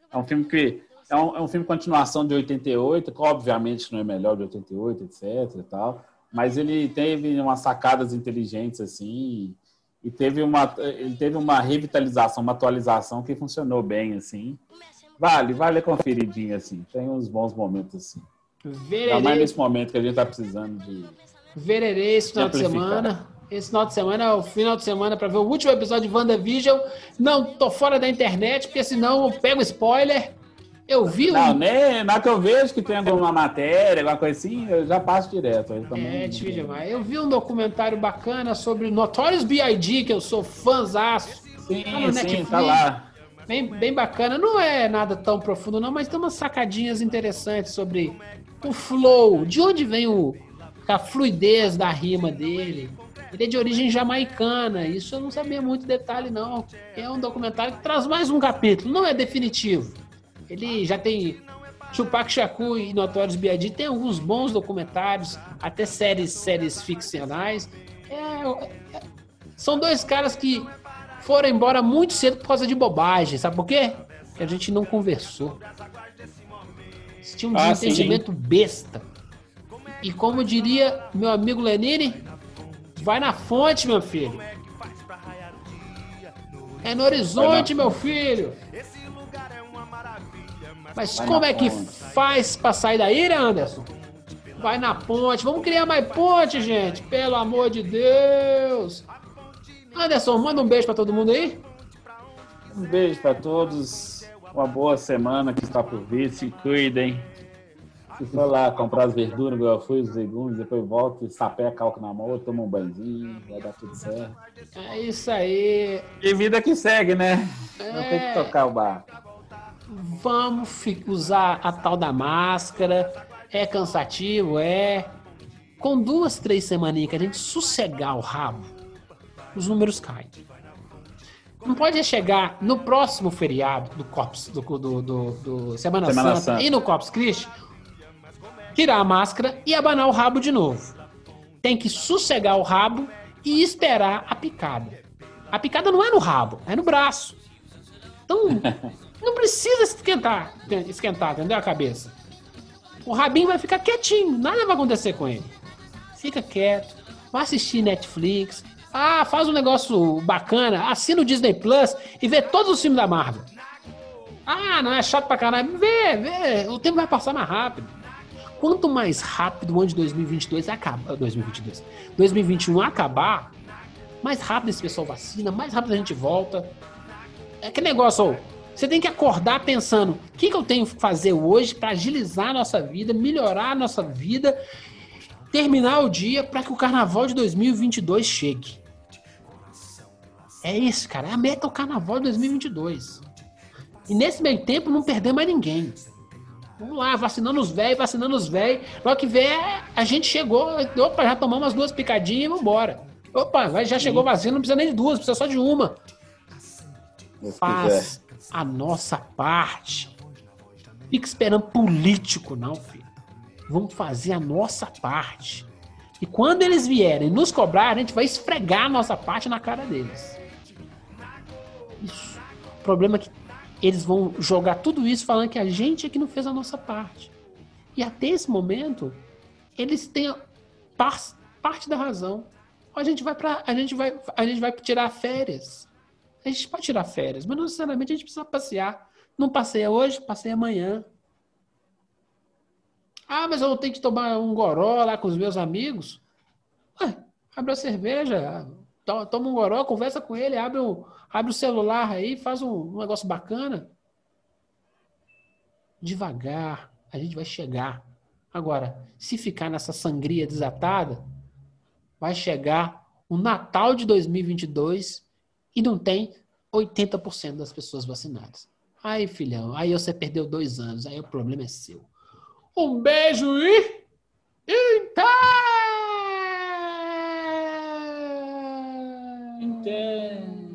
é 0.10 0.18
um 0.18 0.24
filme 0.24 0.46
que 0.46 0.84
é 1.10 1.16
um, 1.16 1.36
é 1.36 1.42
um 1.42 1.48
filme 1.48 1.66
continuação 1.66 2.26
de 2.26 2.34
88, 2.34 3.12
que 3.12 3.22
obviamente 3.22 3.92
não 3.92 4.00
é 4.00 4.04
melhor 4.04 4.38
de 4.38 4.44
88, 4.44 5.04
etc 5.04 5.60
e 5.60 5.64
tal, 5.64 6.06
mas 6.32 6.58
ele 6.58 6.88
teve 6.88 7.40
umas 7.40 7.60
sacadas 7.60 8.14
inteligentes, 8.14 8.80
assim, 8.80 9.54
e 10.04 10.10
teve 10.10 10.42
uma, 10.42 10.74
ele 10.78 11.18
teve 11.18 11.36
uma 11.38 11.60
revitalização, 11.60 12.42
uma 12.42 12.54
atualização 12.54 13.22
que 13.22 13.36
funcionou 13.36 13.84
bem, 13.84 14.14
assim. 14.14 14.58
Vale, 15.20 15.54
vale 15.54 15.80
a 15.80 15.84
conferidinha, 15.84 16.56
assim. 16.56 16.84
Tem 16.92 17.08
uns 17.08 17.28
bons 17.28 17.54
momentos, 17.54 17.96
assim. 17.96 18.22
Ainda 18.66 18.78
mais 18.80 18.90
Vererê, 18.90 19.40
nesse 19.40 19.58
momento 19.58 19.92
que 19.92 19.98
a 19.98 20.02
gente 20.02 20.14
tá 20.16 20.26
precisando 20.26 20.78
de. 20.86 21.06
vererê 21.56 22.16
esse 22.16 22.32
final 22.32 22.50
de 22.50 22.58
Amplificar. 22.58 22.88
semana. 22.90 23.28
Esse 23.50 23.68
final 23.68 23.86
de 23.86 23.94
semana 23.94 24.24
é 24.24 24.34
o 24.34 24.44
final 24.44 24.76
de 24.78 24.84
semana 24.84 25.18
para 25.18 25.28
ver 25.28 25.38
o 25.38 25.42
último 25.44 25.74
episódio 25.74 26.08
de 26.08 26.16
WandaVision. 26.16 26.80
Não 27.20 27.44
tô 27.44 27.70
fora 27.70 28.00
da 28.00 28.08
internet, 28.08 28.68
porque 28.68 28.84
senão 28.84 29.26
eu 29.26 29.32
pego 29.40 29.62
spoiler. 29.62 30.32
Eu 30.88 31.06
vi 31.06 31.32
Não, 31.32 31.54
nem 31.54 32.04
na 32.04 32.20
que 32.20 32.28
eu 32.28 32.40
vejo 32.40 32.74
que 32.74 32.82
tem 32.82 32.98
alguma 32.98 33.32
matéria, 33.32 34.02
alguma 34.02 34.18
coisa 34.18 34.38
assim, 34.38 34.70
eu 34.70 34.86
já 34.86 35.00
passo 35.00 35.30
direto. 35.30 35.74
Aí 35.74 35.82
também 35.86 36.24
É, 36.24 36.28
difícil 36.28 36.64
demais. 36.64 36.92
Eu 36.92 37.02
vi 37.02 37.18
um 37.18 37.30
documentário 37.30 37.98
bacana 37.98 38.54
sobre 38.56 38.92
Notorious 38.92 39.44
B.I.G., 39.46 40.04
que 40.04 40.12
eu 40.14 40.20
sou 40.20 40.44
fãzaço. 40.44 41.44
Sim, 41.68 41.84
Tá 41.84 42.00
no 42.00 42.14
sim, 42.14 42.46
tá 42.46 42.60
lá. 42.60 43.12
Bem, 43.48 43.68
bem 43.70 43.94
bacana. 43.94 44.38
Não 44.38 44.60
é 44.60 44.88
nada 44.90 45.16
tão 45.16 45.40
profundo, 45.40 45.80
não, 45.80 45.92
mas 45.92 46.08
tem 46.08 46.20
umas 46.20 46.34
sacadinhas 46.34 47.02
interessantes 47.02 47.74
sobre 47.74 48.14
o 48.64 48.72
flow, 48.74 49.46
de 49.46 49.60
onde 49.60 49.84
vem 49.84 50.08
o, 50.08 50.36
a 50.88 51.00
fluidez 51.00 51.78
da 51.78 51.90
rima 51.90 52.32
dele. 52.32 52.90
Ele 53.34 53.46
é 53.46 53.48
de 53.48 53.58
origem 53.58 53.90
jamaicana, 53.90 54.86
isso 54.86 55.16
eu 55.16 55.22
não 55.22 55.32
sabia 55.32 55.62
muito 55.62 55.86
detalhe, 55.86 56.30
não. 56.30 56.66
É 56.96 57.10
um 57.10 57.20
documentário 57.20 57.76
que 57.76 57.82
traz 57.82 58.06
mais 58.06 58.30
um 58.30 58.40
capítulo, 58.40 58.92
não 58.92 59.06
é 59.06 59.14
definitivo. 59.14 59.94
Ele 60.50 60.86
já 60.86 60.98
tem 60.98 61.42
Tupac 61.96 62.30
Shakur 62.30 62.78
e 62.78 62.94
Notorious 62.94 63.36
B.I.G. 63.38 63.70
tem 63.70 63.86
alguns 63.86 64.20
bons 64.20 64.52
documentários, 64.52 65.40
até 65.62 65.86
séries, 65.86 66.32
séries 66.32 66.82
ficcionais. 66.82 67.70
É, 68.10 68.16
é- 68.98 69.02
são 69.56 69.80
dois 69.80 70.04
caras 70.04 70.36
que 70.36 70.66
foram 71.22 71.48
embora 71.48 71.82
muito 71.82 72.14
cedo 72.14 72.38
por 72.38 72.48
causa 72.48 72.68
de 72.68 72.76
bobagem. 72.76 73.38
Sabe 73.38 73.56
por 73.56 73.66
quê? 73.66 73.94
Porque 74.30 74.44
a 74.44 74.48
gente 74.48 74.72
não 74.72 74.84
conversou. 74.84 75.60
Eles 77.22 77.36
tinham 77.36 77.54
um 77.54 77.58
Ah, 77.58 77.72
desentendimento 77.72 78.32
besta. 78.32 79.00
E 80.02 80.12
como 80.12 80.44
diria 80.44 81.06
meu 81.14 81.30
amigo 81.30 81.62
Lenine, 81.62 82.24
vai 83.04 83.20
na 83.20 83.32
fonte, 83.32 83.88
meu 83.88 84.02
filho. 84.02 84.42
É 86.84 86.96
no 86.96 87.04
horizonte, 87.04 87.76
meu 87.76 87.92
filho. 87.92 88.54
Mas 90.96 91.16
Vai 91.18 91.28
como 91.28 91.46
é 91.46 91.54
que 91.54 91.70
ponte. 91.70 91.86
faz 92.14 92.56
pra 92.56 92.74
sair 92.74 92.98
daí, 92.98 93.30
né, 93.30 93.36
Anderson? 93.38 93.86
Vai 94.60 94.80
na 94.80 94.96
ponte. 94.96 95.44
Vamos 95.44 95.62
criar 95.64 95.86
mais 95.86 96.08
ponte, 96.08 96.60
gente. 96.60 97.04
Pelo 97.04 97.36
amor 97.36 97.70
de 97.70 97.84
Deus. 97.84 99.04
Anderson, 99.96 100.38
manda 100.40 100.60
um 100.62 100.68
beijo 100.68 100.86
pra 100.88 100.96
todo 100.96 101.14
mundo 101.14 101.32
aí. 101.32 101.60
Um 102.76 102.82
beijo 102.88 103.22
pra 103.22 103.36
todos. 103.36 104.21
Uma 104.54 104.68
boa 104.68 104.98
semana 104.98 105.54
que 105.54 105.64
está 105.64 105.82
por 105.84 106.00
vir. 106.02 106.32
Se 106.32 106.50
cuidem. 106.50 107.22
Se 108.18 108.26
for 108.28 108.46
lá 108.46 108.70
comprar 108.72 109.06
as 109.06 109.14
verduras, 109.14 109.58
igual 109.58 109.76
eu 109.76 109.82
fui, 109.82 110.02
os 110.02 110.14
legumes, 110.16 110.58
depois 110.58 110.86
volta 110.88 111.28
sapeia 111.30 111.72
calco 111.72 112.00
na 112.00 112.14
mão, 112.14 112.38
toma 112.38 112.62
um 112.62 112.68
banhozinho, 112.68 113.42
vai 113.50 113.60
dar 113.60 113.74
tudo 113.74 113.96
certo. 113.96 114.32
É 114.76 115.00
isso 115.00 115.32
aí. 115.32 116.02
E 116.22 116.34
vida 116.36 116.62
que 116.62 116.76
segue, 116.76 117.16
né? 117.16 117.50
Não 117.80 117.94
tem 118.04 118.20
É. 118.20 118.34
que 118.34 118.44
tocar 118.44 118.66
o 118.68 118.72
bar. 118.72 119.06
Vamos 120.22 120.86
usar 121.08 121.60
a 121.64 121.72
tal 121.72 121.98
da 121.98 122.14
máscara. 122.14 123.12
É 123.52 123.66
cansativo, 123.66 124.60
é. 124.60 125.06
Com 125.80 126.02
duas, 126.02 126.38
três 126.38 126.64
semaninhas 126.66 127.10
que 127.10 127.16
a 127.16 127.20
gente 127.20 127.38
sossegar 127.38 128.16
o 128.16 128.20
rabo, 128.20 128.62
os 129.56 129.68
números 129.68 130.00
caem. 130.00 130.28
Não 131.66 131.76
pode 131.76 132.04
chegar 132.04 132.58
no 132.62 132.80
próximo 132.80 133.30
feriado 133.30 133.96
do 133.96 134.04
Corpus, 134.04 134.48
do, 134.48 134.62
do, 134.62 135.02
do- 135.02 135.32
do 135.32 135.78
Semana, 135.78 136.08
Semana 136.08 136.30
Santa, 136.36 136.42
Santa. 136.42 136.62
e 136.64 136.70
no 136.70 136.82
Corpus 136.82 137.10
Christi, 137.10 137.48
tirar 138.74 138.98
a 138.98 139.04
máscara 139.04 139.62
e 139.66 139.74
abanar 139.76 140.08
o 140.08 140.12
rabo 140.12 140.40
de 140.40 140.52
novo. 140.52 140.96
Tem 141.62 141.78
que 141.78 141.88
sossegar 141.90 142.58
o 142.58 142.64
rabo 142.64 143.08
e 143.46 143.62
esperar 143.62 144.26
a 144.28 144.34
picada. 144.36 145.02
A 145.52 145.60
picada 145.60 145.92
não 145.92 146.04
é 146.04 146.10
no 146.10 146.18
rabo, 146.18 146.60
é 146.66 146.76
no 146.76 146.82
braço. 146.84 147.36
Então, 148.26 148.50
não 149.22 149.36
precisa 149.36 149.84
esquentar, 149.84 150.54
esquentar, 150.88 151.34
entendeu? 151.34 151.58
A 151.58 151.62
cabeça. 151.62 152.12
O 153.06 153.14
rabinho 153.14 153.48
vai 153.48 153.58
ficar 153.60 153.80
quietinho, 153.80 154.38
nada 154.38 154.66
vai 154.66 154.76
acontecer 154.76 155.14
com 155.14 155.28
ele. 155.28 155.44
Fica 156.18 156.42
quieto, 156.42 156.96
vai 157.32 157.44
assistir 157.44 157.82
Netflix. 157.82 158.64
Ah, 158.94 159.24
faz 159.26 159.48
um 159.48 159.54
negócio 159.54 160.20
bacana, 160.22 160.90
assina 160.90 161.22
o 161.22 161.26
Disney 161.26 161.54
Plus 161.54 161.96
e 162.22 162.28
vê 162.28 162.42
todos 162.42 162.72
os 162.74 162.82
filmes 162.82 162.98
da 162.98 163.08
Marvel. 163.08 163.44
Ah, 164.46 164.82
não 164.82 164.94
é 164.94 165.02
chato 165.02 165.28
pra 165.28 165.38
caralho. 165.38 165.78
Vê, 165.78 166.18
vê, 166.18 166.68
o 166.68 166.78
tempo 166.78 166.98
vai 166.98 167.08
passar 167.08 167.34
mais 167.34 167.48
rápido. 167.48 167.88
Quanto 168.60 168.90
mais 168.90 169.22
rápido 169.22 169.76
o 169.76 169.80
ano 169.80 169.88
de 169.88 169.96
2022 169.96 170.70
acabar, 170.70 171.16
2022, 171.16 171.84
2021 172.18 172.82
acabar, 172.82 173.52
mais 174.22 174.40
rápido 174.40 174.70
esse 174.70 174.82
pessoal 174.82 175.08
vacina, 175.08 175.52
mais 175.52 175.74
rápido 175.74 175.94
a 175.94 175.98
gente 175.98 176.14
volta. 176.14 176.70
É 177.62 177.72
que 177.72 177.82
negócio, 177.82 178.38
você 178.76 178.88
tem 178.88 179.00
que 179.00 179.08
acordar 179.08 179.62
pensando: 179.62 180.12
o 180.12 180.38
que, 180.38 180.50
que 180.50 180.56
eu 180.56 180.64
tenho 180.64 180.86
que 180.86 180.96
fazer 180.96 181.34
hoje 181.34 181.74
para 181.74 181.90
agilizar 181.90 182.50
a 182.50 182.54
nossa 182.54 182.82
vida, 182.82 183.14
melhorar 183.14 183.72
a 183.72 183.76
nossa 183.76 184.04
vida, 184.04 184.56
terminar 185.52 186.00
o 186.02 186.10
dia 186.10 186.44
para 186.44 186.62
que 186.62 186.72
o 186.72 186.76
carnaval 186.76 187.28
de 187.28 187.34
2022 187.34 188.26
chegue. 188.26 188.81
É 190.64 190.78
isso, 190.78 191.08
cara. 191.10 191.28
É 191.28 191.32
a 191.32 191.38
meta 191.38 191.68
o 191.68 191.72
carnaval 191.72 192.18
de 192.18 192.24
2022. 192.24 193.22
E 194.10 194.16
nesse 194.16 194.42
meio 194.44 194.66
tempo 194.66 194.90
não 194.90 195.04
perder 195.04 195.34
mais 195.34 195.48
ninguém. 195.48 195.94
Vamos 196.80 196.98
lá, 196.98 197.16
vacinando 197.16 197.60
os 197.60 197.72
velhos, 197.72 197.98
vacinando 197.98 198.36
os 198.36 198.48
velhos. 198.48 198.86
Logo 199.06 199.20
que 199.20 199.28
vier, 199.28 199.86
a 199.96 200.04
gente 200.04 200.26
chegou. 200.28 200.68
Opa, 200.98 201.24
já 201.24 201.36
tomamos 201.36 201.64
umas 201.64 201.74
duas 201.74 201.92
picadinhas 201.92 202.46
e 202.46 202.48
vambora. 202.48 203.02
Opa, 203.34 203.84
já 203.84 204.00
chegou 204.00 204.24
vacina, 204.24 204.54
não 204.54 204.62
precisa 204.62 204.76
nem 204.76 204.88
de 204.88 204.94
duas, 204.94 205.20
precisa 205.20 205.36
só 205.36 205.46
de 205.46 205.58
uma. 205.58 205.96
Quiser. 207.40 207.54
Faz 207.54 208.22
a 208.52 208.66
nossa 208.66 209.18
parte. 209.18 210.16
Fica 211.10 211.28
esperando 211.28 211.64
político, 211.64 212.56
não, 212.56 212.76
filho. 212.76 213.06
vamos 213.70 213.94
fazer 213.94 214.34
a 214.34 214.40
nossa 214.40 214.86
parte. 214.86 215.66
E 216.22 216.26
quando 216.26 216.62
eles 216.62 216.88
vierem 216.88 217.30
nos 217.30 217.52
cobrar, 217.52 217.92
a 217.92 217.98
gente 217.98 218.14
vai 218.14 218.26
esfregar 218.26 218.86
a 218.86 218.90
nossa 218.90 219.16
parte 219.18 219.48
na 219.50 219.60
cara 219.60 219.86
deles. 219.86 220.41
O 222.82 222.84
problema 222.84 223.16
é 223.16 223.20
que 223.20 223.30
eles 223.82 224.04
vão 224.04 224.34
jogar 224.40 224.76
tudo 224.76 225.08
isso 225.08 225.26
falando 225.26 225.50
que 225.50 225.60
a 225.60 225.70
gente 225.70 226.06
é 226.06 226.10
que 226.10 226.18
não 226.20 226.28
fez 226.28 226.48
a 226.48 226.54
nossa 226.54 226.78
parte. 226.78 227.32
E 227.96 228.02
até 228.02 228.28
esse 228.28 228.50
momento, 228.50 229.14
eles 229.78 230.08
têm 230.08 230.34
par- 230.98 231.22
parte 231.62 231.88
da 231.88 231.96
razão. 231.96 232.46
A 232.96 233.04
gente 233.04 233.24
vai 233.24 233.36
para 233.36 233.64
a 233.66 233.74
gente 233.74 233.94
vai 233.94 234.20
a 234.36 234.46
gente 234.46 234.60
vai 234.60 234.72
tirar 234.72 235.10
férias. 235.10 235.88
A 236.44 236.50
gente 236.50 236.68
pode 236.68 236.84
tirar 236.84 237.04
férias, 237.04 237.46
mas 237.46 237.56
não 237.56 237.64
necessariamente 237.66 238.12
a 238.12 238.16
gente 238.16 238.24
precisa 238.26 238.44
passear. 238.44 239.10
Não 239.38 239.48
passeia 239.48 239.92
hoje, 239.92 240.20
passeia 240.20 240.56
amanhã. 240.56 241.06
Ah, 243.28 243.48
mas 243.48 243.62
eu 243.62 243.78
tenho 243.78 243.94
que 243.94 244.02
tomar 244.02 244.38
um 244.40 244.54
goró 244.54 245.06
lá 245.06 245.18
com 245.18 245.28
os 245.28 245.38
meus 245.38 245.56
amigos. 245.56 246.20
Ué, 247.00 247.16
abre 247.56 247.72
a 247.72 247.76
cerveja, 247.76 248.68
toma 249.06 249.50
um 249.50 249.54
goró, 249.54 249.84
conversa 249.86 250.22
com 250.22 250.36
ele, 250.36 250.58
abre 250.58 250.80
o, 250.80 251.06
abre 251.30 251.52
o 251.52 251.54
celular 251.54 252.12
aí, 252.12 252.38
faz 252.38 252.62
um, 252.62 252.72
um 252.72 252.98
negócio 253.00 253.28
bacana. 253.28 253.90
Devagar, 256.02 256.92
a 257.12 257.18
gente 257.18 257.36
vai 257.36 257.46
chegar. 257.46 258.06
Agora, 258.54 259.08
se 259.18 259.38
ficar 259.38 259.70
nessa 259.70 259.94
sangria 259.94 260.46
desatada, 260.46 261.24
vai 262.20 262.36
chegar 262.36 263.08
o 263.30 263.38
Natal 263.38 263.96
de 263.96 264.06
2022 264.06 265.26
e 265.76 265.82
não 265.82 265.98
tem 265.98 266.36
80% 266.74 267.58
das 267.58 267.72
pessoas 267.72 268.06
vacinadas. 268.06 268.70
Aí, 269.04 269.28
filhão, 269.28 269.76
aí 269.76 269.94
você 269.94 270.14
perdeu 270.14 270.46
dois 270.46 270.80
anos, 270.80 271.06
aí 271.06 271.20
o 271.20 271.24
problema 271.28 271.64
é 271.64 271.68
seu. 271.68 272.06
Um 272.78 273.02
beijo 273.02 273.58
e. 273.58 274.06
e 274.68 275.00
对。 279.84 280.71